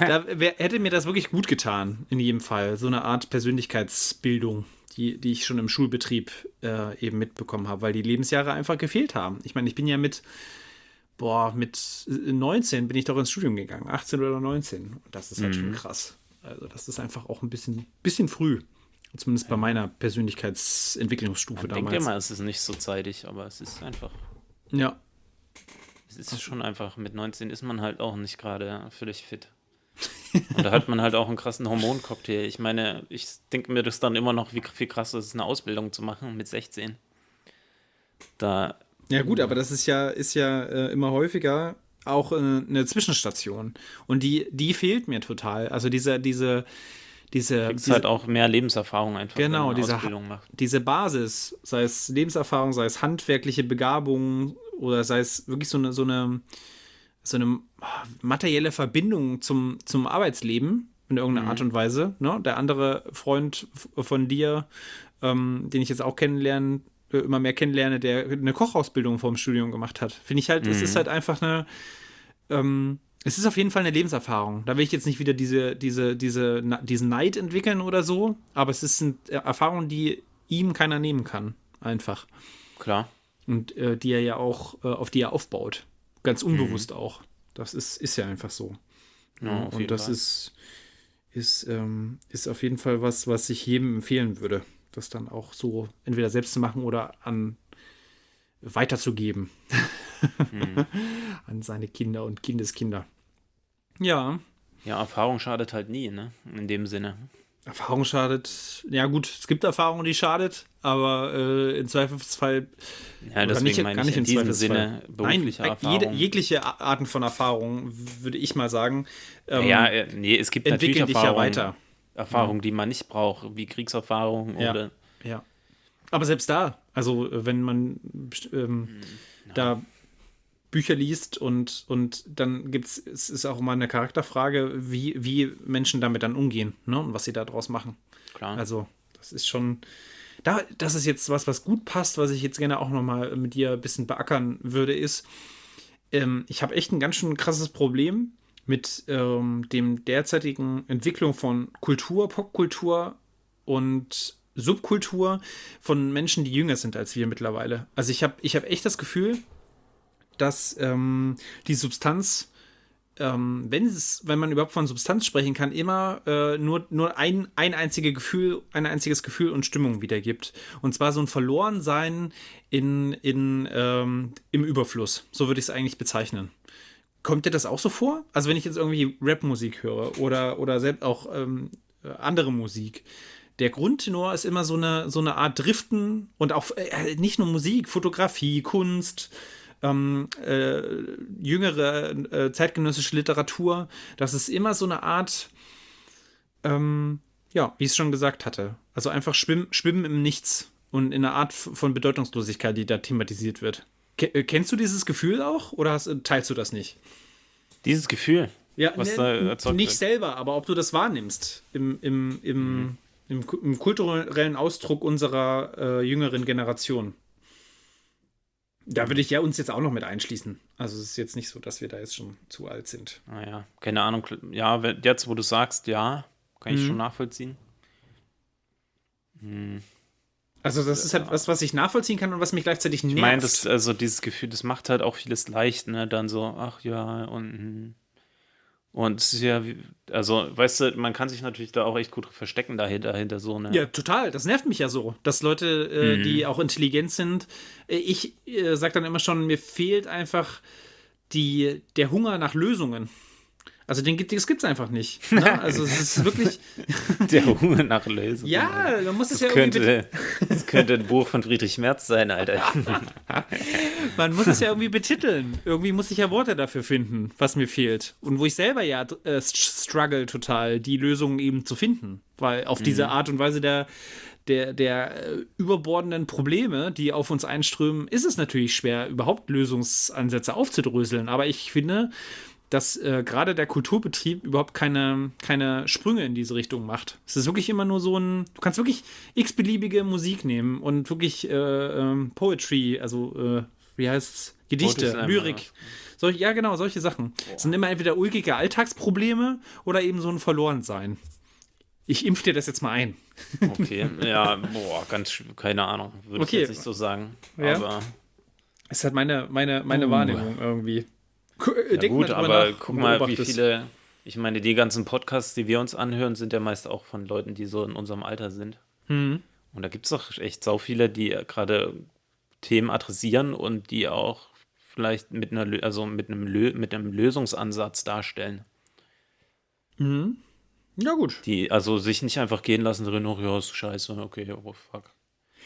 da 0.00 0.24
wär, 0.40 0.54
hätte 0.56 0.78
mir 0.78 0.90
das 0.90 1.04
wirklich 1.04 1.30
gut 1.30 1.46
getan, 1.46 2.06
in 2.08 2.18
jedem 2.18 2.40
Fall. 2.40 2.78
So 2.78 2.86
eine 2.86 3.04
Art 3.04 3.28
Persönlichkeitsbildung, 3.28 4.64
die, 4.96 5.18
die 5.18 5.32
ich 5.32 5.44
schon 5.44 5.58
im 5.58 5.68
Schulbetrieb 5.68 6.30
äh, 6.62 6.98
eben 6.98 7.18
mitbekommen 7.18 7.68
habe, 7.68 7.82
weil 7.82 7.92
die 7.92 8.00
Lebensjahre 8.00 8.54
einfach 8.54 8.78
gefehlt 8.78 9.14
haben. 9.14 9.40
Ich 9.44 9.54
meine, 9.54 9.68
ich 9.68 9.74
bin 9.74 9.86
ja 9.86 9.98
mit, 9.98 10.22
boah, 11.18 11.52
mit 11.54 12.06
19 12.08 12.88
bin 12.88 12.96
ich 12.96 13.04
doch 13.04 13.18
ins 13.18 13.30
Studium 13.30 13.54
gegangen, 13.56 13.86
18 13.86 14.18
oder 14.20 14.40
19. 14.40 14.94
Und 15.04 15.14
das 15.14 15.30
ist 15.30 15.42
halt 15.42 15.54
mhm. 15.56 15.60
schon 15.60 15.72
krass. 15.72 16.16
Also, 16.42 16.66
das 16.68 16.88
ist 16.88 16.98
einfach 16.98 17.28
auch 17.28 17.42
ein 17.42 17.50
bisschen, 17.50 17.84
bisschen 18.02 18.28
früh. 18.28 18.60
Zumindest 19.14 19.48
bei 19.48 19.56
meiner 19.56 19.88
Persönlichkeitsentwicklungsstufe 19.88 21.62
Man 21.62 21.68
damals. 21.68 21.84
Ich 21.84 21.90
denke 21.90 22.04
mal, 22.04 22.16
es 22.16 22.30
ist 22.30 22.40
nicht 22.40 22.60
so 22.60 22.72
zeitig, 22.72 23.26
aber 23.26 23.46
es 23.46 23.60
ist 23.60 23.82
einfach. 23.82 24.10
Ja, 24.70 24.98
es 26.18 26.32
ist 26.32 26.42
schon 26.42 26.62
einfach, 26.62 26.96
mit 26.96 27.14
19 27.14 27.50
ist 27.50 27.62
man 27.62 27.80
halt 27.80 28.00
auch 28.00 28.16
nicht 28.16 28.38
gerade 28.38 28.86
völlig 28.90 29.22
fit. 29.22 29.48
Und 30.56 30.64
da 30.64 30.70
hat 30.70 30.88
man 30.88 31.00
halt 31.00 31.14
auch 31.14 31.28
einen 31.28 31.36
krassen 31.36 31.68
Hormoncocktail. 31.68 32.44
Ich 32.44 32.58
meine, 32.58 33.06
ich 33.08 33.26
denke 33.52 33.72
mir 33.72 33.82
das 33.82 34.00
dann 34.00 34.16
immer 34.16 34.32
noch, 34.32 34.52
wie 34.52 34.62
viel 34.72 34.86
krasser 34.86 35.18
ist, 35.18 35.34
eine 35.34 35.44
Ausbildung 35.44 35.92
zu 35.92 36.02
machen 36.02 36.36
mit 36.36 36.48
16. 36.48 36.96
Da. 38.38 38.76
Ja, 39.08 39.22
gut, 39.22 39.40
aber 39.40 39.54
das 39.54 39.70
ist 39.70 39.86
ja, 39.86 40.08
ist 40.08 40.34
ja 40.34 40.64
äh, 40.64 40.92
immer 40.92 41.12
häufiger 41.12 41.76
auch 42.04 42.32
äh, 42.32 42.36
eine 42.36 42.86
Zwischenstation. 42.86 43.74
Und 44.06 44.22
die, 44.22 44.48
die 44.50 44.74
fehlt 44.74 45.08
mir 45.08 45.20
total. 45.20 45.68
Also 45.68 45.88
diese, 45.88 46.20
diese, 46.20 46.64
diese. 47.32 47.68
Kriegst 47.68 47.90
halt 47.90 48.06
auch 48.06 48.26
mehr 48.26 48.48
Lebenserfahrung 48.48 49.16
einfach. 49.16 49.36
Genau, 49.36 49.72
diese, 49.72 49.98
diese 50.52 50.80
Basis, 50.80 51.56
sei 51.62 51.82
es 51.82 52.08
Lebenserfahrung, 52.08 52.72
sei 52.72 52.84
es 52.84 53.02
handwerkliche 53.02 53.64
Begabung 53.64 54.56
oder 54.78 55.04
sei 55.04 55.18
es 55.18 55.48
wirklich 55.48 55.68
so 55.68 55.78
eine, 55.78 55.92
so 55.92 56.02
eine, 56.02 56.40
so 57.22 57.36
eine 57.36 57.58
materielle 58.22 58.72
Verbindung 58.72 59.40
zum, 59.42 59.78
zum 59.84 60.06
Arbeitsleben 60.06 60.88
in 61.08 61.16
irgendeiner 61.16 61.46
mhm. 61.46 61.50
Art 61.50 61.60
und 61.60 61.72
Weise. 61.72 62.14
Ne? 62.18 62.40
Der 62.44 62.56
andere 62.56 63.04
Freund 63.12 63.68
von 63.96 64.28
dir, 64.28 64.66
ähm, 65.22 65.64
den 65.68 65.82
ich 65.82 65.88
jetzt 65.88 66.02
auch 66.02 66.16
kennenlernen, 66.16 66.84
äh, 67.12 67.18
immer 67.18 67.38
mehr 67.38 67.52
kennenlerne, 67.52 68.00
der 68.00 68.26
eine 68.26 68.52
Kochausbildung 68.52 69.18
vor 69.18 69.30
dem 69.30 69.36
Studium 69.36 69.70
gemacht 69.70 70.00
hat. 70.00 70.12
Finde 70.12 70.40
ich 70.40 70.50
halt, 70.50 70.66
mhm. 70.66 70.72
es 70.72 70.82
ist 70.82 70.96
halt 70.96 71.08
einfach 71.08 71.42
eine, 71.42 71.66
ähm, 72.50 72.98
es 73.24 73.38
ist 73.38 73.46
auf 73.46 73.56
jeden 73.56 73.70
Fall 73.70 73.80
eine 73.80 73.90
Lebenserfahrung. 73.90 74.64
Da 74.66 74.76
will 74.76 74.84
ich 74.84 74.92
jetzt 74.92 75.06
nicht 75.06 75.18
wieder 75.18 75.34
diese, 75.34 75.74
diese, 75.74 76.16
diese, 76.16 76.62
diesen 76.82 77.08
Neid 77.08 77.36
entwickeln 77.36 77.80
oder 77.80 78.02
so, 78.02 78.36
aber 78.54 78.70
es 78.70 78.82
ist 78.82 79.02
eine 79.02 79.14
Erfahrung, 79.28 79.88
die 79.88 80.22
ihm 80.48 80.72
keiner 80.72 80.98
nehmen 80.98 81.24
kann. 81.24 81.54
Einfach. 81.80 82.26
Klar. 82.78 83.08
Und 83.46 83.76
äh, 83.76 83.96
die 83.96 84.10
er 84.10 84.20
ja 84.20 84.36
auch, 84.36 84.82
äh, 84.84 84.88
auf 84.88 85.10
die 85.10 85.20
er 85.20 85.32
aufbaut. 85.32 85.86
Ganz 86.22 86.42
unbewusst 86.42 86.90
mhm. 86.90 86.96
auch. 86.96 87.22
Das 87.54 87.74
ist, 87.74 87.96
ist 87.96 88.16
ja 88.16 88.26
einfach 88.26 88.50
so. 88.50 88.76
Ja, 89.40 89.64
und 89.64 89.90
das 89.90 90.04
Fall. 90.04 90.12
ist, 90.12 90.52
ist, 91.32 91.68
ähm, 91.68 92.18
ist 92.28 92.48
auf 92.48 92.62
jeden 92.62 92.78
Fall 92.78 93.02
was, 93.02 93.26
was 93.26 93.48
ich 93.50 93.66
jedem 93.66 93.96
empfehlen 93.96 94.40
würde, 94.40 94.62
das 94.92 95.10
dann 95.10 95.28
auch 95.28 95.52
so 95.52 95.88
entweder 96.04 96.30
selbst 96.30 96.52
zu 96.52 96.60
machen 96.60 96.82
oder 96.82 97.14
an 97.24 97.56
weiterzugeben. 98.62 99.50
Mhm. 100.50 100.86
an 101.46 101.62
seine 101.62 101.88
Kinder 101.88 102.24
und 102.24 102.42
Kindeskinder. 102.42 103.06
Ja. 104.00 104.40
Ja, 104.84 105.00
Erfahrung 105.00 105.38
schadet 105.38 105.72
halt 105.72 105.88
nie, 105.88 106.10
ne? 106.10 106.32
In 106.54 106.68
dem 106.68 106.86
Sinne. 106.86 107.16
Erfahrung 107.66 108.04
schadet. 108.04 108.84
Ja, 108.88 109.06
gut, 109.06 109.28
es 109.28 109.48
gibt 109.48 109.64
Erfahrungen, 109.64 110.04
die 110.04 110.14
schadet, 110.14 110.66
aber 110.82 111.32
äh, 111.34 111.78
im 111.78 111.88
Zweifelsfall. 111.88 112.68
Ja, 113.34 113.44
deswegen 113.44 113.64
nicht, 113.64 113.82
meine 113.82 113.96
gar 113.96 114.04
nicht 114.04 114.16
in 114.16 114.22
diesem 114.22 114.52
Sinne 114.52 115.02
berufliche 115.08 115.62
Nein, 115.62 115.70
Erfahrung. 115.72 116.00
Jede, 116.00 116.12
jegliche 116.12 116.64
Arten 116.64 117.06
von 117.06 117.24
Erfahrung, 117.24 117.90
würde 118.20 118.38
ich 118.38 118.54
mal 118.54 118.70
sagen. 118.70 119.06
Ähm, 119.48 119.66
ja, 119.66 119.86
äh, 119.86 120.06
nee, 120.14 120.38
es 120.38 120.52
gibt 120.52 120.68
natürlich 120.68 120.96
Erfahrungen, 120.96 121.24
ja 121.24 121.36
weiter. 121.36 121.76
Erfahrungen, 122.14 122.60
die 122.60 122.70
man 122.70 122.88
nicht 122.88 123.08
braucht, 123.08 123.56
wie 123.56 123.66
Kriegserfahrung 123.66 124.58
ja, 124.60 124.70
oder. 124.70 124.90
Ja. 125.24 125.42
Aber 126.12 126.24
selbst 126.24 126.48
da, 126.48 126.78
also 126.94 127.28
wenn 127.32 127.62
man 127.62 127.98
ähm, 128.52 128.62
hm, 128.62 128.88
da 129.54 129.82
Bücher 130.70 130.94
liest 130.94 131.38
und, 131.38 131.84
und 131.88 132.24
dann 132.26 132.70
gibt 132.70 132.86
es, 132.86 132.98
es 132.98 133.30
ist 133.30 133.46
auch 133.46 133.60
immer 133.60 133.72
eine 133.72 133.88
Charakterfrage, 133.88 134.72
wie, 134.76 135.14
wie 135.16 135.52
Menschen 135.64 136.00
damit 136.00 136.22
dann 136.22 136.36
umgehen 136.36 136.74
ne? 136.86 136.98
und 136.98 137.14
was 137.14 137.24
sie 137.24 137.32
daraus 137.32 137.68
machen. 137.68 137.96
Klar. 138.34 138.58
Also, 138.58 138.86
das 139.14 139.32
ist 139.32 139.46
schon. 139.46 139.78
Da, 140.44 140.60
das 140.78 140.94
ist 140.94 141.06
jetzt 141.06 141.28
was, 141.30 141.46
was 141.46 141.64
gut 141.64 141.84
passt, 141.84 142.18
was 142.18 142.30
ich 142.30 142.42
jetzt 142.42 142.58
gerne 142.58 142.78
auch 142.78 142.90
nochmal 142.90 143.34
mit 143.36 143.54
dir 143.54 143.72
ein 143.72 143.80
bisschen 143.80 144.06
beackern 144.06 144.58
würde, 144.62 144.94
ist, 144.94 145.26
ähm, 146.12 146.44
ich 146.48 146.62
habe 146.62 146.74
echt 146.74 146.92
ein 146.92 147.00
ganz 147.00 147.16
schön 147.16 147.36
krasses 147.36 147.68
Problem 147.68 148.32
mit 148.66 149.04
ähm, 149.08 149.68
dem 149.70 150.04
derzeitigen 150.04 150.84
Entwicklung 150.88 151.34
von 151.34 151.72
Kultur, 151.80 152.28
Popkultur 152.28 153.16
und 153.64 154.36
Subkultur 154.54 155.40
von 155.80 156.12
Menschen, 156.12 156.44
die 156.44 156.52
jünger 156.52 156.76
sind 156.76 156.96
als 156.96 157.16
wir 157.16 157.26
mittlerweile. 157.26 157.86
Also 157.94 158.10
ich 158.10 158.22
habe 158.22 158.34
ich 158.42 158.56
hab 158.56 158.64
echt 158.64 158.84
das 158.84 158.98
Gefühl, 158.98 159.38
dass 160.38 160.76
ähm, 160.78 161.36
die 161.66 161.74
Substanz, 161.74 162.50
ähm, 163.18 163.66
wenn, 163.70 163.86
es, 163.86 164.22
wenn 164.24 164.38
man 164.38 164.52
überhaupt 164.52 164.72
von 164.72 164.86
Substanz 164.86 165.26
sprechen 165.26 165.54
kann, 165.54 165.72
immer 165.72 166.20
äh, 166.26 166.58
nur, 166.58 166.86
nur 166.90 167.18
ein, 167.18 167.48
ein 167.56 167.74
einziges 167.74 168.14
Gefühl, 168.14 168.62
ein 168.72 168.86
einziges 168.86 169.22
Gefühl 169.22 169.50
und 169.50 169.66
Stimmung 169.66 170.02
wiedergibt. 170.02 170.52
Und 170.82 170.94
zwar 170.94 171.12
so 171.12 171.20
ein 171.20 171.26
Verlorensein 171.26 172.32
in, 172.70 173.12
in, 173.12 173.68
ähm, 173.72 174.32
im 174.50 174.64
Überfluss. 174.64 175.26
So 175.32 175.48
würde 175.48 175.58
ich 175.58 175.66
es 175.66 175.70
eigentlich 175.70 175.98
bezeichnen. 175.98 176.50
Kommt 177.22 177.46
dir 177.46 177.50
das 177.50 177.66
auch 177.66 177.78
so 177.78 177.88
vor? 177.88 178.24
Also 178.32 178.48
wenn 178.48 178.56
ich 178.56 178.64
jetzt 178.64 178.76
irgendwie 178.76 179.16
Rapmusik 179.20 179.82
höre 179.82 180.18
oder, 180.18 180.58
oder 180.58 180.78
selbst 180.78 181.02
auch 181.02 181.26
ähm, 181.34 181.70
andere 182.18 182.52
Musik, 182.52 183.02
der 183.58 183.70
Grundtenor 183.70 184.34
ist 184.34 184.44
immer 184.44 184.64
so 184.64 184.74
eine, 184.74 185.10
so 185.10 185.20
eine 185.20 185.36
Art 185.36 185.58
Driften 185.58 186.28
und 186.38 186.52
auch 186.52 186.70
äh, 186.76 187.14
nicht 187.16 187.38
nur 187.38 187.48
Musik, 187.48 187.88
Fotografie, 187.88 188.62
Kunst, 188.62 189.30
ähm, 189.82 190.28
äh, 190.44 190.82
jüngere 191.40 192.10
äh, 192.10 192.52
zeitgenössische 192.52 193.16
Literatur, 193.16 193.88
das 194.16 194.34
ist 194.34 194.48
immer 194.48 194.74
so 194.74 194.84
eine 194.84 195.02
Art, 195.02 195.50
ähm, 196.64 197.20
ja, 197.52 197.74
wie 197.78 197.84
ich 197.84 197.90
es 197.90 197.96
schon 197.96 198.12
gesagt 198.12 198.46
hatte, 198.46 198.76
also 198.94 199.10
einfach 199.10 199.34
schwimmen, 199.34 199.68
schwimmen 199.70 200.04
im 200.04 200.22
Nichts 200.22 200.70
und 200.90 201.12
in 201.12 201.24
einer 201.24 201.34
Art 201.34 201.52
von 201.52 201.94
Bedeutungslosigkeit, 201.94 202.76
die 202.76 202.86
da 202.86 202.98
thematisiert 202.98 203.62
wird. 203.62 203.86
Ke 204.16 204.34
äh, 204.34 204.44
kennst 204.44 204.72
du 204.72 204.76
dieses 204.76 205.06
Gefühl 205.06 205.42
auch 205.42 205.72
oder 205.72 205.92
hast, 205.92 206.10
teilst 206.24 206.50
du 206.50 206.54
das 206.54 206.72
nicht? 206.72 206.96
Dieses 207.84 208.08
Gefühl? 208.08 208.50
Ja, 208.76 208.92
was 208.96 209.16
ne, 209.16 209.56
da 209.56 209.72
nicht 209.72 209.88
wird. 209.88 209.98
selber, 209.98 210.36
aber 210.36 210.56
ob 210.56 210.66
du 210.66 210.74
das 210.74 210.92
wahrnimmst 210.92 211.62
im, 211.72 211.98
im, 212.02 212.38
im, 212.42 212.76
mhm. 212.76 212.98
im, 213.28 213.44
im 213.62 213.78
kulturellen 213.78 214.56
Ausdruck 214.56 215.02
unserer 215.02 215.72
äh, 215.78 216.02
jüngeren 216.02 216.44
Generation. 216.44 217.14
Da 218.88 219.08
würde 219.08 219.20
ich 219.20 219.30
ja 219.30 219.40
uns 219.40 219.58
jetzt 219.58 219.70
auch 219.70 219.80
noch 219.80 219.90
mit 219.90 220.04
einschließen. 220.04 220.60
Also 220.78 220.96
es 220.96 221.02
ist 221.02 221.16
jetzt 221.16 221.34
nicht 221.34 221.48
so, 221.48 221.58
dass 221.58 221.80
wir 221.80 221.88
da 221.88 221.98
jetzt 221.98 222.14
schon 222.14 222.36
zu 222.48 222.68
alt 222.68 222.86
sind. 222.86 223.20
Naja, 223.26 223.58
ah 223.58 223.66
keine 223.80 224.02
Ahnung. 224.02 224.24
Ja, 224.52 224.80
jetzt, 225.02 225.26
wo 225.26 225.34
du 225.34 225.42
sagst, 225.42 225.88
ja, 225.88 226.24
kann 226.60 226.74
ich 226.74 226.82
mhm. 226.82 226.86
schon 226.86 226.96
nachvollziehen. 226.96 227.56
Hm. 229.40 229.82
Also 230.62 230.84
das 230.84 231.04
ist 231.04 231.14
halt 231.14 231.30
was, 231.30 231.46
was 231.46 231.62
ich 231.62 231.74
nachvollziehen 231.74 232.18
kann 232.18 232.32
und 232.32 232.40
was 232.40 232.52
mich 232.52 232.64
gleichzeitig 232.64 233.04
nervt. 233.04 233.16
Ich 233.16 233.20
meine, 233.20 233.42
also 233.42 233.92
dieses 233.92 234.20
Gefühl, 234.20 234.48
das 234.48 234.64
macht 234.64 234.88
halt 234.88 235.02
auch 235.02 235.14
vieles 235.14 235.48
leicht, 235.48 235.86
ne? 235.86 236.08
Dann 236.08 236.28
so, 236.28 236.44
ach 236.44 236.80
ja, 236.80 237.24
und 237.24 237.52
hm. 237.52 237.94
Und 238.96 239.20
es 239.20 239.34
ist 239.34 239.42
ja, 239.42 239.62
also, 240.10 240.48
weißt 240.56 240.80
du, 240.80 240.92
man 240.96 241.12
kann 241.12 241.28
sich 241.28 241.42
natürlich 241.42 241.70
da 241.70 241.84
auch 241.84 241.98
echt 241.98 242.10
gut 242.10 242.24
verstecken 242.32 242.78
dahinter, 242.78 243.14
hinter 243.14 243.40
so 243.40 243.56
eine. 243.56 243.70
Ja, 243.74 243.84
total. 243.84 244.30
Das 244.30 244.46
nervt 244.46 244.64
mich 244.64 244.78
ja 244.78 244.88
so, 244.88 245.14
dass 245.22 245.42
Leute, 245.42 245.90
äh, 245.92 246.16
mhm. 246.16 246.22
die 246.22 246.46
auch 246.46 246.58
intelligent 246.58 247.10
sind, 247.10 247.46
äh, 247.88 247.96
ich 247.96 248.32
äh, 248.46 248.74
sag 248.74 248.94
dann 248.94 249.04
immer 249.04 249.18
schon, 249.18 249.46
mir 249.46 249.58
fehlt 249.58 250.06
einfach 250.06 250.62
die, 251.34 251.82
der 251.96 252.10
Hunger 252.10 252.38
nach 252.38 252.54
Lösungen. 252.54 253.10
Also 253.88 254.02
den 254.02 254.16
gibt 254.16 254.32
es 254.32 254.64
einfach 254.64 254.90
nicht. 254.90 255.20
Ne? 255.36 255.60
Also 255.60 255.84
es 255.84 256.00
ist 256.00 256.24
wirklich 256.24 256.58
der 257.30 257.44
Hunger 257.44 257.82
nach 257.82 258.06
Lösungen. 258.06 258.50
Ja, 258.50 259.00
man 259.04 259.16
muss 259.16 259.30
es 259.30 259.40
das 259.40 259.48
ja 259.48 259.54
könnte, 259.54 259.78
irgendwie. 259.78 260.08
Das 260.48 260.66
könnte 260.66 260.94
ein 260.94 261.06
Buch 261.06 261.28
von 261.28 261.42
Friedrich 261.42 261.76
Merz 261.76 262.06
sein, 262.06 262.30
Alter. 262.30 262.62
man 264.16 264.34
muss 264.34 264.46
es 264.46 264.60
ja 264.60 264.68
irgendwie 264.68 264.88
betiteln. 264.88 265.58
Irgendwie 265.66 265.92
muss 265.92 266.10
ich 266.10 266.18
ja 266.18 266.30
Worte 266.30 266.56
dafür 266.56 266.82
finden, 266.82 267.32
was 267.36 267.54
mir 267.54 267.68
fehlt 267.68 268.14
und 268.20 268.38
wo 268.38 268.46
ich 268.46 268.54
selber 268.54 268.82
ja 268.82 269.06
äh, 269.24 269.42
struggle 269.42 270.24
total, 270.24 270.80
die 270.80 270.96
Lösungen 270.96 271.38
eben 271.38 271.66
zu 271.66 271.76
finden, 271.76 272.22
weil 272.38 272.64
auf 272.64 272.80
mhm. 272.80 272.84
diese 272.84 273.08
Art 273.08 273.28
und 273.28 273.38
Weise 273.38 273.60
der 273.60 273.86
der, 274.48 274.72
der 274.72 275.26
äh, 275.26 275.44
überbordenden 275.58 276.26
Probleme, 276.26 276.92
die 276.92 277.12
auf 277.12 277.30
uns 277.30 277.44
einströmen, 277.44 278.06
ist 278.08 278.24
es 278.24 278.36
natürlich 278.36 278.74
schwer, 278.76 279.08
überhaupt 279.08 279.50
Lösungsansätze 279.50 280.54
aufzudröseln. 280.54 281.28
Aber 281.28 281.46
ich 281.46 281.72
finde, 281.72 282.10
dass 282.70 282.96
äh, 282.96 283.22
gerade 283.24 283.54
der 283.54 283.66
Kulturbetrieb 283.66 284.44
überhaupt 284.44 284.74
keine, 284.74 285.30
keine 285.38 285.86
Sprünge 285.86 286.24
in 286.24 286.34
diese 286.34 286.54
Richtung 286.54 286.84
macht. 286.84 287.18
Es 287.26 287.36
ist 287.36 287.46
wirklich 287.46 287.68
immer 287.68 287.84
nur 287.84 288.00
so 288.00 288.18
ein, 288.18 288.46
du 288.54 288.60
kannst 288.60 288.78
wirklich 288.78 289.04
x-beliebige 289.34 290.02
Musik 290.04 290.44
nehmen 290.44 290.80
und 290.80 291.08
wirklich 291.08 291.48
äh, 291.48 291.54
ähm, 291.54 292.32
Poetry, 292.34 292.98
also 293.00 293.34
äh, 293.36 293.62
wie 293.96 294.10
heißt's, 294.10 294.56
Gedichte, 294.68 295.24
Lyrik. 295.26 295.70
Solch, 296.16 296.38
ja, 296.38 296.52
genau, 296.52 296.76
solche 296.76 297.00
Sachen. 297.00 297.34
Es 297.54 297.62
sind 297.62 297.72
immer 297.72 297.88
entweder 297.90 298.16
ulkige 298.16 298.56
Alltagsprobleme 298.56 299.60
oder 299.84 300.02
eben 300.02 300.20
so 300.20 300.28
ein 300.28 300.38
Verlorensein. 300.38 301.18
Ich 302.06 302.24
impf 302.24 302.42
dir 302.42 302.52
das 302.52 302.66
jetzt 302.66 302.82
mal 302.82 302.90
ein. 302.90 303.16
Okay, 303.60 304.08
ja, 304.24 304.56
boah, 304.56 305.06
ganz, 305.08 305.42
keine 305.56 305.84
Ahnung, 305.84 306.12
würde 306.26 306.42
okay. 306.42 306.56
ich 306.56 306.60
jetzt 306.62 306.68
nicht 306.70 306.82
so 306.82 306.92
sagen. 306.92 307.36
Ja. 307.56 307.76
Aber. 307.76 308.00
Es 308.88 308.98
ist 308.98 309.04
halt 309.04 309.14
meine, 309.14 309.48
meine, 309.50 309.82
meine 309.84 310.06
uh. 310.06 310.10
Wahrnehmung 310.10 310.58
irgendwie. 310.60 311.06
Ja, 311.90 311.96
Denk 311.96 312.12
gut, 312.12 312.30
aber 312.30 312.70
nach, 312.70 312.78
guck 312.78 312.96
mal, 312.96 313.26
wie 313.28 313.36
viele. 313.36 313.86
Ich 314.24 314.36
meine, 314.36 314.60
die 314.60 314.74
ganzen 314.74 315.04
Podcasts, 315.04 315.54
die 315.54 315.68
wir 315.68 315.78
uns 315.78 315.94
anhören, 315.94 316.34
sind 316.34 316.52
ja 316.52 316.58
meist 316.60 316.88
auch 316.88 317.04
von 317.04 317.26
Leuten, 317.26 317.54
die 317.54 317.66
so 317.66 317.84
in 317.84 317.92
unserem 317.92 318.22
Alter 318.24 318.50
sind. 318.50 318.78
Mhm. 319.06 319.42
Und 319.72 319.82
da 319.82 319.88
gibt 319.88 320.06
es 320.06 320.10
doch 320.10 320.36
echt 320.38 320.64
sau 320.64 320.78
viele, 320.78 321.08
die 321.08 321.28
gerade 321.46 321.94
Themen 322.60 322.90
adressieren 322.90 323.54
und 323.54 323.90
die 323.90 324.08
auch 324.08 324.48
vielleicht 324.74 325.30
mit 325.30 325.52
einer, 325.52 325.82
also 325.84 326.06
mit 326.06 326.28
einem, 326.28 326.46
Lö 326.46 326.72
mit 326.74 326.92
einem 326.92 327.12
Lösungsansatz 327.12 328.02
darstellen. 328.02 328.64
Ja, 329.98 331.12
gut. 331.12 331.40
Die, 331.44 331.70
also 331.70 331.98
sich 331.98 332.22
nicht 332.22 332.38
einfach 332.38 332.62
gehen 332.62 332.82
lassen 332.82 333.04
drin, 333.04 333.26
oh 333.26 333.38
ja, 333.40 333.58
ist 333.58 333.74
scheiße, 333.74 334.16
okay, 334.18 334.50
oh 334.52 334.72
fuck. 334.72 335.10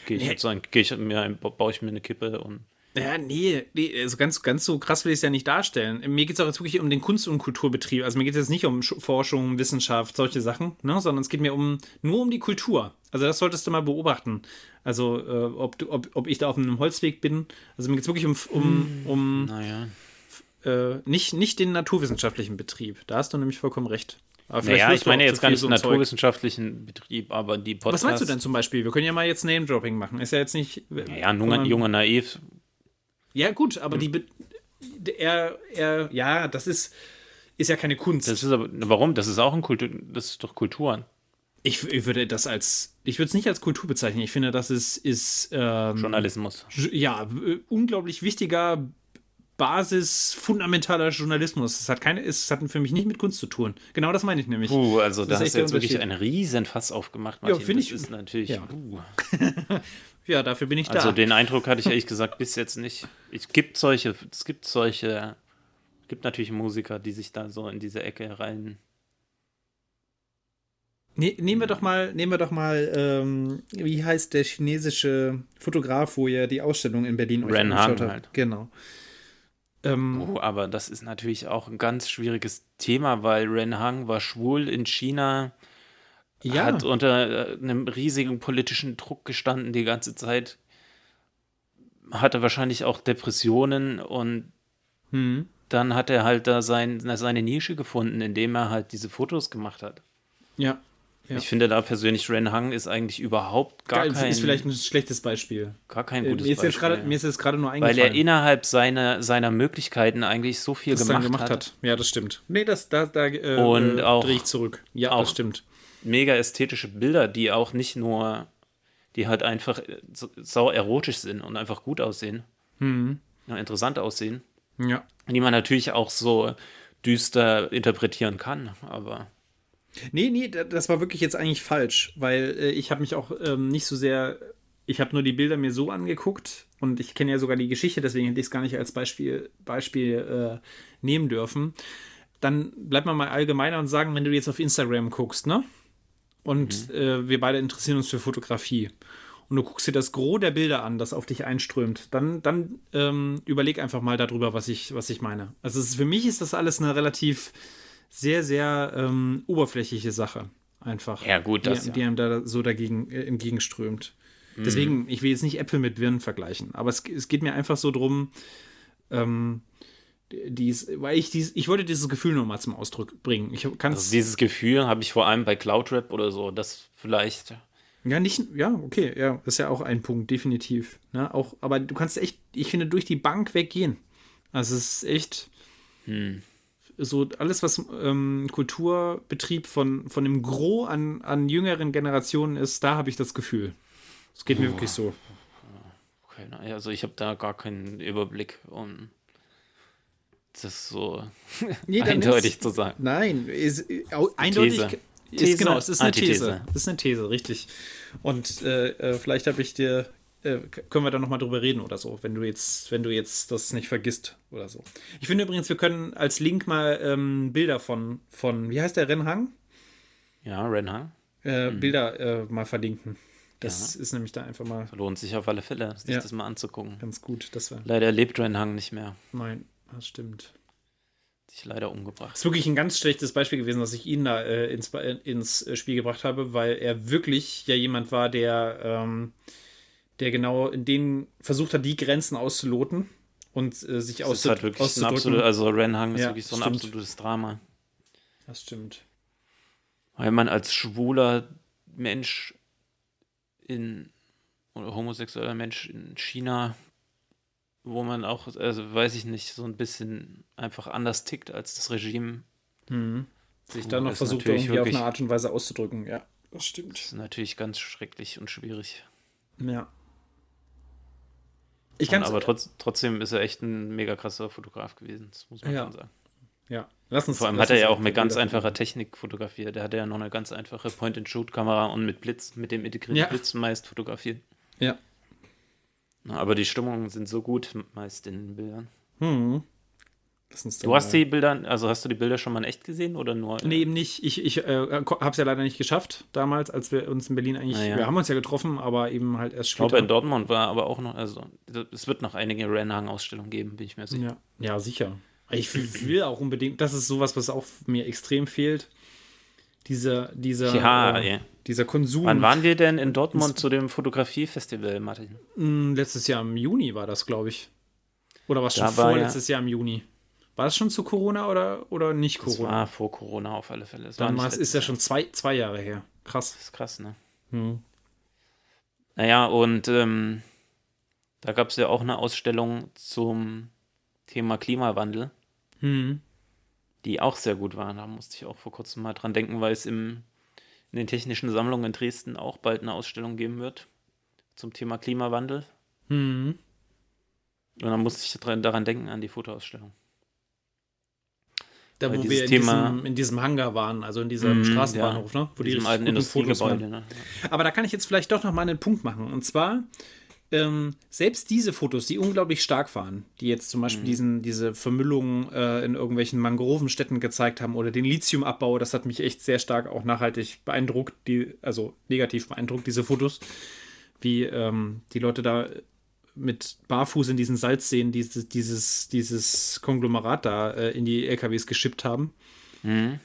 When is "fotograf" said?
75.59-76.17, 274.49-274.95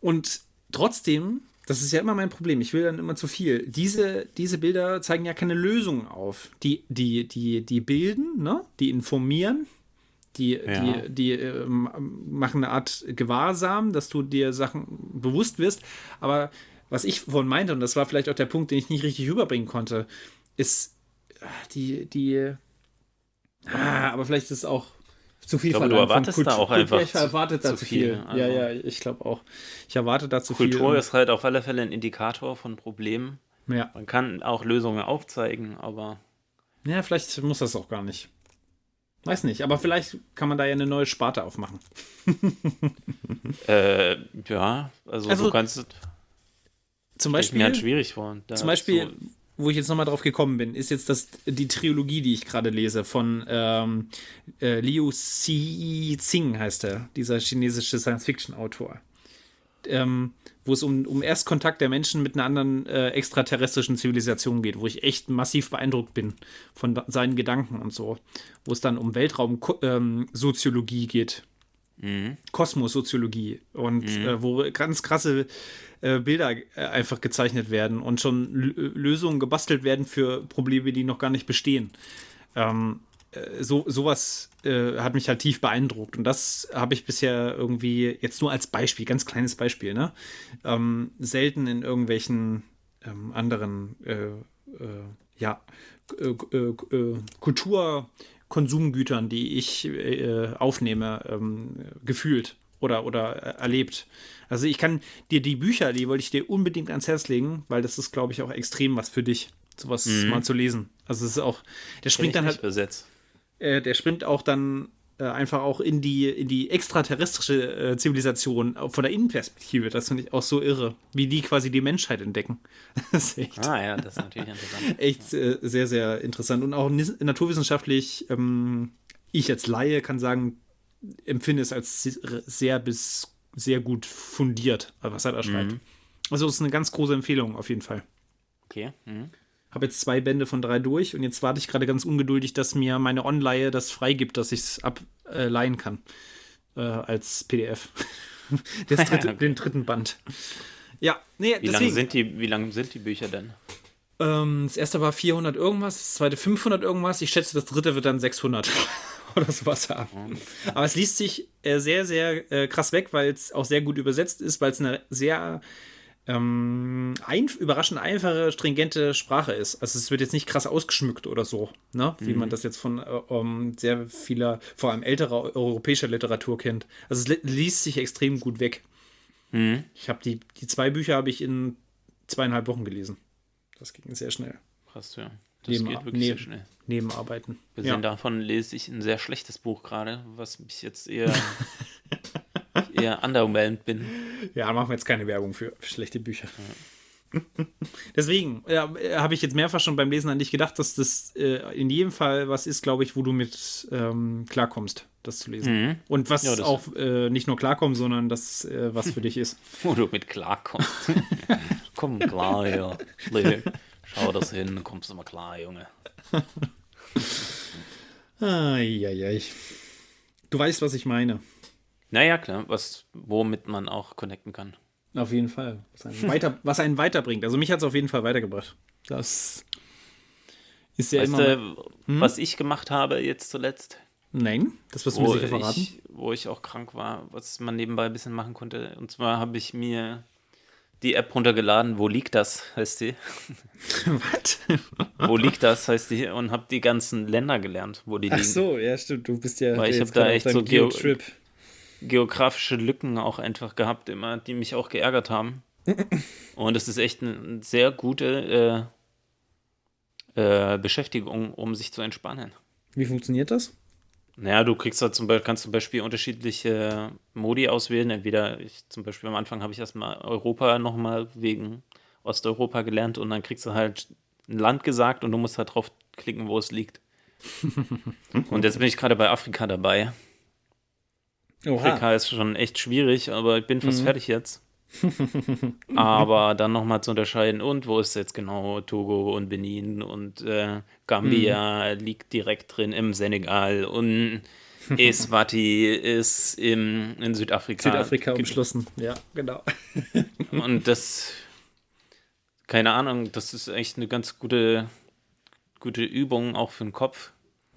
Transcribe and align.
Und 0.00 0.40
trotzdem, 0.70 1.42
das 1.66 1.82
ist 1.82 1.92
ja 1.92 2.00
immer 2.00 2.14
mein 2.14 2.28
Problem, 2.30 2.60
ich 2.60 2.72
will 2.72 2.84
dann 2.84 2.98
immer 2.98 3.16
zu 3.16 3.26
viel. 3.28 3.66
Diese, 3.66 4.26
diese 4.36 4.58
Bilder 4.58 5.02
zeigen 5.02 5.24
ja 5.24 5.34
keine 5.34 5.54
Lösungen 5.54 6.06
auf. 6.06 6.50
Die, 6.62 6.84
die, 6.88 7.26
die, 7.26 7.62
die 7.64 7.80
bilden, 7.80 8.42
ne? 8.42 8.64
die 8.80 8.90
informieren, 8.90 9.66
die, 10.36 10.54
Ja. 10.54 11.02
die, 11.02 11.08
die 11.10 11.30
ähm, 11.32 11.88
machen 12.30 12.64
eine 12.64 12.72
Art 12.72 13.04
Gewahrsam, 13.08 13.92
dass 13.92 14.08
du 14.08 14.22
dir 14.22 14.52
Sachen 14.52 14.86
bewusst 15.12 15.58
wirst. 15.58 15.82
Aber 16.20 16.50
was 16.90 17.04
ich 17.04 17.20
vorhin 17.20 17.48
meinte, 17.48 17.72
und 17.72 17.80
das 17.80 17.96
war 17.96 18.06
vielleicht 18.06 18.28
auch 18.28 18.34
der 18.34 18.46
Punkt, 18.46 18.70
den 18.70 18.78
ich 18.78 18.88
nicht 18.88 19.02
richtig 19.02 19.30
rüberbringen 19.30 19.66
konnte, 19.66 20.06
ist 20.56 20.91
die, 21.74 22.06
die, 22.06 22.54
ah, 23.66 24.10
aber 24.10 24.24
vielleicht 24.24 24.44
ist 24.46 24.58
es 24.58 24.64
auch 24.64 24.86
zu 25.44 25.58
viel 25.58 25.70
Ich 25.70 25.76
glaube, 25.76 25.88
du 25.88 25.96
verlangt 25.96 26.10
von 26.12 26.24
erwartest 26.24 26.38
da 26.46 26.54
Kultur. 26.54 26.58
auch 26.58 26.70
einfach 26.70 27.00
Ich 27.00 27.14
erwarte 27.14 27.58
da 27.58 27.70
zu 27.70 27.76
zu 27.76 27.84
viel. 27.84 28.14
viel, 28.16 28.24
also. 28.26 28.38
Ja, 28.38 28.46
ja, 28.48 28.70
ich 28.70 29.00
glaube 29.00 29.24
auch. 29.24 29.42
Ich 29.88 29.96
erwarte 29.96 30.28
da 30.28 30.42
zu 30.42 30.54
Kultur 30.54 30.90
viel. 30.90 30.98
ist 30.98 31.12
halt 31.12 31.30
auf 31.30 31.44
alle 31.44 31.62
Fälle 31.62 31.82
ein 31.82 31.92
Indikator 31.92 32.56
von 32.56 32.76
Problemen. 32.76 33.38
ja. 33.66 33.90
Man 33.94 34.06
kann 34.06 34.42
auch 34.42 34.64
Lösungen 34.64 35.02
aufzeigen, 35.02 35.76
aber 35.78 36.18
ja, 36.84 37.02
vielleicht 37.02 37.40
muss 37.42 37.58
das 37.58 37.76
auch 37.76 37.88
gar 37.88 38.02
nicht. 38.02 38.28
Weiß 39.24 39.44
nicht, 39.44 39.62
aber 39.62 39.78
vielleicht 39.78 40.16
kann 40.34 40.48
man 40.48 40.58
da 40.58 40.64
ja 40.64 40.72
eine 40.72 40.86
neue 40.86 41.06
Sparte 41.06 41.44
aufmachen. 41.44 41.78
äh, 43.68 44.16
ja, 44.48 44.90
also, 45.06 45.30
Also, 45.30 45.44
du 45.44 45.50
kannst 45.50 45.86
Zum 47.18 47.34
ich 47.36 47.52
mir 47.52 47.62
halt 47.64 47.72
Beispiel, 47.74 47.80
schwierig 47.90 48.14
vor. 48.14 48.36
Zum 48.52 48.66
Beispiel 48.66 49.10
so, 49.10 49.26
wo 49.62 49.70
ich 49.70 49.76
jetzt 49.76 49.88
nochmal 49.88 50.06
drauf 50.06 50.22
gekommen 50.22 50.58
bin, 50.58 50.74
ist 50.74 50.90
jetzt 50.90 51.08
das, 51.08 51.28
die 51.46 51.68
Trilogie, 51.68 52.20
die 52.22 52.34
ich 52.34 52.44
gerade 52.44 52.70
lese, 52.70 53.04
von 53.04 53.44
ähm, 53.48 54.08
äh, 54.60 54.80
Liu 54.80 55.10
Xixing 55.10 56.58
heißt 56.58 56.84
er, 56.84 57.08
dieser 57.16 57.38
chinesische 57.38 57.98
Science-Fiction-Autor. 57.98 59.00
Ähm, 59.86 60.32
wo 60.64 60.72
es 60.72 60.82
um, 60.82 61.06
um 61.06 61.22
Erstkontakt 61.22 61.80
der 61.80 61.88
Menschen 61.88 62.22
mit 62.22 62.34
einer 62.34 62.44
anderen 62.44 62.86
äh, 62.86 63.08
extraterrestrischen 63.10 63.96
Zivilisation 63.96 64.62
geht, 64.62 64.78
wo 64.78 64.86
ich 64.86 65.02
echt 65.02 65.28
massiv 65.28 65.70
beeindruckt 65.70 66.14
bin 66.14 66.34
von 66.72 67.00
seinen 67.08 67.34
Gedanken 67.34 67.80
und 67.80 67.92
so. 67.92 68.18
Wo 68.64 68.72
es 68.72 68.80
dann 68.80 68.96
um 68.96 69.14
Weltraumsoziologie 69.16 71.08
geht. 71.08 71.42
Mhm. 72.02 72.36
Kosmosoziologie 72.50 73.60
und 73.72 74.04
äh, 74.08 74.42
wo 74.42 74.64
ganz 74.72 75.04
krasse 75.04 75.46
äh, 76.00 76.18
Bilder 76.18 76.50
äh, 76.50 76.64
einfach 76.74 77.20
gezeichnet 77.20 77.70
werden 77.70 78.02
und 78.02 78.20
schon 78.20 78.74
L 78.76 78.92
Lösungen 78.94 79.38
gebastelt 79.38 79.84
werden 79.84 80.04
für 80.04 80.42
Probleme, 80.42 80.92
die 80.92 81.04
noch 81.04 81.18
gar 81.18 81.30
nicht 81.30 81.46
bestehen. 81.46 81.90
Ähm, 82.56 83.00
äh, 83.30 83.62
so, 83.62 83.84
sowas 83.86 84.50
äh, 84.64 84.98
hat 84.98 85.14
mich 85.14 85.28
halt 85.28 85.38
tief 85.38 85.60
beeindruckt 85.60 86.18
und 86.18 86.24
das 86.24 86.68
habe 86.74 86.94
ich 86.94 87.04
bisher 87.04 87.54
irgendwie, 87.56 88.18
jetzt 88.20 88.42
nur 88.42 88.50
als 88.50 88.66
Beispiel, 88.66 89.06
ganz 89.06 89.24
kleines 89.24 89.54
Beispiel, 89.54 89.94
ne? 89.94 90.12
Ähm, 90.64 91.12
selten 91.20 91.68
in 91.68 91.82
irgendwelchen 91.82 92.64
ähm, 93.04 93.32
anderen, 93.32 93.94
äh, 94.04 94.14
äh, 94.14 95.04
ja, 95.38 95.60
äh, 96.18 96.34
Kulturkonsumgütern, 98.52 99.28
die 99.28 99.56
ich 99.56 99.86
äh, 99.86 100.52
aufnehme, 100.58 101.24
ähm, 101.28 101.76
gefühlt 102.04 102.56
oder, 102.80 103.04
oder 103.06 103.56
äh, 103.58 103.62
erlebt. 103.62 104.06
Also 104.48 104.66
ich 104.66 104.76
kann 104.76 105.00
dir 105.30 105.40
die 105.40 105.56
Bücher, 105.56 105.92
die 105.94 106.06
wollte 106.06 106.22
ich 106.22 106.30
dir 106.30 106.50
unbedingt 106.50 106.90
ans 106.90 107.08
Herz 107.08 107.28
legen, 107.28 107.64
weil 107.68 107.80
das 107.80 107.98
ist, 107.98 108.12
glaube 108.12 108.32
ich, 108.34 108.42
auch 108.42 108.50
extrem 108.50 108.96
was 108.96 109.08
für 109.08 109.22
dich, 109.22 109.50
sowas 109.76 110.06
mal 110.28 110.42
zu 110.42 110.52
lesen. 110.52 110.90
Also 111.06 111.24
es 111.24 111.32
ist 111.32 111.38
auch, 111.38 111.62
der 112.04 112.10
springt 112.10 112.34
dann 112.34 112.44
halt 112.44 112.60
besetzt. 112.60 113.06
äh, 113.58 113.80
der 113.80 113.94
springt 113.94 114.22
auch 114.22 114.42
dann 114.42 114.88
äh, 115.22 115.28
einfach 115.30 115.60
auch 115.62 115.80
in 115.80 116.00
die, 116.00 116.28
in 116.28 116.48
die 116.48 116.70
extraterrestrische 116.70 117.90
äh, 117.92 117.96
Zivilisation 117.96 118.76
auch 118.76 118.92
von 118.92 119.02
der 119.04 119.12
Innenperspektive. 119.12 119.88
Das 119.90 120.08
finde 120.08 120.24
ich 120.24 120.32
auch 120.32 120.42
so 120.42 120.60
irre, 120.62 120.94
wie 121.14 121.26
die 121.26 121.42
quasi 121.42 121.70
die 121.70 121.80
Menschheit 121.80 122.20
entdecken. 122.20 122.58
Das 123.12 123.24
ist 123.30 123.38
echt, 123.38 123.58
Ah 123.66 123.82
ja, 123.82 123.96
das 123.96 124.16
ist 124.16 124.22
natürlich 124.22 124.48
interessant. 124.48 124.98
echt 124.98 125.32
äh, 125.34 125.58
sehr, 125.62 125.86
sehr 125.86 126.20
interessant. 126.22 126.62
Und 126.64 126.74
auch 126.74 126.90
naturwissenschaftlich, 126.90 128.26
ähm, 128.30 128.92
ich 129.32 129.50
als 129.50 129.66
Laie 129.66 130.00
kann 130.02 130.18
sagen, 130.18 130.60
empfinde 131.24 131.62
es 131.62 131.72
als 131.72 132.02
se- 132.02 132.42
sehr 132.46 132.78
bis 132.78 133.28
sehr 133.54 133.80
gut 133.80 134.06
fundiert, 134.06 134.94
was 135.02 135.24
er 135.24 135.32
da 135.32 135.42
schreibt. 135.42 135.76
Also 136.30 136.46
es 136.46 136.54
ist 136.54 136.60
eine 136.62 136.70
ganz 136.70 136.90
große 136.92 137.12
Empfehlung 137.12 137.56
auf 137.56 137.68
jeden 137.68 137.82
Fall. 137.82 138.02
Okay. 138.64 138.92
Mhm. 139.04 139.30
Habe 139.72 139.86
jetzt 139.86 140.00
zwei 140.00 140.20
Bände 140.20 140.46
von 140.46 140.62
drei 140.62 140.78
durch 140.78 141.14
und 141.16 141.22
jetzt 141.22 141.42
warte 141.42 141.58
ich 141.58 141.66
gerade 141.66 141.86
ganz 141.86 142.04
ungeduldig, 142.04 142.52
dass 142.52 142.74
mir 142.74 142.98
meine 142.98 143.24
Online 143.24 143.70
das 143.70 143.90
freigibt, 143.90 144.36
dass 144.36 144.52
ich 144.52 144.60
es 144.60 144.84
ableihen 144.84 145.76
kann. 145.76 145.98
Äh, 146.76 146.80
als 146.80 147.44
PDF. 147.44 147.88
Dritte, 148.88 149.14
Okay. 149.14 149.36
Den 149.36 149.54
dritten 149.54 149.84
Band. 149.84 150.18
Ja, 151.00 151.20
nee, 151.38 151.56
Wie 151.60 151.66
lange 151.66 151.70
deswegen. 151.70 151.94
sind, 151.94 152.12
die, 152.12 152.38
wie 152.38 152.46
lang 152.46 152.70
sind 152.72 152.94
die 152.94 152.98
Bücher 152.98 153.28
denn? 153.28 153.52
Ähm, 154.20 154.64
das 154.66 154.76
erste 154.76 155.00
war 155.00 155.12
400 155.12 155.56
irgendwas, 155.56 155.94
das 155.96 156.14
zweite 156.14 156.36
500 156.36 156.82
irgendwas. 156.82 157.22
Ich 157.22 157.30
schätze, 157.30 157.54
das 157.54 157.64
dritte 157.64 157.94
wird 157.94 158.04
dann 158.04 158.20
600 158.20 158.70
oder 159.36 159.50
sowas 159.50 159.88
haben. 159.88 160.38
Aber 160.74 160.84
es 160.84 160.94
liest 160.94 161.16
sich 161.16 161.48
äh, 161.62 161.78
sehr, 161.78 162.04
sehr 162.04 162.50
äh, 162.52 162.68
krass 162.68 162.92
weg, 162.92 163.08
weil 163.12 163.30
es 163.32 163.52
auch 163.52 163.64
sehr 163.64 163.80
gut 163.80 163.98
übersetzt 163.98 164.40
ist, 164.40 164.60
weil 164.60 164.70
es 164.72 164.80
eine 164.80 165.00
sehr 165.10 165.60
ähm, 166.26 167.14
ein, 167.26 167.48
überraschend 167.58 167.98
einfache, 168.00 168.52
stringente 168.52 169.12
Sprache 169.14 169.52
ist. 169.52 169.76
Also 169.82 169.98
es 169.98 170.10
wird 170.10 170.20
jetzt 170.20 170.32
nicht 170.32 170.46
krass 170.46 170.66
ausgeschmückt 170.66 171.26
oder 171.26 171.44
so, 171.44 171.70
ne? 171.92 172.14
wie 172.20 172.34
man 172.34 172.48
das 172.48 172.62
jetzt 172.62 172.76
von 172.76 172.98
äh, 172.98 173.04
ähm, 173.30 173.74
sehr 173.78 174.08
vieler, 174.08 174.60
vor 174.76 174.92
allem 174.92 175.02
älterer 175.02 175.56
europäischer 175.56 176.06
Literatur 176.08 176.58
kennt. 176.58 176.86
Also 177.08 177.22
es 177.22 177.28
li 177.28 177.38
liest 177.42 177.82
sich 177.82 177.98
extrem 177.98 178.38
gut 178.40 178.60
weg. 178.60 178.82
Mhm. 179.50 179.84
Ich 179.94 180.08
habe 180.08 180.20
die, 180.22 180.40
die 180.60 180.66
zwei 180.66 180.90
Bücher 180.90 181.16
habe 181.16 181.28
ich 181.30 181.40
in 181.42 181.76
zweieinhalb 182.28 182.68
Wochen 182.68 182.84
gelesen. 182.84 183.16
Das 183.78 183.92
ging 183.92 184.14
sehr 184.14 184.30
schnell. 184.30 184.54
Krass, 184.92 185.16
ja. 185.16 185.30
Das 185.64 185.68
Neben- 185.78 185.88
geht 185.88 186.04
wirklich 186.04 186.12
neben- 186.14 186.24
sehr 186.24 186.38
schnell. 186.38 186.66
Nebenarbeiten. 186.86 187.58
Gesehen 187.76 187.88
Ja. 187.90 187.96
davon 188.00 188.40
lese 188.40 188.74
ich 188.74 188.88
ein 188.88 189.02
sehr 189.02 189.18
schlechtes 189.18 189.56
Buch 189.58 189.82
gerade, 189.84 190.24
was 190.36 190.58
mich 190.58 190.82
jetzt 190.82 191.08
eher, 191.08 191.32
eher 193.02 193.24
underwhelmed 193.24 193.84
bin. 193.84 194.04
ja, 194.54 194.72
machen 194.72 194.88
wir 194.88 194.94
jetzt 194.94 195.04
keine 195.04 195.26
Werbung 195.26 195.54
für, 195.54 195.72
schlechte 195.80 196.20
Bücher. 196.20 196.48
Deswegen 198.16 198.64
ja, 198.68 198.92
habe 199.16 199.34
ich 199.34 199.42
jetzt 199.42 199.54
mehrfach 199.54 199.80
schon 199.80 199.96
beim 199.96 200.10
Lesen 200.10 200.30
an 200.30 200.38
dich 200.38 200.50
gedacht, 200.50 200.78
dass 200.78 200.94
das 200.94 201.34
äh, 201.36 201.74
in 201.74 201.90
jedem 201.90 202.12
Fall 202.12 202.48
was 202.48 202.66
ist, 202.66 202.82
glaube 202.82 203.04
ich, 203.04 203.16
wo 203.16 203.22
du 203.22 203.32
mit 203.32 203.88
ähm, 203.90 204.44
klarkommst, 204.48 205.06
das 205.22 205.38
zu 205.38 205.50
lesen. 205.50 205.82
Mhm. 205.82 205.96
Und 206.08 206.30
was 206.30 206.42
ja, 206.42 206.64
auch 206.64 206.82
äh, 206.94 207.30
nicht 207.30 207.46
nur 207.46 207.56
klarkommt, 207.56 207.96
sondern 207.96 208.28
das 208.28 208.64
äh, 208.64 208.94
was 208.94 209.10
für 209.10 209.20
dich 209.20 209.36
ist. 209.36 209.58
Wo 209.82 209.94
du 209.94 210.08
mit 210.10 210.28
klarkommst. 210.28 211.12
Komm 211.96 212.18
klar, 212.18 212.66
ja. 212.68 212.98
Schau 214.04 214.32
das 214.32 214.50
hin, 214.50 214.82
kommst 214.84 215.10
du 215.10 215.14
mal 215.14 215.24
klar, 215.24 215.58
Junge. 215.58 215.86
Eieiei. 218.40 219.40
Du 220.50 220.58
weißt, 220.58 220.82
was 220.82 220.94
ich 220.94 221.06
meine. 221.06 221.40
Naja, 222.12 222.36
klar, 222.36 222.64
was, 222.68 223.06
womit 223.14 223.66
man 223.66 223.88
auch 223.88 224.16
connecten 224.16 224.52
kann. 224.52 224.76
Auf 225.14 225.32
jeden 225.32 225.48
Fall. 225.48 225.82
Was 225.92 226.06
einen, 226.06 226.28
weiter, 226.28 226.58
was 226.62 226.78
einen 226.78 226.98
weiterbringt. 226.98 227.42
Also 227.42 227.56
mich 227.56 227.70
hat 227.72 227.78
es 227.78 227.84
auf 227.84 227.94
jeden 227.94 228.08
Fall 228.08 228.22
weitergebracht. 228.22 228.76
Das 229.06 229.64
ist 230.98 231.12
ja 231.12 231.22
weißt 231.22 231.32
immer. 231.32 231.56
Du, 231.56 231.90
hm? 232.06 232.20
Was 232.20 232.36
ich 232.36 232.58
gemacht 232.58 232.90
habe 232.90 233.18
jetzt 233.18 233.50
zuletzt? 233.50 233.98
Nein, 234.30 234.72
das 234.90 235.04
wirst 235.06 235.16
du 235.16 235.22
mir 235.22 235.32
sicher 235.32 235.48
verraten. 235.48 235.80
Ich, 235.80 236.02
wo 236.08 236.32
ich 236.32 236.48
auch 236.48 236.60
krank 236.60 236.94
war, 236.94 237.28
was 237.30 237.60
man 237.60 237.76
nebenbei 237.76 238.06
ein 238.06 238.12
bisschen 238.12 238.32
machen 238.32 238.52
konnte. 238.52 238.94
Und 238.98 239.10
zwar 239.10 239.38
habe 239.38 239.56
ich 239.56 239.72
mir 239.72 240.24
die 241.02 241.14
App 241.14 241.34
runtergeladen. 241.34 241.96
Wo 241.96 242.08
liegt 242.08 242.34
das, 242.34 242.64
heißt 242.76 243.00
die? 243.00 243.14
Was? 244.06 244.60
wo 245.28 245.38
liegt 245.38 245.62
das, 245.62 245.88
heißt 245.88 246.10
die? 246.10 246.28
Und 246.28 246.50
habe 246.50 246.66
die 246.70 246.82
ganzen 246.82 247.26
Länder 247.26 247.58
gelernt, 247.58 248.02
wo 248.04 248.18
die 248.18 248.30
Ach 248.30 248.36
liegen. 248.36 248.48
Ach 248.48 248.52
so, 248.52 248.78
ja, 248.78 248.96
stimmt. 248.98 249.28
Du 249.28 249.40
bist 249.40 249.60
ja. 249.60 249.76
Weil 249.76 249.94
ich 249.94 250.00
habe 250.00 250.10
da 250.10 250.28
echt 250.28 250.48
so 250.48 250.62
Geo 250.62 250.90
geografische 252.08 252.76
Lücken 252.76 253.18
auch 253.18 253.38
einfach 253.38 253.76
gehabt, 253.76 254.08
immer, 254.08 254.38
die 254.38 254.54
mich 254.54 254.74
auch 254.74 254.88
geärgert 254.88 255.30
haben. 255.30 255.62
Und 256.56 256.76
es 256.76 256.88
ist 256.88 256.98
echt 256.98 257.22
eine 257.22 257.62
sehr 257.62 257.90
gute 257.90 258.88
äh, 260.36 260.74
äh, 260.74 260.78
Beschäftigung, 260.78 261.54
um 261.54 261.74
sich 261.74 261.92
zu 261.92 262.02
entspannen. 262.02 262.52
Wie 262.94 263.06
funktioniert 263.06 263.50
das? 263.50 263.76
Naja, 264.36 264.64
du 264.64 264.74
kriegst 264.74 265.02
da 265.02 265.12
zum 265.12 265.26
Beispiel, 265.26 265.44
kannst 265.44 265.62
zum 265.62 265.72
Beispiel 265.72 266.00
unterschiedliche 266.00 267.12
Modi 267.34 267.68
auswählen. 267.68 268.10
Entweder, 268.10 268.60
ich, 268.60 268.88
zum 268.88 269.02
Beispiel 269.02 269.28
am 269.28 269.34
Anfang 269.34 269.62
habe 269.62 269.72
ich 269.72 269.78
erstmal 269.78 270.18
Europa 270.18 270.78
nochmal 270.78 271.28
wegen 271.34 271.82
Osteuropa 272.22 272.82
gelernt 272.82 273.18
und 273.18 273.28
dann 273.30 273.42
kriegst 273.42 273.66
du 273.66 273.74
halt 273.74 274.08
ein 274.48 274.58
Land 274.58 274.84
gesagt 274.84 275.24
und 275.24 275.32
du 275.32 275.38
musst 275.38 275.58
halt 275.58 275.74
drauf 275.74 275.92
klicken, 276.16 276.48
wo 276.48 276.58
es 276.58 276.70
liegt. 276.70 277.00
und 278.50 278.64
jetzt 278.64 278.78
bin 278.78 278.88
ich 278.88 278.96
gerade 278.96 279.16
bei 279.16 279.28
Afrika 279.28 279.66
dabei. 279.66 280.12
Oha. 281.66 281.88
Afrika 281.88 282.14
ist 282.14 282.28
schon 282.28 282.56
echt 282.56 282.78
schwierig, 282.78 283.30
aber 283.30 283.58
ich 283.58 283.66
bin 283.66 283.80
fast 283.80 284.00
mhm. 284.00 284.04
fertig 284.04 284.26
jetzt. 284.26 284.62
aber 285.96 286.54
dann 286.54 286.72
nochmal 286.72 287.02
zu 287.02 287.10
unterscheiden, 287.10 287.60
und 287.60 287.86
wo 287.86 287.98
ist 288.00 288.14
jetzt 288.14 288.34
genau 288.34 288.80
Togo 288.82 289.34
und 289.34 289.48
Benin 289.48 290.02
und 290.02 290.42
äh, 290.42 290.82
Gambia 291.06 291.94
mhm. 291.94 292.04
liegt 292.04 292.32
direkt 292.32 292.76
drin 292.76 292.92
im 292.92 293.14
Senegal 293.14 293.84
und 293.84 294.42
Eswati 294.98 295.86
ist 295.86 296.58
im, 296.58 297.16
in 297.20 297.34
Südafrika. 297.34 297.90
Südafrika 297.90 298.32
umschlossen, 298.32 298.86
ja, 298.96 299.14
genau. 299.34 299.62
und 300.50 300.86
das, 300.86 301.32
keine 302.66 302.92
Ahnung, 302.92 303.32
das 303.32 303.54
ist 303.54 303.68
echt 303.68 303.96
eine 303.96 304.08
ganz 304.08 304.38
gute, 304.38 304.88
gute 305.80 306.02
Übung 306.02 306.54
auch 306.54 306.70
für 306.70 306.84
den 306.84 306.92
Kopf 306.92 307.31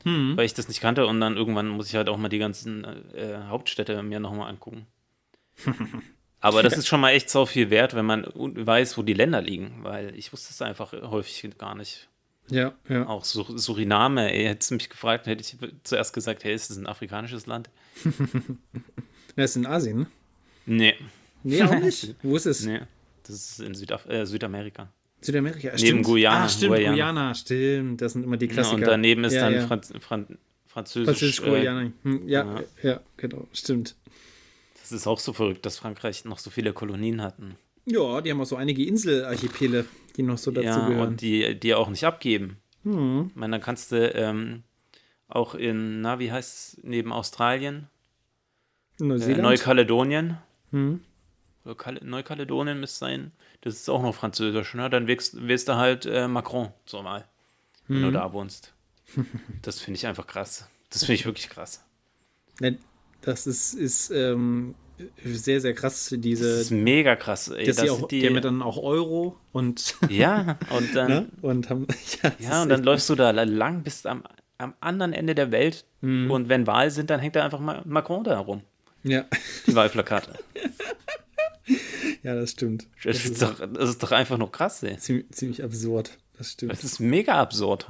hm. 0.06 0.38
weil 0.38 0.46
ich 0.46 0.54
das 0.54 0.68
nicht 0.68 0.80
kannte 0.80 1.06
und 1.06 1.20
dann 1.20 1.36
irgendwann 1.36 1.68
muss 1.68 1.90
ich 1.90 1.96
halt 1.96 2.08
auch 2.10 2.18
mal 2.18 2.30
die 2.30 2.38
ganzen 2.38 2.86
äh, 3.14 3.40
Hauptstädte 3.48 4.02
mir 4.04 4.20
nochmal 4.20 4.50
angucken. 4.50 4.88
Aber 6.40 6.62
das 6.62 6.78
ist 6.78 6.88
schon 6.88 7.02
mal 7.02 7.10
echt 7.10 7.30
so 7.30 7.48
viel 7.48 7.72
wert, 7.72 7.96
wenn 7.96 8.06
man 8.06 8.28
weiß, 8.36 8.98
wo 8.98 9.02
die 9.02 9.14
Länder 9.14 9.42
liegen, 9.42 9.80
weil 9.84 10.16
ich 10.16 10.32
wusste 10.32 10.52
es 10.52 10.62
einfach 10.62 10.94
häufig 10.94 11.58
gar 11.58 11.74
nicht. 11.74 12.08
Ja, 12.50 12.76
ja. 12.88 13.08
Auch 13.08 13.26
Sur 13.26 13.58
Suriname, 13.58 14.32
ey, 14.32 14.46
hättest 14.46 14.70
du 14.70 14.76
mich 14.76 14.90
gefragt, 14.90 15.26
hätte 15.26 15.42
ich 15.42 15.58
zuerst 15.84 16.14
gesagt, 16.14 16.44
hey, 16.44 16.54
ist 16.54 16.70
das 16.70 16.78
ein 16.78 16.86
afrikanisches 16.86 17.48
Land? 17.48 17.72
das 19.36 19.52
ist 19.52 19.56
in 19.56 19.66
Asien, 19.66 20.00
ne? 20.00 20.08
Nee. 20.68 20.96
Nee, 21.42 21.64
auch 21.64 21.80
nicht. 21.80 22.16
Wo 22.22 22.36
ist 22.36 22.46
es? 22.46 22.64
Nee, 22.64 22.82
das 23.24 23.36
ist 23.36 23.60
in 23.62 23.74
Südaf 23.74 24.06
äh, 24.08 24.26
Südamerika. 24.26 24.90
Südamerika, 25.22 25.70
Neben 25.70 25.78
stimmt. 25.78 26.06
Guyana. 26.06 26.44
Ah, 26.44 26.50
stimmt, 26.50 26.76
Guyana. 26.76 26.94
Guyana, 26.94 27.34
stimmt. 27.34 28.02
Das 28.02 28.14
sind 28.14 28.24
immer 28.24 28.38
die 28.38 28.48
Klassiker. 28.48 28.78
Ja, 28.78 28.86
und 28.86 28.92
daneben 28.92 29.24
ist 29.24 29.34
ja, 29.34 29.42
dann 29.42 29.54
ja. 29.54 29.68
Franz 29.68 29.94
Fran 30.00 30.38
Französisch. 30.68 31.40
Französisch 31.40 31.42
äh. 31.42 31.92
Hm, 32.04 32.28
ja, 32.28 32.62
ja, 32.84 33.00
genau, 33.18 33.48
stimmt. 33.54 33.96
Das 34.82 34.92
ist 34.92 35.08
auch 35.08 35.20
so 35.20 35.34
verrückt, 35.34 35.66
dass 35.66 35.80
Frankreich 35.80 36.26
noch 36.26 36.38
so 36.38 36.50
viele 36.50 36.74
Kolonien 36.74 37.22
hatten. 37.22 37.56
Ja, 37.86 38.22
die 38.22 38.32
haben 38.32 38.42
auch 38.42 38.46
so 38.46 38.56
einige 38.56 38.86
Inselarchipele, 38.86 39.86
die 40.18 40.24
noch 40.24 40.38
so 40.38 40.52
dazu 40.52 40.68
ja, 40.68 40.88
gehören. 40.88 41.08
Und 41.08 41.22
die, 41.22 41.60
die 41.60 41.74
auch 41.74 41.90
nicht 41.90 42.04
abgeben. 42.04 42.58
Hm. 42.84 43.28
Ich 43.30 43.36
meine, 43.36 43.54
dann 43.54 43.62
kannst 43.62 43.92
du 43.92 44.12
ähm, 44.14 44.64
auch 45.28 45.56
in, 45.56 46.02
na, 46.02 46.20
wie 46.20 46.32
heißt 46.32 46.78
es, 46.78 46.84
neben 46.84 47.12
Australien? 47.12 47.88
Neuseeland? 49.00 49.40
Äh, 49.40 49.42
Neukaledonien. 49.42 50.38
Hm. 50.72 51.02
Neukaledonien 52.02 52.80
müsste 52.80 53.00
sein. 53.00 53.32
Das 53.66 53.74
ist 53.74 53.90
auch 53.90 54.04
noch 54.04 54.14
Französisch, 54.14 54.76
ne? 54.76 54.92
Dann 54.92 55.08
wählst, 55.08 55.48
wählst 55.48 55.68
du 55.68 55.76
halt 55.76 56.06
äh, 56.06 56.28
Macron 56.28 56.70
zur 56.86 57.04
Wahl, 57.04 57.28
wenn 57.88 58.04
du 58.04 58.08
mhm. 58.10 58.14
da 58.14 58.32
wohnst. 58.32 58.74
Das 59.62 59.80
finde 59.80 59.98
ich 59.98 60.06
einfach 60.08 60.28
krass. 60.28 60.68
Das 60.92 61.02
finde 61.02 61.16
ich 61.16 61.26
wirklich 61.26 61.50
krass. 61.50 61.84
Das 63.22 63.48
ist, 63.48 63.74
ist 63.74 64.12
ähm, 64.12 64.76
sehr, 65.24 65.62
sehr 65.62 65.74
krass, 65.74 66.14
diese. 66.16 66.44
Das 66.44 66.62
ist 66.62 66.72
mega 66.72 67.16
krass, 67.16 67.48
ey. 67.48 67.66
Dass 67.66 67.78
das 67.78 67.90
auch, 67.90 68.08
die, 68.08 68.20
die 68.20 68.28
haben 68.28 68.40
dann 68.40 68.62
auch 68.62 68.78
Euro 68.78 69.36
und. 69.52 69.96
Ja, 70.10 70.60
und 70.70 70.96
dann. 70.96 71.08
ne? 71.08 71.30
Und 71.42 71.70
haben, 71.72 71.88
ja, 72.24 72.32
ja 72.38 72.62
und 72.62 72.70
dann 72.70 72.84
läufst 72.84 73.10
du 73.10 73.16
da 73.16 73.32
lang 73.32 73.82
bis 73.82 74.06
am, 74.06 74.24
am 74.60 74.76
anderen 74.80 75.14
Ende 75.14 75.34
der 75.34 75.52
Welt. 75.52 75.86
Mhm. 76.02 76.30
Und 76.30 76.50
wenn 76.50 76.68
Wahl 76.68 76.92
sind, 76.92 77.10
dann 77.10 77.20
hängt 77.20 77.36
da 77.36 77.44
einfach 77.44 77.60
mal 77.60 77.82
Macron 77.86 78.24
da 78.24 78.36
herum. 78.36 78.62
Ja. 79.02 79.26
Die 79.66 79.74
Wahlplakate. 79.74 80.34
Ja, 82.24 82.36
das 82.36 82.52
stimmt. 82.52 82.88
Das, 83.04 83.18
das, 83.18 83.26
ist, 83.26 83.42
doch, 83.42 83.60
das 83.60 83.90
ist 83.90 84.04
doch 84.04 84.12
einfach 84.12 84.38
nur 84.38 84.52
krass, 84.52 84.84
ey. 84.84 84.98
Ziemlich, 84.98 85.30
ziemlich 85.32 85.64
absurd. 85.64 86.18
Das 86.38 86.52
stimmt. 86.52 86.72
Das 86.72 86.84
ist 86.84 87.00
mega 87.00 87.34
absurd. 87.34 87.88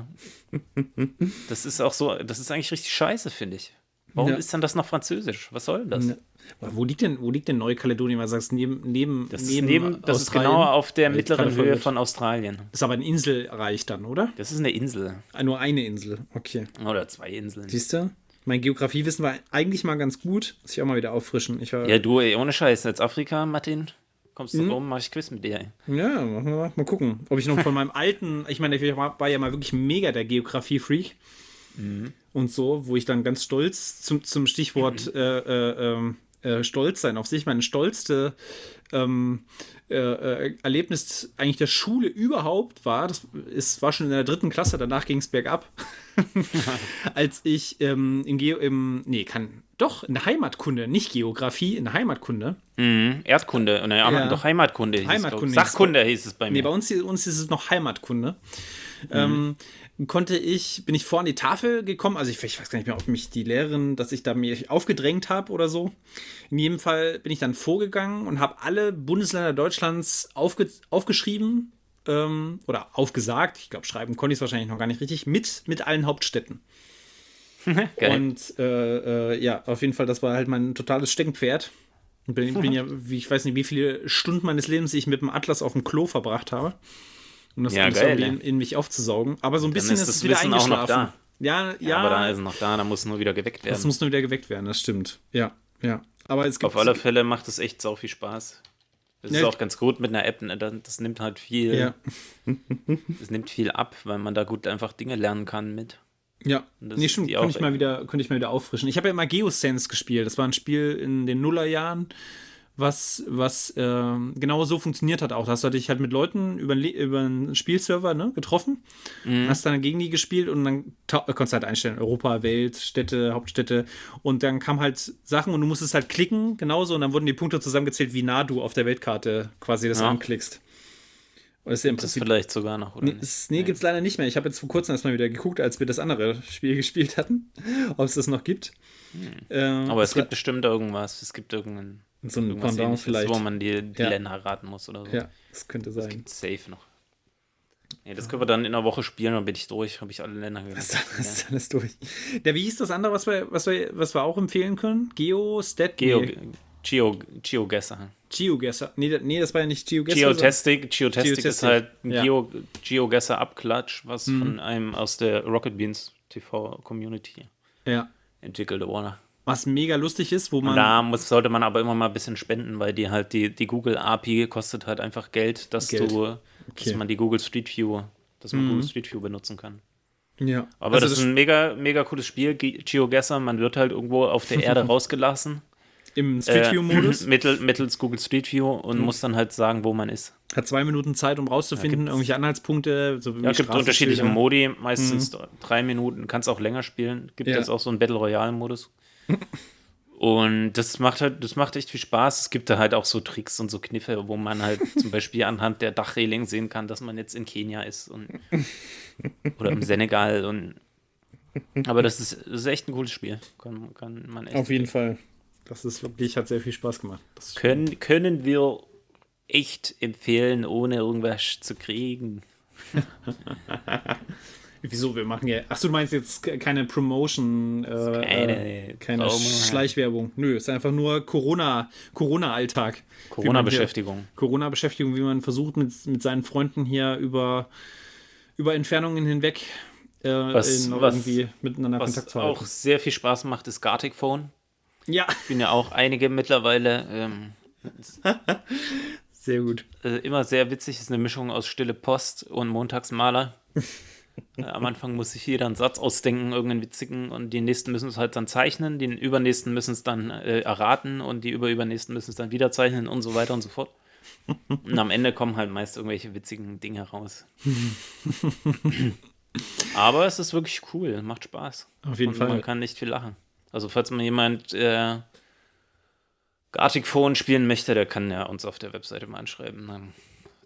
das 1.50 1.66
ist 1.66 1.82
auch 1.82 1.94
so, 1.94 2.16
das 2.16 2.40
ist 2.40 2.52
eigentlich 2.52 2.72
richtig 2.72 2.94
scheiße, 2.94 3.30
finde 3.30 3.58
ich. 3.58 3.74
Warum 4.14 4.32
ja. 4.32 4.38
ist 4.38 4.54
denn 4.54 4.62
das 4.62 4.76
noch 4.76 4.86
Französisch? 4.86 5.50
Was 5.52 5.66
soll 5.66 5.80
denn 5.80 5.90
das? 5.90 6.08
Ja. 6.08 6.16
Wo 6.62 6.86
liegt 6.86 7.02
denn, 7.02 7.20
wo 7.20 7.32
liegt 7.32 7.50
denn 7.50 7.58
Neukaledonien? 7.58 8.26
Sagst 8.28 8.52
du, 8.52 8.56
neben, 8.56 8.82
neben, 8.86 9.28
das 9.30 9.44
neben, 9.44 9.68
ist 9.68 9.72
neben 9.72 10.02
Das 10.04 10.22
ist 10.22 10.32
genau 10.32 10.64
auf 10.64 10.94
der 10.94 11.10
mittleren 11.10 11.54
Höhe 11.54 11.76
von 11.76 11.98
Australien. 11.98 12.62
Ist 12.72 12.82
aber 12.82 12.94
ein 12.94 13.02
Inselreich 13.02 13.86
dann, 13.86 14.06
oder? 14.06 14.32
Das 14.38 14.54
ist 14.54 14.60
eine 14.60 14.70
Insel. 14.70 15.16
Ah, 15.34 15.44
nur 15.44 15.60
eine 15.60 15.86
Insel, 15.86 16.20
okay. 16.34 16.66
Oder 16.86 17.08
zwei 17.10 17.30
Inseln. 17.32 17.68
Siehst 17.68 17.92
du? 17.92 18.10
Mein 18.46 18.62
Geografiewissen 18.62 19.24
war 19.24 19.36
eigentlich 19.52 19.84
mal 19.84 19.96
ganz 19.96 20.22
gut. 20.22 20.56
Muss 20.62 20.74
ich 20.74 20.82
auch 20.82 20.86
mal 20.86 20.98
wieder 20.98 21.14
auffrischen. 21.14 21.62
Ich 21.62 21.74
war 21.74 21.88
ja, 21.90 22.00
du, 22.00 22.20
ey, 22.20 22.36
ohne 22.36 22.54
Scheiß. 22.54 22.86
Als 22.86 23.02
Afrika, 23.02 23.46
Martin, 23.46 23.88
kommst 24.36 24.54
du 24.54 24.62
mhm. 24.62 24.72
rum, 24.72 24.88
mach 24.88 25.00
ich 25.00 25.12
Quiz 25.12 25.32
mit 25.32 25.44
dir. 25.44 25.60
Ey. 25.60 25.96
Ja, 25.98 26.22
machen 26.22 26.46
wir 26.46 26.56
mal. 26.56 26.72
mal 26.76 26.86
gucken. 26.86 27.22
Ob 27.30 27.40
ich 27.40 27.48
noch 27.48 27.60
von 27.60 27.74
meinem 27.74 27.92
alten, 27.92 28.46
ich 28.48 28.60
meine, 28.60 28.76
ich 28.76 28.96
war, 28.96 29.20
war 29.20 29.28
ja 29.28 29.40
mal 29.40 29.52
wirklich 29.52 29.74
mega 29.74 30.12
der 30.12 30.26
Geografie-Freak. 30.26 31.16
Mhm. 31.78 32.14
Und 32.34 32.52
so, 32.52 32.86
wo 32.86 32.96
ich 32.96 33.06
dann 33.06 33.24
ganz 33.24 33.44
stolz 33.44 34.02
zum, 34.02 34.24
zum 34.24 34.46
Stichwort 34.46 35.08
mhm. 35.08 35.20
äh, 35.20 35.38
äh, 35.40 35.94
ähm, 35.94 36.18
äh, 36.44 36.64
stolz 36.64 37.02
sein 37.02 37.18
auf 37.18 37.26
sich, 37.26 37.48
meine 37.48 37.64
stolzste 37.64 38.34
ähm, 38.92 39.46
äh, 39.90 39.96
äh, 39.96 40.58
Erlebnis 40.64 41.32
eigentlich 41.38 41.58
der 41.58 41.68
Schule 41.68 42.08
überhaupt 42.08 42.86
war, 42.86 43.08
das 43.08 43.28
ist, 43.54 43.82
war 43.84 43.92
schon 43.92 44.08
in 44.08 44.12
der 44.12 44.24
dritten 44.24 44.50
Klasse, 44.50 44.78
danach 44.80 45.06
ging 45.06 45.20
es 45.20 45.28
bergab, 45.28 45.68
als 47.14 47.42
ich 47.44 47.80
ähm, 47.82 48.24
in 48.26 48.40
Geo, 48.40 48.58
im, 48.58 49.04
nee, 49.06 49.26
kann, 49.26 49.62
doch, 49.78 50.04
in 50.04 50.16
der 50.16 50.26
Heimatkunde, 50.26 50.88
nicht 50.88 51.12
Geografie, 51.12 51.78
in 51.78 51.84
der 51.84 51.94
Heimatkunde. 51.94 52.56
Mhm, 52.78 53.22
Erdkunde, 53.26 53.86
naja, 53.88 54.12
ja. 54.12 54.28
doch 54.28 54.44
Heimatkunde. 54.44 55.06
Heimatkunde. 55.06 55.48
Hieß 55.48 55.56
Sachkunde 55.56 56.04
hieß 56.04 56.26
es 56.26 56.34
bei 56.34 56.50
mir. 56.50 56.54
Nee, 56.54 56.62
bei 56.64 56.70
uns, 56.70 56.92
uns 56.92 57.28
ist 57.28 57.38
es 57.38 57.50
noch 57.50 57.70
Heimatkunde. 57.70 58.36
Mhm. 59.04 59.10
Ähm, 59.12 59.56
konnte 60.08 60.38
ich, 60.38 60.84
bin 60.86 60.94
ich 60.94 61.06
vor 61.06 61.20
an 61.20 61.26
die 61.26 61.36
Tafel 61.36 61.84
gekommen. 61.84 62.18
Also 62.18 62.30
ich, 62.30 62.44
ich, 62.44 62.60
weiß 62.60 62.70
gar 62.70 62.80
nicht 62.80 62.88
mehr, 62.88 62.96
ob 62.96 63.08
mich 63.08 63.30
die 63.30 63.44
Lehrerin, 63.44 63.96
dass 63.96 64.12
ich 64.12 64.24
da 64.24 64.34
mir 64.34 64.58
aufgedrängt 64.68 65.30
habe 65.30 65.52
oder 65.54 65.70
so. 65.70 65.92
In 66.50 66.60
jedem 66.60 66.80
Fall 66.80 67.20
bin 67.20 67.32
ich 67.32 67.40
dann 67.40 67.54
vorgegangen 67.54 68.28
und 68.28 68.40
habe 68.40 68.62
alle 68.62 68.92
Bundesländer 68.92 69.54
Deutschlands 69.54 70.30
aufge, 70.34 70.70
aufgeschrieben 70.90 71.72
ähm, 72.08 72.60
oder 72.68 72.90
aufgesagt. 72.92 73.58
Ich 73.58 73.70
glaube, 73.70 73.86
schreiben 73.86 74.18
konnte 74.18 74.34
ich 74.34 74.38
es 74.38 74.42
wahrscheinlich 74.42 74.68
noch 74.68 74.78
gar 74.78 74.88
nicht 74.88 75.00
richtig, 75.00 75.28
mit, 75.28 75.64
mit 75.66 75.88
allen 75.88 76.06
Hauptstädten. 76.06 76.60
und 77.66 78.60
äh, 78.60 79.34
äh, 79.34 79.44
ja, 79.44 79.64
auf 79.66 79.82
jeden 79.82 79.94
Fall, 79.94 80.06
das 80.06 80.22
war 80.22 80.34
halt 80.34 80.50
mein 80.50 80.76
totales 80.76 81.10
Steckenpferd. 81.10 81.72
Ich 82.28 82.36
bin, 82.36 82.54
bin 82.56 82.72
ja, 82.74 82.84
wie, 82.86 83.18
ich 83.18 83.32
weiß 83.32 83.46
nicht, 83.46 83.56
wie 83.56 83.64
viele 83.64 84.08
Stunden 84.10 84.46
meines 84.46 84.68
Lebens 84.68 84.94
ich 84.94 85.08
mit 85.08 85.22
dem 85.22 85.30
Atlas 85.30 85.62
auf 85.62 85.72
dem 85.72 85.86
Klo 85.86 86.06
verbracht 86.06 86.52
habe 86.52 86.76
um 87.56 87.64
das 87.64 87.74
ja, 87.74 87.90
geil, 87.90 88.22
in, 88.22 88.40
in, 88.40 88.58
mich 88.58 88.76
aufzuzaugen. 88.76 89.38
Aber 89.42 89.60
so 89.60 89.68
ein 89.68 89.74
bisschen 89.74 89.94
ist, 89.94 90.02
ist 90.02 90.10
es 90.10 90.24
wieder 90.24 90.36
Wissen 90.36 90.54
eingeschlafen. 90.54 91.14
Ja, 91.40 91.72
ja, 91.72 91.76
ja. 91.80 91.98
Aber 91.98 92.10
da 92.10 92.30
ist 92.30 92.38
es 92.38 92.44
noch 92.44 92.56
da, 92.56 92.78
da 92.78 92.84
muss 92.84 93.06
nur 93.06 93.20
wieder 93.20 93.34
geweckt 93.34 93.64
werden. 93.64 93.76
Das 93.76 93.86
muss 93.86 94.00
nur 94.00 94.08
wieder 94.08 94.22
geweckt 94.22 94.50
werden, 94.50 94.66
das 94.66 94.80
stimmt. 94.80 95.20
Ja, 95.32 95.52
ja. 95.82 96.02
Aber 96.28 96.46
es 96.46 96.60
gibt. 96.60 96.66
Auf 96.66 96.78
alle 96.78 96.96
Fälle 96.96 97.24
macht 97.24 97.48
es 97.48 97.60
echt 97.60 97.82
sau 97.82 97.96
viel 97.96 98.10
Spaß. 98.10 98.62
Das 99.22 99.32
ist 99.32 99.44
auch 99.44 99.58
ganz 99.58 99.78
gut 99.78 100.00
mit 100.00 100.10
einer 100.10 100.26
App. 100.26 100.42
Ne? 100.42 100.56
Das 100.58 101.02
nimmt 101.02 101.20
halt 101.20 101.40
viel. 101.40 101.74
Ja. 101.74 101.96
das 103.20 103.32
nimmt 103.32 103.50
viel 103.50 103.72
ab, 103.72 103.96
weil 104.04 104.20
man 104.20 104.36
da 104.36 104.44
gut 104.44 104.68
einfach 104.68 104.94
Dinge 104.94 105.16
lernen 105.16 105.46
kann 105.46 105.74
mit. 105.74 106.00
Ja, 106.44 106.64
nee, 106.80 107.08
stimmt, 107.08 107.32
könnte 107.32 107.50
ich, 107.50 107.60
mal 107.60 107.74
wieder, 107.74 108.06
könnte 108.06 108.22
ich 108.22 108.30
mal 108.30 108.36
wieder 108.36 108.52
auffrischen. 108.52 108.88
Ich 108.88 108.98
habe 108.98 109.08
ja 109.08 109.14
immer 109.14 109.26
Geosense 109.26 109.88
gespielt. 109.88 110.28
Das 110.28 110.38
war 110.38 110.48
ein 110.48 110.54
Spiel 110.54 110.92
in 110.92 111.26
den 111.26 111.42
Nullerjahren, 111.42 112.08
was, 112.78 113.24
was 113.28 113.72
äh, 113.72 114.16
genau 114.36 114.66
so 114.66 114.80
funktioniert 114.80 115.22
hat 115.22 115.32
auch. 115.32 115.46
Da 115.46 115.54
hast 115.54 115.64
du 115.64 115.70
dich 115.70 115.90
halt 115.90 116.00
mit 116.00 116.12
Leuten 116.12 116.58
über, 116.58 116.76
über 116.76 117.20
einen 117.20 117.56
Spielserver 117.56 118.14
ne, 118.14 118.32
getroffen, 118.36 118.84
mhm. 119.24 119.48
hast 119.48 119.66
dann 119.66 119.82
gegen 119.82 120.00
die 120.00 120.10
gespielt 120.10 120.50
und 120.50 120.64
dann 120.64 120.94
konntest 121.08 121.54
du 121.54 121.54
halt 121.54 121.66
einstellen, 121.66 122.00
Europa, 122.00 122.44
Welt, 122.44 122.78
Städte, 122.78 123.34
Hauptstädte 123.34 123.86
und 124.22 124.44
dann 124.44 124.60
kamen 124.60 124.80
halt 124.80 125.14
Sachen 125.24 125.54
und 125.54 125.62
du 125.62 125.68
musstest 125.68 125.94
halt 125.94 126.10
klicken, 126.10 126.58
genauso 126.58 126.96
und 126.96 127.02
dann 127.02 127.14
wurden 127.14 127.26
die 127.26 127.34
Punkte 127.34 127.60
zusammengezählt, 127.60 128.14
wie 128.14 128.24
nah 128.24 128.44
du 128.44 128.62
auf 128.62 128.74
der 128.74 128.86
Weltkarte 128.86 129.50
quasi 129.60 129.88
das 129.88 130.00
ja. 130.00 130.10
anklickst. 130.10 130.62
Das 131.66 131.80
ist 131.80 131.84
ja 131.84 131.90
im 131.90 131.98
Prinzip. 131.98 132.24
vielleicht 132.24 132.52
sogar 132.52 132.78
noch, 132.78 132.96
oder? 132.96 133.06
Nee, 133.06 133.16
nee, 133.50 133.64
gibt 133.64 133.78
es 133.78 133.82
leider 133.82 134.00
nicht 134.00 134.20
mehr. 134.20 134.28
Ich 134.28 134.38
habe 134.38 134.48
jetzt 134.48 134.60
vor 134.60 134.70
kurzem 134.70 134.94
erstmal 134.94 135.14
wieder 135.14 135.28
geguckt, 135.28 135.60
als 135.60 135.80
wir 135.80 135.88
das 135.88 135.98
andere 135.98 136.42
Spiel 136.44 136.76
gespielt 136.76 137.18
hatten, 137.18 137.52
ob 137.98 138.06
es 138.06 138.14
das 138.14 138.28
noch 138.28 138.44
gibt. 138.44 138.72
Hm. 139.14 139.32
Ähm, 139.50 139.90
Aber 139.90 140.04
es 140.04 140.14
gibt 140.14 140.30
bestimmt 140.30 140.64
irgendwas. 140.64 141.24
Es 141.24 141.34
gibt 141.34 141.54
irgendeinen. 141.54 142.02
So 142.28 142.42
ein 142.42 142.60
Pendant 142.60 143.00
vielleicht. 143.00 143.30
Wo 143.30 143.40
man 143.40 143.60
die, 143.60 143.82
die 143.82 144.02
ja. 144.02 144.10
Länder 144.10 144.32
raten 144.32 144.68
muss 144.68 144.90
oder 144.90 145.06
so. 145.06 145.12
Ja, 145.12 145.30
das 145.52 145.68
könnte 145.68 145.92
sein. 145.92 146.04
Das 146.04 146.14
gibt 146.14 146.30
safe 146.30 146.70
noch. 146.70 146.86
Nee, 148.04 148.14
das 148.14 148.30
können 148.30 148.42
wir 148.42 148.46
dann 148.46 148.66
in 148.66 148.74
einer 148.74 148.84
Woche 148.84 149.04
spielen, 149.04 149.34
dann 149.34 149.46
bin 149.46 149.56
ich 149.56 149.68
durch, 149.68 150.02
habe 150.02 150.12
ich 150.12 150.22
alle 150.22 150.34
Länder 150.34 150.62
gemacht. 150.62 150.78
Das, 150.78 151.20
ist 151.20 151.50
alles 151.50 151.70
durch. 151.70 151.92
Der, 152.44 152.54
wie 152.54 152.64
hieß 152.64 152.78
das 152.78 152.92
andere, 152.92 153.14
was 153.14 153.26
wir, 153.26 153.52
was 153.52 153.66
wir, 153.68 153.90
was 153.94 154.14
wir 154.14 154.24
auch 154.24 154.38
empfehlen 154.38 154.76
können? 154.76 155.12
Geo, 155.16 155.62
Stat? 155.64 155.98
Geo, 155.98 156.22
nee. 156.22 156.38
Geo, 156.84 157.18
GeoGuessr. 157.42 158.12
GeoGuessr. 158.30 158.92
Nee, 158.96 159.20
nee, 159.24 159.40
das 159.40 159.54
war 159.54 159.62
ja 159.62 159.68
nicht 159.68 159.88
GeoGuessr. 159.88 160.20
Geotastic. 160.20 160.92
Geotastic, 160.92 161.46
ist 161.46 161.64
halt 161.64 161.88
ein 162.04 162.12
ja. 162.12 162.22
Geo, 162.22 162.52
GeoGuessr-Abklatsch, 162.84 164.06
was 164.06 164.28
mhm. 164.28 164.40
von 164.40 164.60
einem 164.60 164.96
aus 164.96 165.18
der 165.18 165.44
Rocket 165.44 165.78
Beans 165.78 166.14
TV-Community 166.30 167.48
ja. 167.86 168.08
entwickelt 168.42 168.86
wurde. 168.86 169.18
Was 169.46 169.68
mega 169.68 169.96
lustig 169.96 170.32
ist, 170.34 170.52
wo 170.52 170.60
man. 170.60 170.72
Und 170.72 170.76
da 170.78 171.02
muss, 171.04 171.30
sollte 171.30 171.50
man 171.50 171.62
aber 171.62 171.80
immer 171.80 171.94
mal 171.94 172.08
ein 172.08 172.14
bisschen 172.14 172.36
spenden, 172.36 172.80
weil 172.80 172.94
die 172.94 173.10
halt 173.12 173.32
die, 173.32 173.54
die 173.54 173.68
Google 173.68 173.98
API 173.98 174.48
kostet 174.48 174.88
halt 174.88 175.00
einfach 175.00 175.32
Geld, 175.32 175.74
dass 175.74 175.88
Geld. 175.88 176.12
du, 176.12 176.24
okay. 176.24 176.40
dass 176.84 176.96
man 176.96 177.08
die 177.08 177.16
Google 177.16 177.40
Street 177.40 177.70
View, 177.78 178.02
dass 178.40 178.54
man 178.54 178.66
mhm. 178.66 178.70
Google 178.70 178.84
Street 178.84 179.12
View 179.12 179.20
benutzen 179.22 179.56
kann. 179.56 179.82
Ja. 180.40 180.68
Aber 180.80 180.96
also 180.96 181.06
das, 181.06 181.12
das 181.12 181.20
ist 181.20 181.26
ein 181.26 181.34
mega, 181.34 181.76
mega 181.76 182.04
cooles 182.04 182.26
Spiel. 182.26 182.56
GeoGuessr, 182.56 183.40
man 183.40 183.60
wird 183.60 183.78
halt 183.78 183.92
irgendwo 183.92 184.26
auf 184.26 184.48
der 184.48 184.64
Erde 184.64 184.82
rausgelassen. 184.88 185.62
Im 186.16 186.42
Street 186.42 186.72
View-Modus? 186.72 187.24
Äh, 187.24 187.28
mittel, 187.30 187.60
mittels 187.60 187.98
Google 187.98 188.20
Street 188.20 188.52
View 188.52 188.68
und 188.68 189.00
mhm. 189.00 189.06
muss 189.06 189.20
dann 189.20 189.36
halt 189.36 189.52
sagen, 189.52 189.84
wo 189.84 189.94
man 189.94 190.10
ist. 190.10 190.34
Hat 190.56 190.68
zwei 190.68 190.84
Minuten 190.84 191.14
Zeit, 191.14 191.40
um 191.40 191.48
rauszufinden, 191.48 192.02
ja, 192.02 192.08
irgendwelche 192.08 192.36
Anhaltspunkte. 192.36 193.22
So 193.22 193.32
ja, 193.32 193.52
es 193.52 193.58
gibt 193.58 193.70
unterschiedliche 193.70 194.24
Modi, 194.24 194.70
meistens 194.80 195.34
mhm. 195.34 195.40
drei 195.60 195.84
Minuten, 195.84 196.28
kannst 196.28 196.48
auch 196.48 196.60
länger 196.60 196.84
spielen. 196.84 197.32
Gibt 197.36 197.50
ja. 197.50 197.58
jetzt 197.58 197.70
auch 197.70 197.80
so 197.80 197.90
einen 197.90 198.00
Battle 198.00 198.16
Royale-Modus. 198.16 198.92
Und 200.18 200.74
das 200.74 201.00
macht 201.00 201.22
halt, 201.22 201.44
das 201.44 201.56
macht 201.56 201.76
echt 201.76 201.90
viel 201.90 202.00
Spaß. 202.00 202.42
Es 202.42 202.50
gibt 202.50 202.70
da 202.70 202.78
halt 202.78 202.94
auch 202.94 203.06
so 203.06 203.20
Tricks 203.20 203.60
und 203.60 203.70
so 203.70 203.80
Kniffe, 203.80 204.28
wo 204.28 204.38
man 204.38 204.62
halt 204.62 204.80
zum 205.00 205.12
Beispiel 205.12 205.44
anhand 205.44 205.82
der 205.82 205.92
Dachreling 205.92 206.46
sehen 206.46 206.70
kann, 206.70 206.88
dass 206.88 207.02
man 207.02 207.18
jetzt 207.18 207.36
in 207.36 207.46
Kenia 207.46 207.82
ist 207.82 208.08
und, 208.08 208.28
oder 209.60 209.72
im 209.72 209.82
Senegal 209.82 210.46
und 210.46 210.76
aber 211.88 212.04
das 212.04 212.20
ist, 212.20 212.38
das 212.46 212.62
ist 212.62 212.66
echt 212.66 212.88
ein 212.88 212.94
cooles 212.94 213.12
Spiel. 213.12 213.40
Kann, 213.58 213.94
kann 213.94 214.26
man 214.28 214.48
echt 214.48 214.58
Auf 214.58 214.70
jeden 214.70 214.88
Fall. 214.88 215.18
Das 215.66 215.86
ist 215.86 216.04
wirklich, 216.04 216.38
hat 216.38 216.48
sehr 216.48 216.62
viel 216.62 216.74
Spaß 216.74 217.00
gemacht. 217.00 217.22
Können, 217.56 218.00
können 218.00 218.46
wir 218.46 218.80
echt 219.48 219.96
empfehlen, 220.00 220.66
ohne 220.66 220.96
irgendwas 220.96 221.60
zu 221.62 221.76
kriegen. 221.76 222.42
Wieso? 224.92 225.16
Wir 225.16 225.26
machen 225.26 225.48
ja. 225.48 225.62
Achso, 225.70 225.88
du 225.88 225.92
meinst 225.92 226.14
jetzt 226.14 226.44
keine 226.60 226.86
Promotion, 226.86 227.84
äh, 227.86 228.26
keine, 228.28 228.96
keine 229.00 229.30
Schleichwerbung. 229.30 230.32
Nö, 230.36 230.56
ist 230.56 230.70
einfach 230.70 230.92
nur 230.92 231.26
Corona, 231.26 231.90
Corona-Alltag. 232.14 233.04
Corona-Beschäftigung. 233.30 234.28
Corona-Beschäftigung, 234.36 235.16
wie 235.16 235.22
man 235.22 235.42
versucht, 235.42 235.78
mit, 235.78 235.94
mit 236.06 236.22
seinen 236.22 236.44
Freunden 236.44 236.86
hier 236.86 237.16
über, 237.16 237.70
über 238.58 238.76
Entfernungen 238.76 239.26
hinweg 239.26 239.62
äh, 240.24 240.30
was, 240.30 240.90
was, 240.92 241.16
irgendwie 241.16 241.48
miteinander 241.62 242.00
Kontakt 242.00 242.30
zu 242.30 242.42
halten. 242.42 242.56
Was 242.56 242.62
auch 242.62 242.66
sehr 242.66 243.00
viel 243.00 243.12
Spaß 243.12 243.44
macht, 243.46 243.68
ist 243.68 243.82
Gartic 243.82 244.16
Phone. 244.16 244.50
Ja. 245.08 245.28
Ich 245.30 245.48
bin 245.48 245.60
ja 245.60 245.70
auch 245.70 245.92
einige 245.92 246.30
mittlerweile. 246.30 247.06
Ähm, 247.12 247.52
sehr 249.32 249.62
gut. 249.62 249.86
Äh, 250.04 250.18
immer 250.18 250.44
sehr 250.44 250.72
witzig, 250.72 251.00
ist 251.00 251.12
eine 251.12 251.22
Mischung 251.22 251.52
aus 251.52 251.68
Stille 251.68 251.94
Post 251.94 252.44
und 252.44 252.68
Montagsmaler. 252.70 253.56
am 254.62 254.86
Anfang 254.86 255.16
muss 255.16 255.32
sich 255.32 255.46
jeder 255.48 255.66
einen 255.66 255.76
Satz 255.76 256.00
ausdenken, 256.00 256.52
irgendeinen 256.52 256.82
witzigen, 256.82 257.32
und 257.32 257.52
die 257.52 257.62
nächsten 257.62 257.92
müssen 257.92 258.10
es 258.10 258.18
halt 258.18 258.36
dann 258.36 258.48
zeichnen, 258.48 259.00
die 259.00 259.06
übernächsten 259.06 259.74
müssen 259.74 259.92
es 259.92 260.04
dann 260.04 260.30
äh, 260.30 260.62
erraten 260.62 261.22
und 261.22 261.44
die 261.44 261.52
überübernächsten 261.52 262.14
müssen 262.14 262.32
es 262.32 262.36
dann 262.36 262.52
wieder 262.52 262.72
zeichnen 262.72 263.08
und 263.08 263.22
so 263.22 263.36
weiter 263.36 263.54
und 263.54 263.62
so 263.62 263.70
fort. 263.70 263.90
Und 264.68 264.98
am 264.98 265.12
Ende 265.12 265.34
kommen 265.34 265.56
halt 265.56 265.70
meist 265.70 265.98
irgendwelche 265.98 266.34
witzigen 266.34 266.80
Dinge 266.80 267.04
raus. 267.04 267.46
Aber 269.96 270.26
es 270.26 270.40
ist 270.40 270.54
wirklich 270.54 270.82
cool, 270.94 271.22
macht 271.22 271.44
Spaß. 271.46 271.88
Auf 272.04 272.20
jeden 272.20 272.34
und 272.34 272.38
Fall. 272.38 272.50
Man 272.50 272.62
kann 272.62 272.80
nicht 272.80 272.98
viel 272.98 273.10
lachen. 273.10 273.36
Also 273.72 273.90
falls 273.90 274.12
mal 274.12 274.24
jemand 274.24 274.74
äh, 274.74 275.20
Gartic 276.72 277.08
Phone 277.08 277.36
spielen 277.36 277.68
möchte, 277.68 277.94
der 277.94 278.06
kann 278.06 278.32
ja 278.32 278.44
uns 278.44 278.66
auf 278.66 278.80
der 278.80 278.94
Webseite 278.94 279.28
mal 279.28 279.40
anschreiben. 279.40 280.14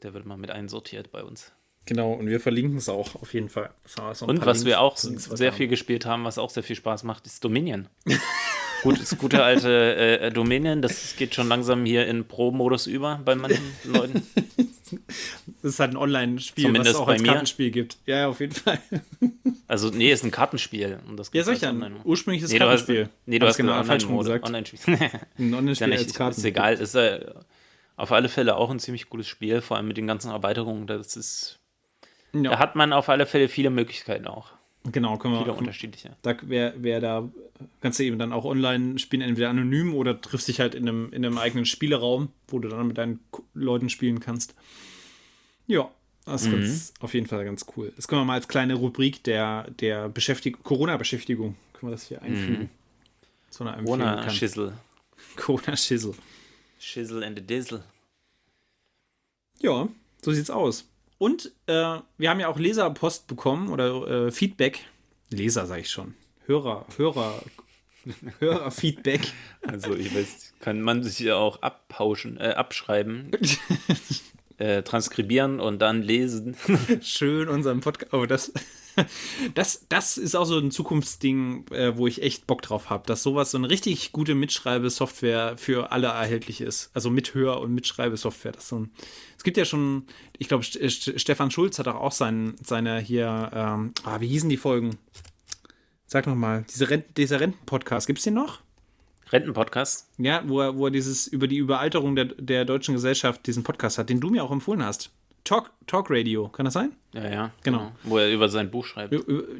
Der 0.01 0.13
wird 0.13 0.25
mal 0.25 0.37
mit 0.37 0.51
einsortiert 0.51 1.11
bei 1.11 1.23
uns. 1.23 1.51
Genau, 1.89 2.13
und 2.13 2.27
wir 2.27 2.39
verlinken 2.39 2.77
es 2.77 2.87
auch 2.87 3.15
auf 3.15 3.33
jeden 3.33 3.49
Fall. 3.49 3.71
So 4.13 4.27
und 4.27 4.45
was 4.45 4.57
Links, 4.57 4.65
wir 4.65 4.79
auch 4.79 4.95
sehr 4.95 5.51
viel 5.51 5.67
gespielt 5.67 6.05
haben, 6.05 6.23
was 6.23 6.37
auch 6.37 6.51
sehr 6.51 6.61
viel 6.61 6.75
Spaß 6.75 7.01
macht, 7.03 7.25
ist 7.25 7.43
Dominion. 7.43 7.87
Gut, 8.83 9.01
das 9.01 9.17
gute 9.17 9.43
alte 9.43 9.95
äh, 9.95 10.31
Dominion, 10.31 10.83
das 10.83 11.15
geht 11.17 11.33
schon 11.33 11.47
langsam 11.49 11.85
hier 11.85 12.05
in 12.05 12.25
Pro-Modus 12.25 12.85
über 12.85 13.19
bei 13.25 13.33
manchen 13.35 13.63
Leuten. 13.83 14.21
Das 15.61 15.73
ist 15.73 15.79
halt 15.79 15.91
ein 15.91 15.97
Online-Spiel, 15.97 16.73
was 16.75 16.87
es 16.87 16.95
auch 16.95 17.07
als 17.07 17.21
mir. 17.21 17.27
Kartenspiel 17.27 17.69
gibt. 17.69 17.97
Ja, 18.07 18.27
auf 18.27 18.39
jeden 18.39 18.53
Fall. 18.53 18.79
Also, 19.67 19.89
nee, 19.89 20.11
ist 20.11 20.23
ein 20.23 20.31
Kartenspiel. 20.31 20.97
Und 21.07 21.17
das 21.17 21.29
ja, 21.31 21.43
soll 21.43 21.53
ich 21.53 21.59
dann? 21.59 21.97
Ursprünglich 22.03 22.41
ist 22.41 22.51
nee, 22.51 22.57
Kartenspiel. 22.57 23.03
Hast, 23.03 23.11
nee, 23.27 23.37
du 23.37 23.45
hast 23.45 23.57
genau 23.57 23.83
falsch 23.83 24.05
Online 24.05 24.41
Online-Spiel. 24.41 24.79
ein 25.37 25.53
Online-Spiel 25.53 25.93
als 25.93 26.11
Kartenspiel. 26.11 26.43
Ist 26.43 26.45
egal, 26.45 26.73
ist 26.73 26.95
äh, 26.95 27.19
auf 27.95 28.11
alle 28.11 28.29
Fälle 28.29 28.55
auch 28.55 28.71
ein 28.71 28.79
ziemlich 28.79 29.09
gutes 29.09 29.27
Spiel, 29.27 29.61
vor 29.61 29.77
allem 29.77 29.87
mit 29.87 29.97
den 29.97 30.07
ganzen 30.07 30.31
Erweiterungen. 30.31 30.87
Das 30.87 31.15
ist, 31.17 31.58
ja. 32.33 32.51
Da 32.51 32.59
hat 32.59 32.75
man 32.75 32.93
auf 32.93 33.09
alle 33.09 33.25
Fälle 33.25 33.47
viele 33.47 33.69
Möglichkeiten 33.69 34.27
auch. 34.27 34.51
Genau, 34.91 35.17
können 35.17 35.33
wir 35.33 35.41
Viele 35.41 35.53
unterschiedliche. 35.53 36.15
Da, 36.21 36.35
wer, 36.41 36.73
wer 36.77 37.01
da, 37.01 37.29
kannst 37.81 37.99
du 37.99 38.03
eben 38.03 38.17
dann 38.17 38.31
auch 38.31 38.45
online 38.45 38.97
spielen, 38.97 39.21
entweder 39.21 39.49
anonym 39.49 39.93
oder 39.93 40.19
triffst 40.19 40.47
dich 40.47 40.59
halt 40.59 40.73
in 40.73 40.87
einem, 40.87 41.11
in 41.11 41.25
einem 41.25 41.37
eigenen 41.37 41.65
Spieleraum, 41.65 42.29
wo 42.47 42.59
du 42.59 42.69
dann 42.69 42.87
mit 42.87 42.97
deinen 42.97 43.19
Leuten 43.53 43.89
spielen 43.89 44.19
kannst. 44.19 44.55
Ja, 45.67 45.91
das 46.25 46.43
ist 46.43 46.47
mhm. 46.47 46.61
ganz, 46.61 46.93
auf 47.01 47.13
jeden 47.13 47.27
Fall 47.27 47.43
ganz 47.43 47.65
cool. 47.75 47.91
Das 47.95 48.07
können 48.07 48.21
wir 48.21 48.25
mal 48.25 48.35
als 48.35 48.47
kleine 48.47 48.75
Rubrik 48.75 49.23
der, 49.23 49.69
der 49.71 50.09
Beschäftigung, 50.09 50.63
Corona-Beschäftigung, 50.63 51.55
können 51.73 51.91
wir 51.91 51.95
das 51.95 52.07
hier 52.07 52.21
einfügen. 52.21 52.63
Mhm. 52.63 52.69
So 53.49 53.65
eine 53.65 53.83
Corona-Schissel. 53.83 54.73
Corona-Schissel. 55.35 56.13
Schissel 56.79 57.23
and 57.23 57.37
a 57.37 57.41
Dizzle. 57.41 57.83
Ja, 59.59 59.89
so 60.21 60.31
sieht's 60.31 60.49
aus. 60.49 60.87
Und 61.19 61.51
äh, 61.67 61.99
wir 62.17 62.29
haben 62.29 62.39
ja 62.39 62.47
auch 62.47 62.57
Leserpost 62.57 63.27
bekommen 63.27 63.69
oder 63.69 64.27
äh, 64.27 64.31
Feedback. 64.31 64.85
Leser, 65.29 65.67
sage 65.67 65.81
ich 65.81 65.91
schon. 65.91 66.15
Hörer, 66.45 66.85
Hörer, 66.95 67.43
Hörerfeedback. 68.39 69.33
Also 69.61 69.95
ich 69.95 70.15
weiß, 70.15 70.53
kann 70.61 70.81
man 70.81 71.03
sich 71.03 71.19
ja 71.19 71.35
auch 71.35 71.61
abpauschen, 71.61 72.37
äh, 72.39 72.53
abschreiben, 72.55 73.31
äh, 74.57 74.81
transkribieren 74.81 75.59
und 75.59 75.79
dann 75.79 76.01
lesen. 76.01 76.55
Schön 77.01 77.49
unseren 77.49 77.81
Podcast. 77.81 78.13
Oh, 78.13 78.25
das, 78.25 78.53
das, 79.55 79.85
das 79.89 80.17
ist 80.17 80.35
auch 80.35 80.45
so 80.45 80.57
ein 80.57 80.71
Zukunftsding, 80.71 81.67
äh, 81.71 81.97
wo 81.97 82.07
ich 82.07 82.21
echt 82.21 82.47
Bock 82.47 82.61
drauf 82.61 82.89
habe, 82.89 83.05
dass 83.05 83.23
sowas 83.23 83.51
so 83.51 83.57
eine 83.57 83.69
richtig 83.69 84.11
gute 84.11 84.35
Mitschreibesoftware 84.35 85.57
für 85.57 85.91
alle 85.91 86.07
erhältlich 86.07 86.61
ist. 86.61 86.91
Also 86.93 87.09
Mithör- 87.09 87.59
und 87.59 87.73
Mitschreibesoftware. 87.73 88.51
Das 88.51 88.69
so 88.69 88.79
ein, 88.79 88.91
es 89.37 89.43
gibt 89.43 89.57
ja 89.57 89.65
schon, 89.65 90.05
ich 90.37 90.47
glaube, 90.47 90.63
Stefan 90.63 91.51
Schulz 91.51 91.79
hat 91.79 91.87
auch 91.87 92.11
sein, 92.11 92.55
seine 92.63 92.99
hier, 92.99 93.51
ähm, 93.53 93.93
ah, 94.03 94.19
wie 94.19 94.27
hießen 94.27 94.49
die 94.49 94.57
Folgen? 94.57 94.97
Sag 96.05 96.25
nochmal, 96.25 96.65
diese 96.69 96.89
Rent, 96.89 97.05
dieser 97.17 97.39
Rentenpodcast, 97.39 98.07
gibt 98.07 98.19
es 98.19 98.23
den 98.23 98.33
noch? 98.33 98.61
Rentenpodcast? 99.31 100.07
Ja, 100.17 100.41
wo 100.47 100.59
er, 100.59 100.75
wo 100.75 100.87
er 100.87 100.91
dieses 100.91 101.27
über 101.27 101.47
die 101.47 101.57
Überalterung 101.57 102.15
der, 102.15 102.25
der 102.25 102.65
deutschen 102.65 102.95
Gesellschaft 102.95 103.45
diesen 103.45 103.63
Podcast 103.63 103.97
hat, 103.97 104.09
den 104.09 104.19
du 104.19 104.29
mir 104.29 104.43
auch 104.43 104.51
empfohlen 104.51 104.83
hast. 104.83 105.11
Talk, 105.43 105.71
Talk 105.85 106.07
Radio, 106.09 106.49
kann 106.49 106.65
das 106.65 106.73
sein? 106.73 106.93
Ja, 107.13 107.27
ja. 107.27 107.51
Genau. 107.63 107.91
Wo 108.03 108.19
er 108.19 108.31
über 108.31 108.49
sein 108.49 108.69
Buch 108.69 108.85
schreibt. 108.85 109.15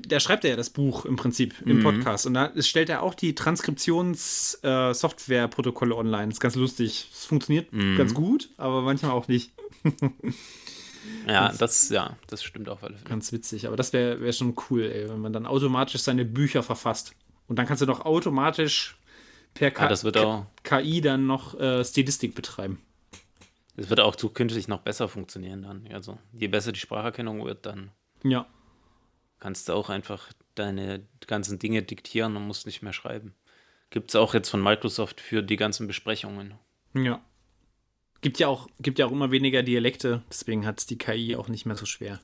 Da 0.07 0.19
schreibt 0.19 0.43
er 0.43 0.51
ja 0.51 0.55
das 0.55 0.69
Buch 0.69 1.05
im 1.05 1.15
Prinzip 1.15 1.55
im 1.65 1.81
Podcast. 1.81 2.27
Und 2.27 2.35
da 2.35 2.51
stellt 2.61 2.89
er 2.89 3.01
auch 3.01 3.15
die 3.15 3.34
Transkriptions-Software-Protokolle 3.34 5.95
online. 5.95 6.27
Das 6.27 6.35
ist 6.35 6.39
ganz 6.41 6.55
lustig. 6.55 7.09
Es 7.13 7.26
funktioniert 7.26 7.67
ganz 7.97 8.13
gut, 8.13 8.49
aber 8.57 8.81
manchmal 8.81 9.11
auch 9.11 9.27
nicht. 9.27 9.51
Ja, 11.27 11.51
das, 11.57 11.89
ja, 11.89 12.17
das 12.27 12.43
stimmt 12.43 12.69
Fälle. 12.80 12.97
Ganz 13.05 13.31
witzig. 13.31 13.67
Aber 13.67 13.77
das 13.77 13.93
wäre 13.93 14.21
wär 14.21 14.34
schon 14.34 14.53
cool, 14.69 14.84
ey, 14.84 15.09
wenn 15.09 15.19
man 15.19 15.34
dann 15.34 15.45
automatisch 15.45 16.01
seine 16.01 16.26
Bücher 16.26 16.61
verfasst. 16.61 17.13
Und 17.47 17.57
dann 17.57 17.65
kannst 17.65 17.81
du 17.81 17.85
doch 17.88 18.01
automatisch 18.05 18.97
per 19.55 19.71
K 19.71 19.85
Ah, 19.85 19.89
das 19.89 20.03
wird 20.03 20.17
auch- 20.17 20.45
KI 20.63 21.01
dann 21.01 21.26
noch 21.26 21.59
äh, 21.59 21.84
Stilistik 21.84 22.35
betreiben. 22.35 22.80
Es 23.76 23.90
wird 23.90 24.00
auch 24.00 24.16
zukünftig 24.16 24.68
noch 24.68 24.82
besser 24.82 25.08
funktionieren 25.08 25.62
dann. 25.64 25.88
Also, 25.94 26.18
je 26.34 26.48
besser 26.48 26.72
die 26.72 26.80
Spracherkennung 26.80 27.46
wird, 27.46 27.66
dann 27.66 27.91
Ja. 28.24 28.46
kannst 29.40 29.70
du 29.70 29.74
auch 29.74 29.90
einfach 29.90 30.30
deine 30.56 31.06
ganzen 31.28 31.60
Dinge 31.60 31.82
diktieren 31.84 32.36
und 32.36 32.46
musst 32.48 32.66
nicht 32.66 32.82
mehr 32.82 32.94
schreiben. 32.94 33.34
Gibt 33.90 34.12
es 34.12 34.16
auch 34.16 34.34
jetzt 34.34 34.50
von 34.50 34.62
Microsoft 34.62 35.22
für 35.22 35.41
die 35.41 35.56
ganzen 35.56 35.88
Besprechungen. 35.88 36.54
Ja. 36.94 37.22
Gibt 38.22 38.38
ja 38.40 38.48
auch, 38.50 38.68
gibt 38.80 39.00
ja 39.00 39.06
auch 39.06 39.12
immer 39.12 39.32
weniger 39.32 39.64
Dialekte, 39.64 40.22
deswegen 40.30 40.66
hat 40.66 40.80
es 40.80 40.86
die 40.86 40.98
KI 40.98 41.36
auch 41.38 41.48
nicht 41.48 41.66
mehr 41.66 41.78
so 41.78 41.86
schwer. 41.86 42.20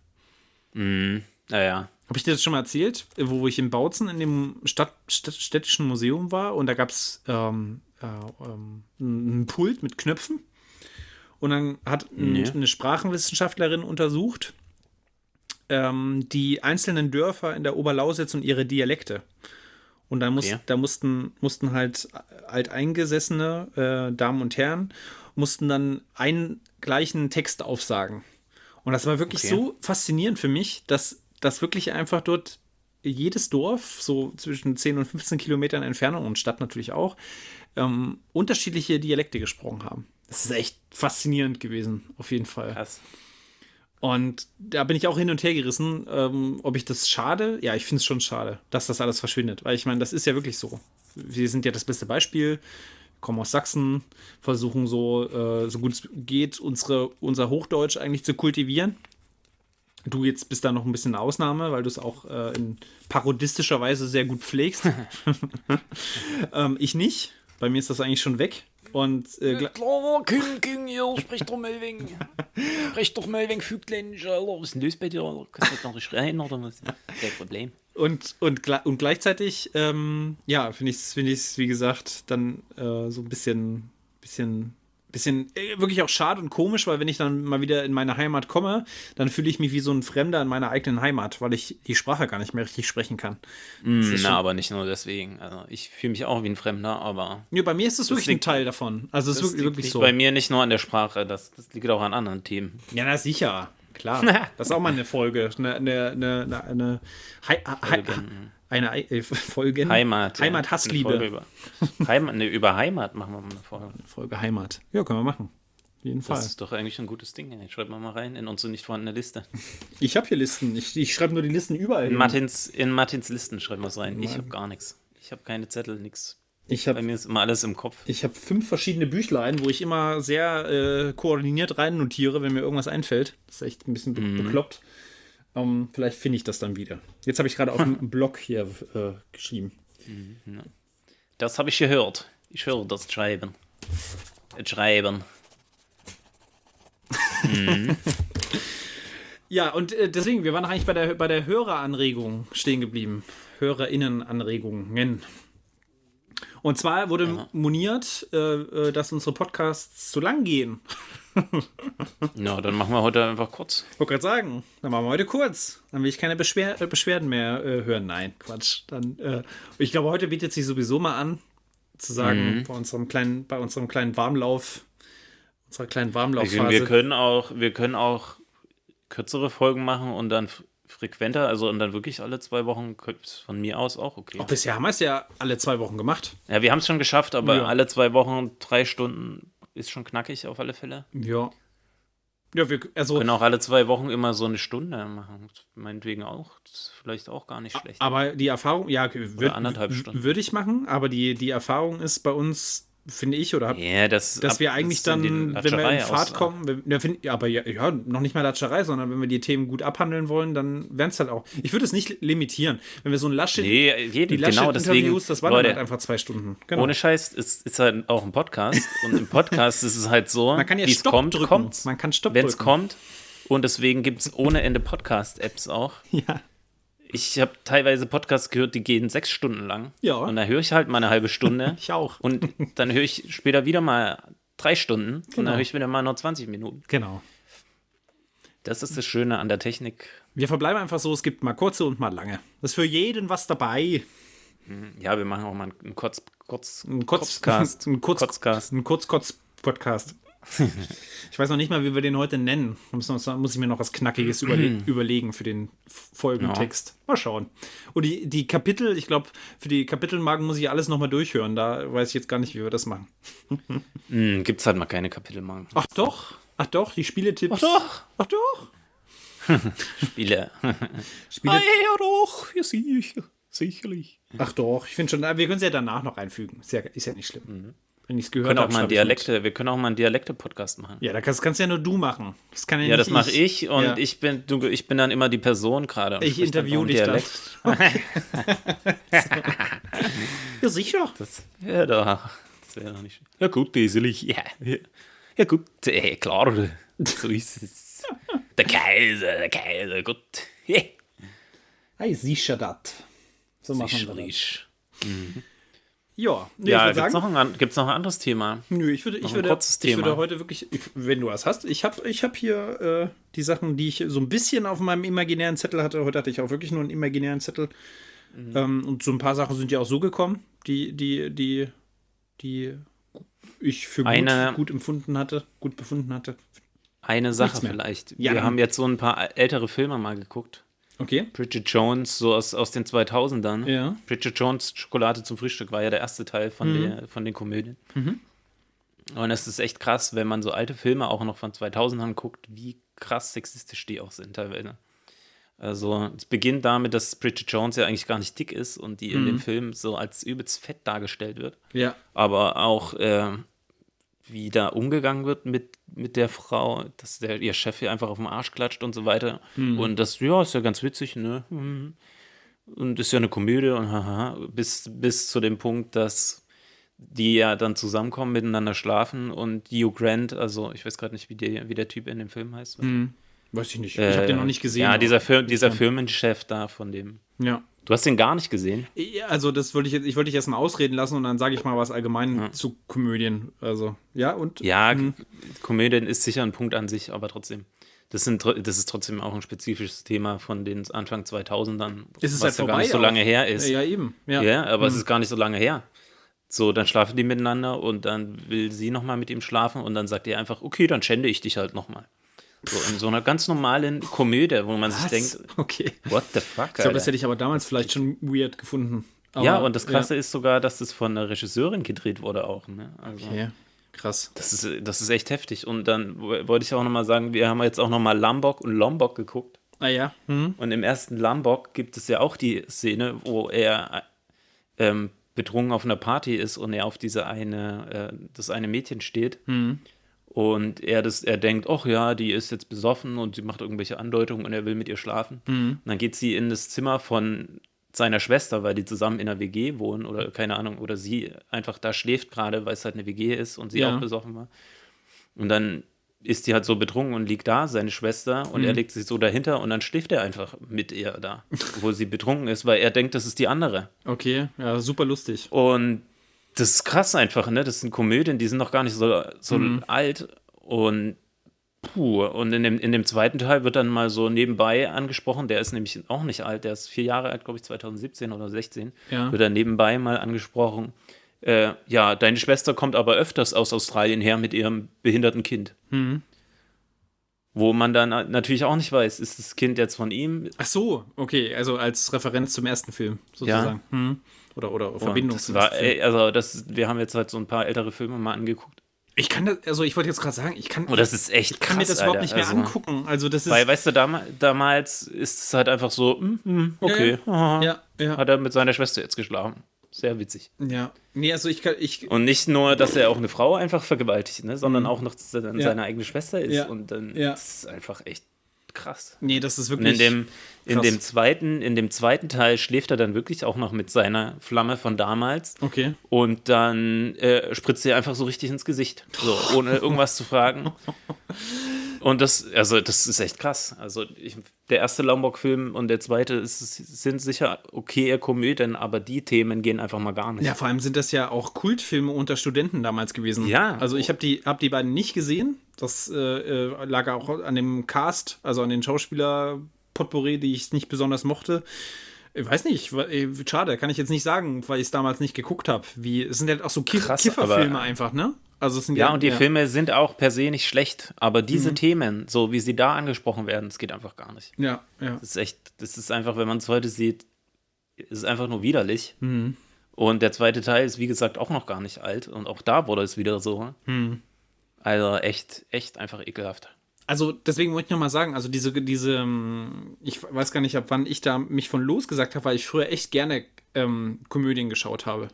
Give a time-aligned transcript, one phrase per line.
[0.74, 1.24] Mhm.
[1.50, 1.90] Naja.
[2.10, 5.34] Habe ich dir das schon mal erzählt, wo ich in Bautzen in dem Stadt, Stadt,
[5.36, 8.06] städtischen Museum war und da gab es ähm, äh,
[8.44, 10.42] ähm, ein Pult mit Knöpfen
[11.40, 12.46] und dann hat Nee.
[12.50, 14.54] eine Sprachenwissenschaftlerin untersucht
[15.70, 19.24] ähm, die einzelnen Dörfer in der Oberlausitz und ihre Dialekte.
[20.10, 20.60] Und dann muss, Okay.
[20.68, 22.08] da mussten, mussten halt
[22.48, 24.94] alteingesessene äh, Damen und Herren
[25.36, 28.24] mussten dann einen gleichen Text aufsagen.
[28.84, 29.50] Und das war wirklich Okay.
[29.56, 32.60] so faszinierend für mich, dass das wirklich einfach dort
[33.02, 37.18] jedes Dorf, so zwischen 10 und 15 Kilometern Entfernung und Stadt natürlich auch,
[37.76, 40.08] ähm, unterschiedliche Dialekte gesprochen haben.
[40.28, 42.74] Das ist echt faszinierend gewesen, auf jeden Fall.
[42.74, 43.00] Krass.
[44.00, 47.58] Und da bin ich auch hin und her gerissen, ähm, ob ich das schade.
[47.62, 49.64] Ja, ich finde es schon schade, dass das alles verschwindet.
[49.66, 50.80] Weil ich meine, das ist ja wirklich so.
[51.16, 52.60] Wir sind ja das beste Beispiel.
[53.20, 54.04] Kommen aus Sachsen,
[54.42, 58.96] versuchen so, äh, so gut es geht, unsere, unser Hochdeutsch eigentlich zu kultivieren.
[60.06, 62.78] Du jetzt bist da noch ein bisschen eine Ausnahme, weil du es auch äh, in
[63.10, 64.84] parodistischer Weise sehr gut pflegst.
[66.54, 67.32] ähm, ich nicht.
[67.60, 68.66] Bei mir ist das eigentlich schon weg.
[68.96, 72.08] Und äh, Klar, Küng, Küng, hier, sprich doch mal wegen.
[72.92, 74.48] Sprich doch mal wegen Fügländisch, Alter.
[74.48, 75.22] Was ist denn los bei dir?
[75.22, 75.48] Alter?
[75.52, 76.82] Kannst du nicht noch schreien oder was?
[76.82, 77.72] Kein Problem.
[77.94, 83.12] Und, und, und gleichzeitig, ähm, ja, finde ich es, find ich's, wie gesagt, dann äh,
[83.12, 83.90] so ein bisschen,
[84.22, 84.74] bisschen,
[85.16, 88.18] bisschen äh, wirklich auch schade und komisch, weil wenn ich dann mal wieder in meine
[88.18, 88.86] Heimat komme,
[89.16, 91.96] dann fühle ich mich wie so ein Fremder in meiner eigenen Heimat, weil ich die
[91.96, 93.38] Sprache gar nicht mehr richtig sprechen kann.
[93.84, 95.40] Mm, na, aber nicht nur deswegen.
[95.40, 97.44] Also, ich fühle mich auch wie ein Fremder, aber.
[97.52, 99.10] Ja, bei mir ist das wirklich ein liegt- Teil davon.
[99.12, 100.00] Also es ist Das wirklich, wirklich so.
[100.02, 102.80] bei mir nicht nur an der Sprache, das, das liegt auch an anderen Themen.
[102.94, 103.70] Ja, na sicher.
[103.94, 104.22] Klar.
[104.58, 105.50] Das ist auch mal eine Folge.
[105.58, 107.00] Eine, eine, eine, eine, eine,
[107.48, 108.04] Hei- Hei-
[108.76, 109.90] eine Ei- äh, Folgen.
[109.90, 110.40] Heimat.
[110.40, 110.46] ja.
[110.46, 111.10] Heimat, Eine Hassliebe.
[111.10, 111.46] Folge Über,
[112.08, 113.94] Heimat, ne, über Heimat machen wir mal eine Folge.
[114.06, 114.80] Folge Heimat.
[114.94, 115.50] Ja, können wir machen.
[115.98, 116.36] Auf jeden Fall.
[116.38, 117.52] Das ist doch eigentlich ein gutes Ding.
[117.52, 117.68] ey.
[117.70, 119.44] Schreibt mal mal rein in unsere nicht vorhandene Liste.
[120.00, 120.76] Ich habe hier Listen.
[120.76, 122.04] Ich, ich schreibe nur die Listen überall.
[122.06, 122.18] In hin.
[122.20, 124.22] Martins, in Martins Listen schreiben wir es rein.
[124.22, 125.00] Ich habe gar nichts.
[125.20, 126.40] Ich habe keine Zettel, nichts.
[126.68, 127.96] Ich Bei habe mir ist immer alles im Kopf.
[128.08, 130.66] ich hab fünf verschiedene Büchlein, wo ich immer sehr
[131.10, 133.36] äh, koordiniert rein notiere, wenn mir irgendwas einfällt.
[133.46, 134.82] Das ist echt ein bisschen be bekloppt.
[135.56, 137.00] Ähm, vielleicht finde ich das dann wieder.
[137.26, 139.72] Jetzt habe ich gerade auf dem Blog hier äh, geschrieben.
[141.38, 142.30] Das habe ich gehört.
[142.50, 143.56] Ich höre das Schreiben.
[144.58, 145.24] Das Schreiben.
[149.48, 153.24] Ja, und äh, deswegen, wir waren eigentlich bei der, bei der Höreranregung stehen geblieben.
[153.60, 155.22] Hörerinnenanregungen.
[156.62, 160.82] Und zwar wurde moniert, äh, äh, dass unsere Podcasts zu lang gehen.
[162.36, 163.86] Ja, dann machen wir heute einfach kurz.
[163.92, 165.82] Ich wollte gerade sagen, dann machen wir heute kurz.
[165.92, 168.06] Dann will ich keine Beschwer äh, Beschwerden mehr äh, hören.
[168.06, 168.84] Nein, Quatsch.
[168.88, 169.44] Dann, äh,
[169.78, 171.40] ich glaube, heute bietet sich sowieso mal an,
[171.98, 174.82] zu sagen, bei unserem kleinen, bei unserem kleinen Warmlauf,
[175.68, 176.70] unserer kleinen Wir, Warmlaufphase.
[176.70, 178.36] wir können auch, wir können auch
[179.10, 180.50] kürzere Folgen machen und dann
[180.88, 182.96] frequenter, also und dann wirklich alle zwei Wochen
[183.46, 184.40] von mir aus auch okay.
[184.40, 186.36] Auch bisher haben wir es ja alle zwei Wochen gemacht.
[186.48, 187.66] Ja, wir haben es schon geschafft, aber Ja.
[187.66, 191.06] alle zwei Wochen drei Stunden ist schon knackig auf alle Fälle.
[191.14, 191.52] Ja.
[192.56, 195.50] Ja, wir, also, können auch alle zwei Wochen immer so eine Stunde machen.
[195.74, 196.60] Meinetwegen auch.
[196.62, 198.02] Das ist vielleicht auch gar nicht schlecht.
[198.02, 200.24] aber die Erfahrung, ja, würde anderthalb Stunden.
[200.24, 204.40] würd ich machen, aber die, die Erfahrung ist bei uns, finde ich, oder Ja, das,
[204.40, 207.00] dass ab- wir das eigentlich ist dann wenn wir in Fahrt aus- kommen, wenn, ja,
[207.00, 209.82] find, ja, aber ja, ja, noch nicht mal Latscherei, sondern wenn wir die Themen gut
[209.84, 211.46] abhandeln wollen, dann wären es halt auch.
[211.62, 212.80] Ich würde es nicht limitieren.
[213.04, 215.14] Wenn wir so ein Laschet, Nee, jeden, die genau deswegen.
[215.28, 216.58] Das waren Leute, halt einfach zwei Stunden.
[216.68, 216.84] Genau.
[216.84, 218.82] Ohne Scheiß, es ist halt auch ein Podcast.
[219.06, 221.46] und im Podcast ist es halt so, Man kann ja Stopp kommt, drücken.
[221.48, 221.86] kommt's.
[221.86, 222.98] Man kann Stopp Wenn es kommt.
[223.48, 225.94] Und deswegen gibt es ohne Ende Podcast-Apps auch.
[226.12, 226.42] ja.
[227.12, 229.92] Ich habe teilweise Podcasts gehört, die gehen sechs Stunden lang.
[230.02, 230.16] Ja.
[230.16, 231.76] Und da höre ich halt mal eine halbe Stunde.
[231.80, 232.20] Ich auch.
[232.20, 234.22] Und dann höre ich später wieder mal
[234.58, 235.16] drei Stunden.
[235.16, 235.46] Und Genau.
[235.52, 236.84] dann höre ich wieder mal nur 20 Minuten.
[236.88, 237.22] Genau.
[238.64, 240.10] Das ist das Schöne an der Technik.
[240.34, 242.40] Wir verbleiben einfach so, es gibt mal kurze und mal lange.
[242.62, 244.04] Das ist für jeden was dabei.
[245.00, 247.86] Ja, wir machen auch mal einen Kurz, Kurz, Ein Kurz, Kurzcast.
[247.86, 248.72] ein Kurz, Kurzcast.
[248.74, 250.16] ein Kurzkotz-Podcast.
[251.32, 252.78] Ich weiß noch nicht mal, wie wir den heute nennen.
[252.92, 255.68] Da muss, muss ich mir noch was Knackiges überle überlegen für den
[256.14, 256.98] Folgentext.
[257.08, 257.50] Mal schauen.
[257.94, 259.28] Und die, die Kapitel, ich glaube,
[259.60, 261.58] für die Kapitelmarken muss ich alles nochmal durchhören.
[261.58, 263.08] Da weiß ich jetzt gar nicht, wie wir das machen.
[264.08, 265.68] Hm, gibt's halt mal keine Kapitelmarken.
[265.74, 266.36] Ach doch.
[266.58, 267.56] Ach doch, die Spieletipps.
[267.56, 268.04] Ach doch.
[268.18, 268.72] Ach doch.
[270.06, 270.52] Spiele.
[271.30, 274.22] Spiele Ah, ja, doch, ja, sicher, sicherlich.
[274.38, 276.62] Ach doch, ich finde schon, wir können es ja danach noch einfügen.
[276.62, 277.74] Ist ja, ist ja nicht schlimm.
[278.08, 278.84] Wenn ich es gehört Wir können auch habe.
[278.84, 278.92] mit.
[278.92, 280.98] Dialekte, wir können auch mal einen Dialekte-Podcast machen.
[281.00, 282.36] Ja, da kannst, kannst ja nur du machen.
[282.52, 283.98] Das kann ja, Ja, nicht das mache ich und Ja.
[283.98, 286.24] ich bin, du, ich bin dann immer die Person gerade.
[286.24, 287.20] Ich interview dich dann.
[287.20, 287.60] Dialekt.
[290.62, 291.14] Ja, sicher.
[291.18, 293.32] Das wäre doch, das wäre doch nicht schlecht.
[293.40, 294.44] Ja gut, Eselig, ja.
[295.38, 296.54] Ja gut, äh, klar,
[297.04, 298.04] so ist es.
[298.58, 300.18] Der Kaiser, der Kaiser, gut.
[300.64, 302.94] Hey, sicher dat.
[303.62, 304.16] So machen wir das.
[304.16, 304.66] sicherlich.
[306.18, 308.64] Ja, nee, Ja, gibt's sagen, noch, ein, gibt's noch ein anderes Thema?
[308.70, 311.84] nö, ich würde, ich würde, ich würde heute wirklich, ich, wenn du was hast, ich
[311.84, 315.58] habe ich hab hier äh, die Sachen, die ich so ein bisschen auf meinem imaginären
[315.58, 316.06] Zettel hatte.
[316.06, 317.68] Heute hatte ich auch wirklich nur einen imaginären Zettel.
[318.36, 318.56] Mhm.
[318.56, 321.68] Ähm, und so ein paar Sachen sind ja auch so gekommen, die, die, die,
[322.42, 322.76] die
[323.60, 326.36] ich für gut, Eine- gut empfunden hatte, gut befunden hatte.
[327.02, 328.16] Eine Sache vielleicht.
[328.18, 330.64] Ja, Wir haben jetzt so ein paar ältere Filme mal geguckt.
[330.98, 331.28] Okay.
[331.34, 333.68] Bridget Jones, so aus, aus den 2000ern.
[333.68, 333.96] Ja.
[334.08, 336.82] Bridget Jones Schokolade zum Frühstück war ja der erste Teil von, Mhm.
[336.84, 337.76] der, von den Komödien.
[339.16, 342.46] Und es ist echt krass, wenn man so alte Filme auch noch von 2000ern guckt,
[342.50, 344.78] wie krass sexistisch die auch sind teilweise.
[345.58, 349.10] Also es beginnt damit, dass Bridget Jones ja eigentlich gar nicht dick ist und die
[349.10, 349.16] Mhm.
[349.16, 351.58] in dem Film so als übelst fett dargestellt wird.
[351.74, 351.96] Ja.
[352.14, 353.32] Aber auch äh,
[354.28, 358.18] wie da umgegangen wird mit, mit der Frau, dass der, ihr Chef ihr einfach auf
[358.18, 359.40] den Arsch klatscht und so weiter.
[359.80, 361.44] Und das, ja, ist ja ganz witzig, ne?
[361.50, 361.94] Mhm.
[362.76, 366.46] Und ist ja eine Komödie und haha, bis, bis zu dem Punkt, dass
[366.98, 371.36] die ja dann zusammenkommen, miteinander schlafen und Hugh Grant, also ich weiß gerade nicht, wie,
[371.36, 372.80] der wie der Typ in dem Film heißt.
[373.52, 374.00] Weiß ich nicht.
[374.00, 374.82] Ich habe den noch nicht gesehen.
[374.82, 377.20] Äh, Ja, dieser, Fir dieser Firmenchef da von dem.
[377.38, 377.64] Ja.
[377.86, 378.88] Du hast den gar nicht gesehen?
[378.96, 381.38] Ja, Also das wollte ich jetzt, ich wollte dich erst mal ausreden lassen und dann
[381.38, 383.52] sage ich mal was allgemein zu Komödien.
[383.62, 384.96] Also, ja, und Ja,
[385.62, 387.66] Komödien ist sicher ein Punkt an sich, aber trotzdem.
[388.10, 392.40] Das, sind, das ist trotzdem auch ein spezifisches Thema von den Anfang 2000ern, ist es
[392.40, 392.72] was halt ja vorbei.
[392.74, 393.02] gar nicht so auch.
[393.02, 393.68] lange her ist.
[393.68, 394.16] Ja, eben.
[394.28, 394.42] Ja.
[394.42, 395.84] Ja, aber es ist gar nicht so lange her.
[396.48, 400.08] So, dann schlafen die miteinander und dann will sie nochmal mit ihm schlafen und dann
[400.08, 402.08] sagt er einfach, okay, dann schände ich dich halt nochmal.
[402.70, 405.10] So in so einer ganz normalen Komödie, wo man sich Was?
[405.12, 405.92] denkt, Okay.
[406.06, 409.06] what the fuck, Ich glaube, das hätte ich aber damals vielleicht schon weird gefunden.
[409.34, 412.68] Aber, Ja, und das Krasse ist sogar, dass das von einer Regisseurin gedreht wurde auch.
[412.68, 412.94] Ne?
[413.02, 413.32] Also, Ja.
[413.32, 413.48] Okay.
[413.94, 414.32] Krass.
[414.36, 415.66] das, ist, das ist echt heftig.
[415.68, 419.16] Und dann wollte ich auch nochmal sagen, wir haben jetzt auch nochmal Lombok und Lombok
[419.16, 419.58] geguckt.
[419.80, 420.14] Ah ja.
[420.28, 420.54] Hm.
[420.58, 424.04] Und im ersten Lombok gibt es ja auch die Szene, wo er
[424.78, 429.00] ähm, betrunken auf einer Party ist und er auf diese eine, äh, das eine Mädchen
[429.02, 429.38] steht.
[430.36, 433.98] Und er, das, er denkt, ach ja, die ist jetzt besoffen und sie macht irgendwelche
[434.00, 435.42] Andeutungen und er will mit ihr schlafen.
[435.48, 437.62] Und dann geht sie in das Zimmer von
[437.94, 441.78] seiner Schwester, weil die zusammen in einer WG wohnen oder keine Ahnung, oder sie einfach
[441.78, 443.96] da schläft gerade, weil es halt eine WG ist und sie Ja.
[443.96, 444.50] auch besoffen war.
[445.36, 445.84] Und dann
[446.22, 449.18] ist die halt so betrunken und liegt da, seine Schwester, und er legt sich so
[449.18, 451.46] dahinter und dann schläft er einfach mit ihr da,
[451.78, 453.88] obwohl sie betrunken ist, weil er denkt, das ist die andere.
[454.04, 454.50] Okay.
[454.58, 455.48] Ja, super lustig.
[455.52, 456.02] Und
[456.56, 457.64] das ist krass einfach, ne?
[457.64, 461.18] Das sind Komödien, die sind noch gar nicht so, so alt und
[461.82, 462.26] puh.
[462.26, 465.74] Und in dem, in dem zweiten Teil wird dann mal so nebenbei angesprochen, der ist
[465.74, 469.32] nämlich auch nicht alt, der ist vier Jahre alt, glaube ich, 2017 oder 16, Ja.
[469.32, 470.94] wird dann nebenbei mal angesprochen.
[471.42, 475.76] Äh, ja, deine Schwester kommt aber öfters aus Australien her mit ihrem behinderten Kind.
[477.54, 480.50] Wo man dann natürlich auch nicht weiß, ist das Kind jetzt von ihm?
[480.58, 481.54] Ach so, okay.
[481.56, 483.82] Also als Referenz zum ersten Film sozusagen.
[483.92, 484.20] Hm.
[484.56, 487.66] Oder, oder Verbindung das war, ey, also das, wir haben jetzt halt so ein paar
[487.68, 488.82] ältere Filme mal angeguckt.
[489.18, 491.52] Ich kann das, also ich wollte jetzt gerade sagen, ich kann, Oh, das ist echt
[491.52, 493.04] ich kann mir das überhaupt nicht mehr also, angucken.
[493.08, 493.52] Also das ist.
[493.52, 497.82] Weil, weißt du, dam damals ist es halt einfach so, mm, mm, okay, aha, ja,
[498.00, 499.64] ja, hat er mit seiner Schwester jetzt geschlafen.
[499.92, 500.52] Sehr witzig.
[500.60, 500.92] ja.
[501.14, 504.44] Nee, also ich kann, ich, Und nicht nur, dass er auch eine Frau einfach vergewaltigt,
[504.44, 505.62] ne, sondern auch noch, dass er dann Mhm.
[505.62, 505.68] Ja.
[505.70, 506.54] seine eigene Schwester ist.
[506.54, 506.66] Ja.
[506.66, 507.32] Und dann Ja.
[507.32, 508.26] das ist einfach echt
[508.76, 509.18] krass.
[509.22, 509.94] nee, das ist Und wirklich.
[509.94, 510.28] in dem,
[510.66, 510.84] in, krass.
[510.84, 514.78] dem zweiten, in dem zweiten Teil schläft er dann wirklich auch noch mit seiner Flamme
[514.78, 515.56] von damals.
[515.62, 515.96] okay.
[516.10, 519.06] Und dann äh, spritzt er einfach so richtig ins Gesicht.
[519.14, 520.72] So, ohne irgendwas zu fragen.
[522.06, 523.76] Und das, also das ist echt krass.
[523.80, 524.38] Also ich,
[524.70, 529.80] der erste Lombok-Film und der zweite ist, sind sicher okay Komödien, aber die Themen gehen
[529.80, 530.46] einfach mal gar nicht.
[530.46, 533.48] Ja, vor allem sind das ja auch Kultfilme unter Studenten damals gewesen.
[533.48, 533.78] Ja.
[533.78, 535.58] Also ich habe die, hab die beiden nicht gesehen.
[535.78, 539.60] Das äh, äh, lag auch an dem Cast, also an den Schauspieler
[539.94, 541.64] Potpourri, die ich nicht besonders mochte.
[542.34, 545.34] Ich weiß nicht, äh, schade, kann ich jetzt nicht sagen, weil ich es damals nicht
[545.34, 545.86] geguckt habe.
[545.96, 548.34] Wie es sind ja auch so Kiff Krass, Kifferfilme aber- einfach, ne?
[548.60, 551.72] Also es sind Ja, und die Filme sind auch per se nicht schlecht, aber diese
[551.72, 551.76] Mhm.
[551.76, 554.54] Themen, so wie sie da angesprochen werden, das geht einfach gar nicht.
[554.58, 555.12] Ja, ja.
[555.20, 557.26] Das ist echt, das ist einfach, wenn man es heute sieht,
[557.98, 559.16] ist es einfach nur widerlich.
[559.20, 559.58] Mhm.
[559.92, 562.28] Und der zweite Teil ist, wie gesagt, auch noch gar nicht alt.
[562.30, 563.74] Und auch da wurde es wieder so.
[563.86, 564.22] Mhm.
[564.86, 566.70] Also echt, echt einfach ekelhaft.
[567.08, 570.78] Also deswegen wollte ich noch mal sagen, also diese, diese, ähm, ich weiß gar nicht,
[570.78, 574.70] ab wann ich da mich von losgesagt habe, weil ich früher echt gerne ähm, Komödien
[574.70, 575.30] geschaut habe.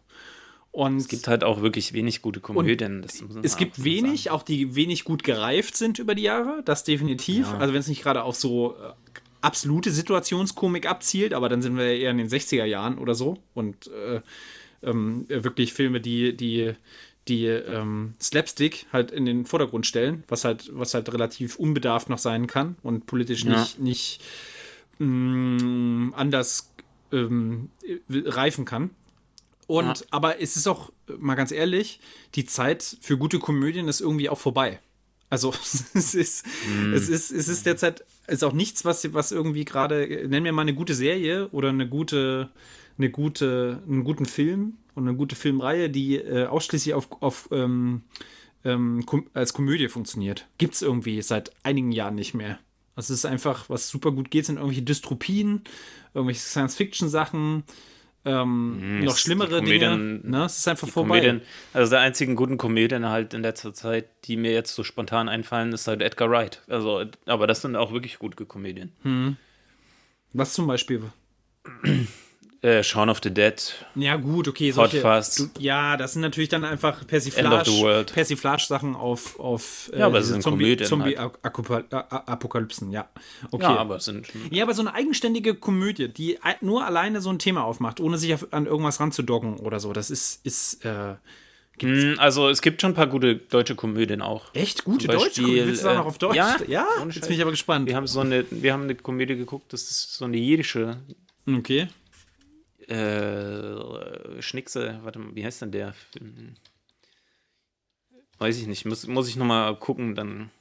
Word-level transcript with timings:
Und 0.72 1.00
Es 1.00 1.10
gibt 1.10 1.28
halt 1.28 1.44
auch 1.44 1.62
wirklich 1.62 1.92
wenig 1.92 2.22
gute 2.22 2.40
Komödien. 2.40 3.06
es 3.44 3.58
gibt 3.58 3.84
wenig, 3.84 4.24
sagen. 4.24 4.36
auch 4.38 4.44
die 4.44 4.74
wenig 4.74 5.04
gut 5.04 5.26
gereift 5.26 5.76
sind 5.76 6.00
über 6.00 6.16
die 6.16 6.24
Jahre, 6.24 6.62
das 6.64 6.86
definitiv. 6.86 7.48
Ja. 7.48 7.58
Also 7.58 7.74
wenn 7.74 7.82
es 7.82 7.90
nicht 7.90 8.04
gerade 8.04 8.24
auf 8.24 8.38
so 8.38 8.78
äh, 8.78 8.94
absolute 9.42 9.92
Situationskomik 9.92 10.90
abzielt, 10.90 11.34
aber 11.34 11.50
dann 11.50 11.62
sind 11.62 11.76
wir 11.76 11.94
ja 11.94 12.04
eher 12.04 12.12
in 12.12 12.20
den 12.20 12.30
60er 12.30 12.64
Jahren 12.64 13.00
oder 13.00 13.16
so 13.16 13.38
und 13.54 13.88
äh, 13.88 14.22
ähm, 14.82 15.26
wirklich 15.28 15.74
Filme, 15.74 16.00
die, 16.00 16.38
die, 16.38 16.74
die 17.32 17.46
ähm, 17.46 18.14
Slapstick 18.22 18.86
halt 18.92 19.12
in 19.12 19.26
den 19.26 19.46
Vordergrund 19.46 19.86
stellen, 19.88 20.24
was 20.28 20.44
halt, 20.44 20.70
was 20.74 20.94
halt 20.94 21.12
relativ 21.14 21.56
unbedarft 21.56 22.10
noch 22.10 22.18
sein 22.18 22.46
kann 22.48 22.76
und 22.84 23.06
politisch 23.06 23.44
Ja. 23.46 23.52
nicht, 23.52 23.80
nicht 23.80 24.22
mh, 25.00 26.16
anders 26.16 26.72
ähm, 27.12 27.70
reifen 28.10 28.66
kann. 28.66 28.92
Und 29.68 30.00
Ja. 30.00 30.06
aber 30.12 30.42
es 30.42 30.58
ist 30.58 30.68
auch, 30.68 30.92
mal 31.18 31.36
ganz 31.36 31.52
ehrlich, 31.52 32.00
die 32.36 32.46
Zeit 32.46 32.98
für 33.02 33.18
gute 33.18 33.40
Komödien 33.40 33.88
ist 33.88 34.02
irgendwie 34.02 34.30
auch 34.30 34.40
vorbei. 34.40 34.80
Also 35.30 35.54
es 35.94 36.14
ist, 36.14 36.46
es 36.94 37.08
ist, 37.10 37.32
es 37.32 37.48
ist 37.48 37.66
derzeit 37.66 38.04
ist 38.28 38.44
auch 38.44 38.54
nichts, 38.54 38.86
was, 38.86 39.14
was 39.14 39.32
irgendwie 39.32 39.66
gerade, 39.66 40.28
nenn 40.28 40.44
mir 40.44 40.52
mal 40.52 40.62
eine 40.64 40.74
gute 40.74 40.94
Serie 40.94 41.48
oder 41.50 41.70
eine 41.70 41.88
gute, 41.88 42.50
eine 42.98 43.10
gute, 43.10 43.82
einen 43.88 44.04
guten 44.04 44.26
Film 44.26 44.78
und 44.96 45.08
eine 45.08 45.16
gute 45.18 45.36
Filmreihe, 45.36 45.90
die 45.90 46.16
äh, 46.18 46.46
ausschließlich 46.46 46.94
auf, 46.94 47.08
auf 47.22 47.50
ähm, 47.52 48.02
ähm, 48.64 49.06
kom 49.06 49.28
als 49.34 49.54
Komödie 49.54 49.88
funktioniert. 49.88 50.48
Gibt 50.58 50.76
es 50.76 50.82
irgendwie 50.82 51.22
seit 51.22 51.52
einigen 51.64 51.92
Jahren 51.92 52.16
nicht 52.16 52.34
mehr. 52.34 52.60
Also 52.96 53.14
es 53.14 53.20
ist 53.20 53.26
einfach, 53.26 53.70
was 53.70 53.90
super 53.90 54.12
gut 54.12 54.30
geht, 54.32 54.46
sind 54.46 54.58
irgendwelche 54.58 54.84
Dystropien, 54.84 55.64
irgendwelche 56.14 56.42
Science-Fiction-Sachen, 56.42 57.64
ähm, 58.24 59.00
noch 59.00 59.14
es- 59.14 59.16
die 59.16 59.22
schlimmere 59.22 59.64
Dinge. 59.64 59.90
Komödien- 59.90 60.30
Ne? 60.30 60.46
Es 60.46 60.60
ist 60.60 60.68
einfach 60.68 60.88
vorbei. 60.90 61.22
Komödien, 61.22 61.42
also 61.74 61.90
der 61.90 62.02
einzigen 62.02 62.36
guten 62.36 62.58
Komödien 62.58 63.08
halt 63.10 63.34
in 63.34 63.42
letzter 63.42 63.74
Zeit, 63.74 64.10
die 64.26 64.36
mir 64.38 64.52
jetzt 64.52 64.76
so 64.76 64.84
spontan 64.84 65.28
einfallen, 65.30 65.72
ist 65.74 65.88
halt 65.88 66.02
Edgar 66.02 66.30
Wright. 66.30 66.62
Also, 66.68 67.04
aber 67.26 67.48
das 67.48 67.62
sind 67.62 67.76
auch 67.76 67.92
wirklich 67.94 68.20
gute 68.20 68.46
Komödien. 68.46 68.92
Was 70.34 70.54
zum 70.54 70.68
Beispiel? 70.68 71.02
Äh, 72.64 72.84
Shaun 72.84 73.10
of 73.10 73.20
the 73.24 73.34
Dead, 73.34 73.56
Ja, 73.96 74.18
gut, 74.18 74.48
okay. 74.48 74.72
Hot 74.74 74.92
Solche, 74.92 75.02
du, 75.40 75.50
ja, 75.60 75.98
das 75.98 76.14
sind 76.14 76.22
natürlich 76.22 76.50
dann 76.50 76.64
einfach 76.64 77.02
of 77.02 77.08
Persiflage. 77.08 78.06
Persiflage-Sachen 78.14 78.96
auf, 78.96 79.40
auf 79.40 79.90
äh, 79.94 80.00
Ja, 80.00 80.06
aber 80.06 80.22
sind 80.22 80.44
Zombie, 80.44 80.76
Komödien 80.76 81.02
halt. 81.02 81.18
Zombie-Apokalypsen, 81.66 82.92
ja. 82.92 83.10
Okay. 83.50 83.64
ja, 83.64 83.78
aber 83.78 84.00
sind 84.00 84.28
Ja, 84.52 84.64
aber 84.64 84.76
so 84.76 84.82
eine 84.84 84.94
eigenständige 84.94 85.56
Komödie, 85.56 86.08
die 86.10 86.38
nur 86.62 86.86
alleine 86.86 87.20
so 87.20 87.32
ein 87.32 87.40
Thema 87.40 87.64
aufmacht, 87.64 88.00
ohne 88.00 88.20
sich 88.20 88.36
an 88.52 88.68
irgendwas 88.68 89.00
ranzudoggen 89.00 89.58
oder 89.58 89.80
so, 89.80 89.92
das 89.92 90.12
ist, 90.12 90.46
ist 90.46 90.86
äh, 90.86 91.16
Mm, 91.82 92.20
Also 92.20 92.48
es 92.50 92.62
gibt 92.62 92.80
schon 92.82 92.92
ein 92.92 92.96
paar 92.96 93.08
gute 93.08 93.38
deutsche 93.38 93.74
Komödien 93.74 94.22
auch. 94.22 94.54
echt 94.54 94.84
gute 94.84 95.06
Zum 95.06 95.16
deutsche 95.16 95.26
Beispiel, 95.26 95.44
Komödie. 95.46 95.66
Willst 95.66 95.84
du 95.84 95.88
äh, 95.88 95.96
noch 95.96 96.06
auf 96.06 96.18
Deutsch? 96.20 96.36
ja, 96.36 96.58
ja? 96.68 96.86
Jetzt 97.12 97.22
bin 97.28 97.36
ich 97.36 97.42
aber 97.42 97.50
gespannt. 97.50 97.88
Wir 97.88 97.96
haben 97.96 98.06
so 98.06 98.20
eine, 98.20 98.46
wir 98.52 98.72
haben 98.74 98.84
eine 98.84 98.94
Komödie 98.94 99.36
geguckt, 99.36 99.74
das 99.74 99.82
ist 99.90 100.14
so 100.14 100.26
eine 100.26 100.38
jiddische 100.38 100.98
Okay. 101.48 101.88
Äh, 102.92 104.42
Schnickse, 104.42 105.00
warte 105.04 105.20
mal, 105.20 105.36
wie 105.36 105.46
heißt 105.46 105.62
denn 105.62 105.72
der 105.72 105.94
Film? 105.94 106.56
Weiß 108.38 108.58
ich 108.58 108.68
nicht, 108.68 108.86
muss, 108.86 109.08
muss 109.08 109.30
ich 109.30 109.36
nochmal 109.36 109.76
gucken, 109.78 110.16
dann. 110.16 110.52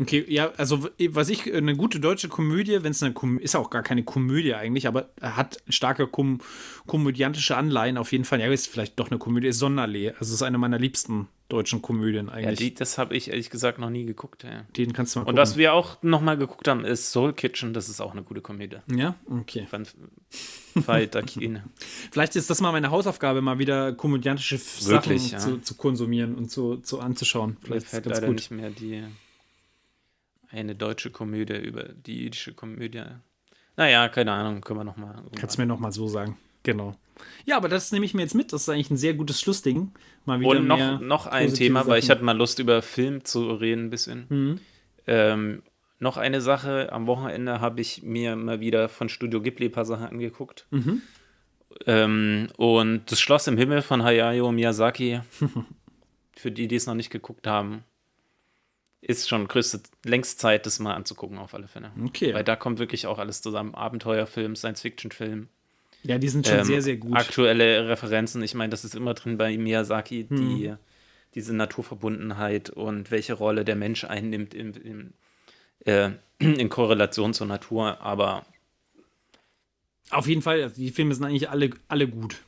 Okay, 0.00 0.24
ja, 0.26 0.50
also 0.56 0.88
was 1.10 1.28
ich, 1.28 1.52
eine 1.52 1.76
gute 1.76 2.00
deutsche 2.00 2.28
Komödie, 2.28 2.82
wenn 2.82 2.92
es 2.92 3.02
eine 3.02 3.12
Kom 3.12 3.38
ist 3.38 3.54
auch 3.54 3.68
gar 3.70 3.82
keine 3.82 4.02
Komödie 4.02 4.54
eigentlich, 4.54 4.88
aber 4.88 5.10
hat 5.20 5.58
starke 5.68 6.06
kom 6.06 6.40
komödiantische 6.86 7.56
Anleihen 7.56 7.98
auf 7.98 8.10
jeden 8.10 8.24
Fall. 8.24 8.40
Ja, 8.40 8.46
ist 8.50 8.68
vielleicht 8.68 8.98
doch 8.98 9.10
eine 9.10 9.18
Komödie, 9.18 9.48
ist 9.48 9.58
Sonderlee. 9.58 10.08
Also 10.10 10.24
es 10.24 10.32
ist 10.32 10.42
eine 10.42 10.56
meiner 10.58 10.78
liebsten 10.78 11.28
deutschen 11.50 11.82
Komödien 11.82 12.28
Ja, 12.28 12.32
eigentlich. 12.32 12.58
die, 12.58 12.74
das 12.74 12.96
habe 12.96 13.14
ich 13.14 13.28
ehrlich 13.28 13.50
gesagt 13.50 13.78
noch 13.78 13.90
nie 13.90 14.06
geguckt. 14.06 14.42
Ja. 14.44 14.64
Den 14.76 14.94
kannst 14.94 15.14
du 15.14 15.18
mal 15.18 15.22
Und 15.24 15.26
gucken. 15.26 15.42
was 15.42 15.56
wir 15.58 15.74
auch 15.74 16.02
nochmal 16.02 16.38
geguckt 16.38 16.66
haben, 16.66 16.86
ist 16.86 17.12
Soul 17.12 17.34
Kitchen, 17.34 17.74
das 17.74 17.90
ist 17.90 18.00
auch 18.00 18.12
eine 18.12 18.22
gute 18.22 18.40
Komödie. 18.40 18.78
ja, 18.94 19.14
okay. 19.28 19.66
Akin. 20.86 21.60
Vielleicht 22.10 22.36
ist 22.36 22.48
das 22.48 22.60
mal 22.62 22.72
meine 22.72 22.90
Hausaufgabe, 22.90 23.42
mal 23.42 23.58
wieder 23.58 23.92
komödiantische 23.92 24.58
Wirklich, 24.86 25.22
Sachen 25.30 25.32
ja. 25.32 25.38
zu, 25.38 25.58
zu 25.58 25.74
konsumieren 25.74 26.34
und 26.34 26.50
zu, 26.50 26.76
zu 26.78 27.00
anzuschauen. 27.00 27.50
Mir 27.60 27.66
Vielleicht 27.66 27.84
ist 27.84 27.90
fällt 27.90 28.04
ganz 28.04 28.16
leider 28.16 28.26
gut. 28.28 28.36
nicht 28.36 28.50
mehr 28.50 28.70
die 28.70 29.02
eine 30.52 30.74
deutsche 30.74 31.10
Komödie 31.10 31.56
über 31.56 31.84
die 31.84 32.24
jüdische 32.24 32.52
Komödie. 32.52 33.02
Naja, 33.76 34.08
keine 34.08 34.32
Ahnung, 34.32 34.60
können 34.60 34.80
wir 34.80 34.84
nochmal. 34.84 35.22
Kannst 35.36 35.56
du 35.56 35.62
mir 35.62 35.66
noch 35.66 35.78
mal 35.78 35.92
so 35.92 36.06
sagen. 36.08 36.36
Genau. 36.62 36.94
Ja, 37.44 37.56
aber 37.56 37.68
das 37.68 37.92
nehme 37.92 38.04
ich 38.04 38.14
mir 38.14 38.22
jetzt 38.22 38.34
mit. 38.34 38.52
Das 38.52 38.62
ist 38.62 38.68
eigentlich 38.68 38.90
ein 38.90 38.96
sehr 38.96 39.14
gutes 39.14 39.40
Schlussding. 39.40 39.92
Mal 40.24 40.40
wieder 40.40 40.50
Und 40.50 40.66
noch, 40.66 41.00
noch 41.00 41.26
ein 41.26 41.52
Thema, 41.54 41.86
weil 41.86 41.98
ich 41.98 42.06
Sachen. 42.06 42.18
hatte 42.18 42.24
mal 42.24 42.36
Lust, 42.36 42.58
über 42.58 42.82
Film 42.82 43.24
zu 43.24 43.50
reden 43.52 43.86
ein 43.86 43.90
bisschen. 43.90 44.26
Mhm. 44.28 44.60
Ähm, 45.06 45.62
noch 45.98 46.16
eine 46.16 46.40
Sache, 46.40 46.92
am 46.92 47.06
Wochenende 47.06 47.60
habe 47.60 47.80
ich 47.80 48.02
mir 48.02 48.36
mal 48.36 48.60
wieder 48.60 48.88
von 48.88 49.08
Studio 49.08 49.40
Ghibli 49.40 49.66
ein 49.66 49.72
paar 49.72 49.84
Sachen 49.84 50.06
angeguckt. 50.06 50.66
Mhm. 50.70 51.02
Ähm, 51.86 52.48
und 52.56 53.10
das 53.10 53.20
Schloss 53.20 53.46
im 53.46 53.56
Himmel 53.56 53.82
von 53.82 54.02
Hayao 54.02 54.52
Miyazaki, 54.52 55.20
für 56.36 56.50
die, 56.50 56.68
die 56.68 56.76
es 56.76 56.86
noch 56.86 56.94
nicht 56.94 57.10
geguckt 57.10 57.46
haben, 57.46 57.84
ist 59.02 59.28
schon 59.28 59.48
größte, 59.48 59.80
längst 60.04 60.38
Zeit, 60.38 60.64
das 60.64 60.78
mal 60.78 60.94
anzugucken, 60.94 61.38
auf 61.38 61.54
alle 61.54 61.66
Fälle. 61.68 61.90
Okay. 62.06 62.32
Weil 62.34 62.44
da 62.44 62.56
kommt 62.56 62.78
wirklich 62.78 63.06
auch 63.06 63.18
alles 63.18 63.42
zusammen. 63.42 63.74
Abenteuerfilm, 63.74 64.54
Science-Fiction-Film. 64.56 65.48
Ja, 66.04 66.18
die 66.18 66.28
sind 66.28 66.46
schon 66.46 66.58
ähm, 66.58 66.64
sehr, 66.64 66.82
sehr 66.82 66.96
gut. 66.96 67.16
Aktuelle 67.16 67.88
Referenzen, 67.88 68.42
ich 68.42 68.54
meine, 68.54 68.70
das 68.70 68.84
ist 68.84 68.94
immer 68.94 69.14
drin 69.14 69.38
bei 69.38 69.56
Miyazaki, 69.58 70.26
Hm. 70.28 70.36
die, 70.36 70.74
diese 71.34 71.54
Naturverbundenheit 71.54 72.70
und 72.70 73.10
welche 73.10 73.34
Rolle 73.34 73.64
der 73.64 73.76
Mensch 73.76 74.04
einnimmt 74.04 74.54
im, 74.54 74.72
im, 74.74 75.12
äh, 75.84 76.10
in 76.38 76.68
Korrelation 76.68 77.34
zur 77.34 77.46
Natur. 77.48 78.00
Aber 78.00 78.46
Auf 80.10 80.28
jeden 80.28 80.42
Fall, 80.42 80.70
die 80.70 80.90
Filme 80.90 81.14
sind 81.14 81.24
eigentlich 81.24 81.50
alle, 81.50 81.70
alle 81.88 82.06
gut. 82.08 82.42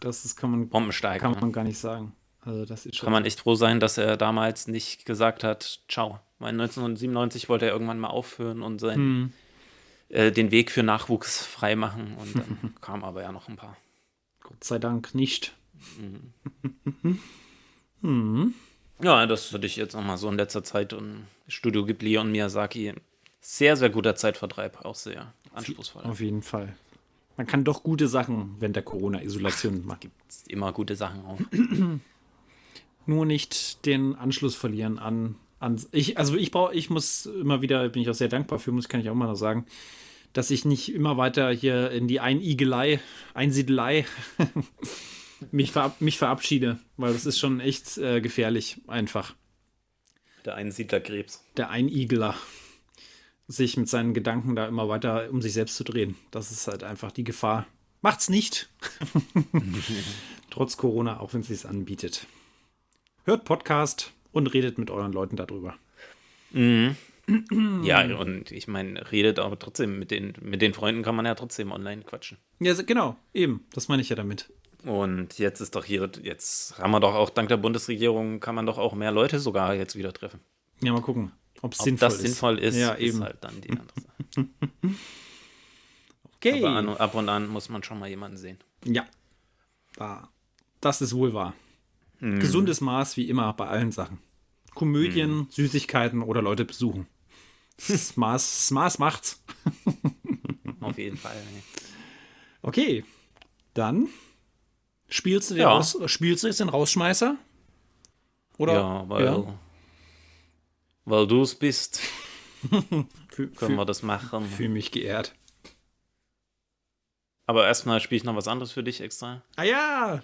Das 0.00 0.24
ist, 0.24 0.36
kann, 0.36 0.50
man, 0.50 0.70
kann 0.70 1.18
Kann, 1.18 1.36
man 1.40 1.52
gar 1.52 1.64
nicht 1.64 1.78
sagen. 1.78 2.12
Also 2.44 2.64
das 2.64 2.86
ist 2.86 2.96
schon. 2.96 3.10
man 3.10 3.24
echt 3.24 3.40
froh 3.40 3.54
sein, 3.54 3.80
dass 3.80 3.96
er 3.98 4.16
damals 4.16 4.68
nicht 4.68 5.06
gesagt 5.06 5.44
hat, 5.44 5.80
ciao. 5.88 6.20
Weil 6.38 6.50
1997 6.50 7.48
wollte 7.48 7.66
er 7.66 7.72
irgendwann 7.72 7.98
mal 7.98 8.08
aufhören 8.08 8.60
und 8.62 8.78
sein, 8.80 8.96
Hm. 8.96 9.32
äh, 10.10 10.30
den 10.32 10.50
Weg 10.50 10.70
für 10.70 10.82
Nachwuchs 10.82 11.44
freimachen. 11.46 12.16
Und 12.16 12.34
dann 12.36 12.74
kam 12.80 13.02
aber 13.04 13.22
ja 13.22 13.32
noch 13.32 13.48
ein 13.48 13.56
paar. 13.56 13.76
Gott 14.42 14.62
sei 14.64 14.78
Dank 14.78 15.14
nicht. 15.14 15.54
Ja, 19.02 19.26
das 19.26 19.52
hatte 19.52 19.66
ich 19.66 19.76
jetzt 19.76 19.94
nochmal 19.94 20.18
so 20.18 20.28
in 20.28 20.36
letzter 20.36 20.62
Zeit 20.62 20.92
und 20.92 21.26
Studio 21.48 21.84
Ghibli 21.84 22.18
und 22.18 22.30
Miyazaki. 22.30 22.92
Sehr, 23.40 23.76
sehr 23.76 23.90
guter 23.90 24.14
Zeitvertreib, 24.14 24.84
auch 24.84 24.94
sehr 24.94 25.32
anspruchsvoll. 25.52 26.04
Auf 26.04 26.20
jeden 26.20 26.42
Fall. 26.42 26.74
Man 27.36 27.46
kann 27.46 27.64
doch 27.64 27.82
gute 27.82 28.06
Sachen 28.08 28.56
während 28.60 28.76
der 28.76 28.82
Corona-Isolation 28.84 29.84
machen. 29.84 30.12
Immer 30.48 30.72
gute 30.72 30.96
Sachen 30.96 31.24
auch. 31.24 31.38
Nur 33.06 33.26
nicht 33.26 33.84
den 33.86 34.14
Anschluss 34.14 34.54
verlieren 34.54 34.98
an. 34.98 35.36
an 35.60 35.80
ich, 35.92 36.18
also 36.18 36.36
ich 36.36 36.50
brauche, 36.50 36.74
ich 36.74 36.90
muss 36.90 37.26
immer 37.26 37.62
wieder, 37.62 37.88
bin 37.88 38.02
ich 38.02 38.10
auch 38.10 38.14
sehr 38.14 38.28
dankbar 38.28 38.58
für, 38.58 38.72
muss 38.72 38.88
kann 38.88 39.00
ich 39.00 39.10
auch 39.10 39.14
mal 39.14 39.26
noch 39.26 39.34
sagen, 39.34 39.66
dass 40.32 40.50
ich 40.50 40.64
nicht 40.64 40.92
immer 40.92 41.16
weiter 41.16 41.50
hier 41.50 41.90
in 41.90 42.08
die 42.08 42.20
Einigelei, 42.20 43.00
Einsiedelei 43.34 44.04
mich, 45.52 45.72
verab, 45.72 46.00
mich 46.00 46.18
verabschiede, 46.18 46.78
weil 46.96 47.12
das 47.12 47.26
ist 47.26 47.38
schon 47.38 47.60
echt 47.60 47.98
äh, 47.98 48.20
gefährlich, 48.20 48.80
einfach. 48.86 49.34
Der 50.44 50.56
Einsiedlerkrebs. 50.56 51.42
Der 51.56 51.70
Einigler. 51.70 52.34
Sich 53.46 53.76
mit 53.76 53.88
seinen 53.88 54.14
Gedanken 54.14 54.56
da 54.56 54.66
immer 54.66 54.88
weiter 54.88 55.28
um 55.30 55.42
sich 55.42 55.52
selbst 55.52 55.76
zu 55.76 55.84
drehen. 55.84 56.16
Das 56.30 56.50
ist 56.50 56.66
halt 56.66 56.82
einfach 56.82 57.12
die 57.12 57.24
Gefahr. 57.24 57.66
Macht's 58.02 58.28
nicht. 58.28 58.68
Trotz 60.50 60.76
Corona, 60.76 61.20
auch 61.20 61.32
wenn 61.32 61.40
es 61.40 61.48
sich 61.48 61.64
anbietet. 61.64 62.26
Hört 63.24 63.44
Podcast 63.44 64.12
und 64.32 64.48
redet 64.52 64.78
mit 64.78 64.90
euren 64.90 65.12
Leuten 65.12 65.36
darüber. 65.36 65.74
Mhm. 66.50 66.96
ja, 67.82 68.02
und 68.18 68.50
ich 68.52 68.68
meine, 68.68 69.10
redet 69.10 69.38
aber 69.38 69.58
trotzdem 69.58 69.98
mit 69.98 70.10
den, 70.10 70.34
mit 70.42 70.60
den 70.60 70.74
Freunden 70.74 71.02
kann 71.02 71.16
man 71.16 71.24
ja 71.24 71.34
trotzdem 71.34 71.72
online 71.72 72.02
quatschen. 72.02 72.36
Ja, 72.60 72.74
genau, 72.82 73.16
eben. 73.32 73.64
Das 73.72 73.88
meine 73.88 74.02
ich 74.02 74.10
ja 74.10 74.16
damit. 74.16 74.52
Und 74.84 75.38
jetzt 75.38 75.60
ist 75.60 75.74
doch 75.74 75.84
hier, 75.86 76.10
jetzt 76.22 76.78
haben 76.78 76.90
wir 76.90 77.00
doch 77.00 77.14
auch 77.14 77.30
dank 77.30 77.48
der 77.48 77.56
Bundesregierung, 77.56 78.40
kann 78.40 78.54
man 78.54 78.66
doch 78.66 78.76
auch 78.76 78.92
mehr 78.94 79.10
Leute 79.10 79.38
sogar 79.38 79.74
jetzt 79.74 79.96
wieder 79.96 80.12
treffen. 80.12 80.40
Ja, 80.82 80.92
mal 80.92 81.00
gucken, 81.00 81.32
ob 81.62 81.72
es 81.72 81.80
Ob 81.80 81.84
sinnvoll 81.84 82.08
das 82.08 82.14
ist. 82.16 82.20
sinnvoll 82.22 82.58
ist, 82.58 82.76
Ja, 82.76 82.92
ist 82.92 83.14
eben. 83.14 83.24
halt 83.24 83.38
dann 83.40 83.58
die 83.62 83.70
andere 83.70 84.00
Sache. 84.00 84.48
Okay. 86.36 86.58
Aber 86.62 86.76
an, 86.76 86.88
ab 86.90 87.14
und 87.14 87.30
an 87.30 87.48
muss 87.48 87.70
man 87.70 87.82
schon 87.82 87.98
mal 87.98 88.06
jemanden 88.10 88.36
sehen. 88.36 88.58
Ja. 88.84 89.06
Da. 89.96 90.28
Das 90.82 91.00
ist 91.00 91.14
wohl 91.14 91.32
wahr. 91.32 91.54
Mhm. 92.24 92.40
Gesundes 92.40 92.80
Maß 92.80 93.16
wie 93.16 93.28
immer 93.28 93.52
bei 93.52 93.66
allen 93.66 93.92
Sachen. 93.92 94.18
Komödien, 94.74 95.36
Mhm. 95.38 95.46
Süßigkeiten 95.50 96.22
oder 96.22 96.40
Leute 96.42 96.64
besuchen. 96.64 97.06
Das 97.88 98.16
Maß, 98.16 98.42
das 98.42 98.70
Maß 98.70 98.98
macht's. 98.98 99.42
Auf 100.80 100.96
jeden 100.98 101.16
Fall. 101.16 101.36
Okay. 102.62 103.04
Dann 103.74 104.08
spielst 105.08 105.50
du, 105.50 105.54
den 105.54 105.62
Ja. 105.62 105.70
raus, 105.70 105.98
spielst 106.06 106.42
du 106.44 106.48
jetzt 106.48 106.60
den 106.60 106.68
Rausschmeißer? 106.68 107.36
Oder? 108.58 108.72
ja, 108.74 109.08
weil, 109.08 109.24
Ja. 109.24 109.58
weil 111.04 111.26
du 111.26 111.42
es 111.42 111.54
bist, 111.56 112.00
Für, 113.28 113.48
können 113.48 113.74
wir 113.76 113.84
das 113.84 114.02
machen. 114.02 114.46
für 114.46 114.68
mich 114.68 114.92
geehrt. 114.92 115.34
Aber 117.46 117.66
erstmal 117.66 118.00
spiele 118.00 118.16
ich 118.18 118.24
noch 118.24 118.36
was 118.36 118.48
anderes 118.48 118.72
für 118.72 118.82
dich 118.82 119.00
extra. 119.02 119.42
Ah 119.56 119.64
ja! 119.64 120.22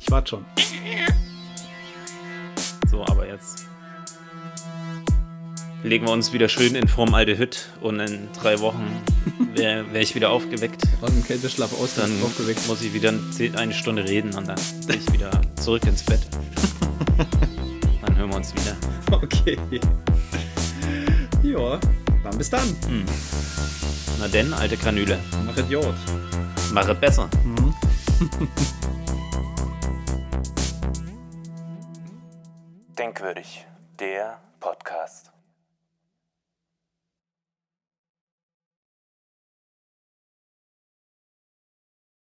Ich 0.00 0.10
warte 0.10 0.30
schon. 0.30 0.44
So, 2.90 3.04
aber 3.06 3.26
jetzt 3.26 3.66
legen 5.82 6.06
wir 6.06 6.12
uns 6.12 6.32
wieder 6.32 6.48
schön 6.48 6.74
in 6.76 6.88
Form 6.88 7.12
alte 7.14 7.36
Hüt 7.36 7.68
und 7.82 8.00
in 8.00 8.28
drei 8.40 8.58
Wochen 8.60 8.84
wäre 9.54 9.92
wär 9.92 10.00
ich 10.00 10.14
wieder 10.14 10.30
aufgeweckt. 10.30 10.82
Aus 11.02 11.10
dem 11.10 11.24
Kälteschlaf 11.24 11.72
aus, 11.78 11.94
Dann 11.96 12.10
aufgeweckt. 12.22 12.66
muss 12.68 12.80
ich 12.82 12.94
wieder 12.94 13.12
eine 13.56 13.74
Stunde 13.74 14.04
reden 14.04 14.34
und 14.34 14.48
dann 14.48 14.58
bin 14.86 14.98
ich 15.00 15.12
wieder 15.12 15.30
zurück 15.56 15.84
ins 15.86 16.02
Bett. 16.02 16.20
Dann 18.06 18.16
hören 18.16 18.30
wir 18.30 18.36
uns 18.36 18.52
wieder. 18.54 18.76
Okay. 19.10 19.58
Ja, 21.42 21.78
dann 22.22 22.38
bis 22.38 22.48
dann. 22.50 22.74
Na 24.18 24.28
denn, 24.28 24.52
alte 24.54 24.76
Kanüle, 24.76 25.18
Mach 25.46 25.56
Idiot. 25.56 25.94
mach 26.72 26.88
es 26.88 26.98
besser. 26.98 27.28
Denkwürdig, 33.14 33.64
der 34.00 34.40
Podcast. 34.58 35.33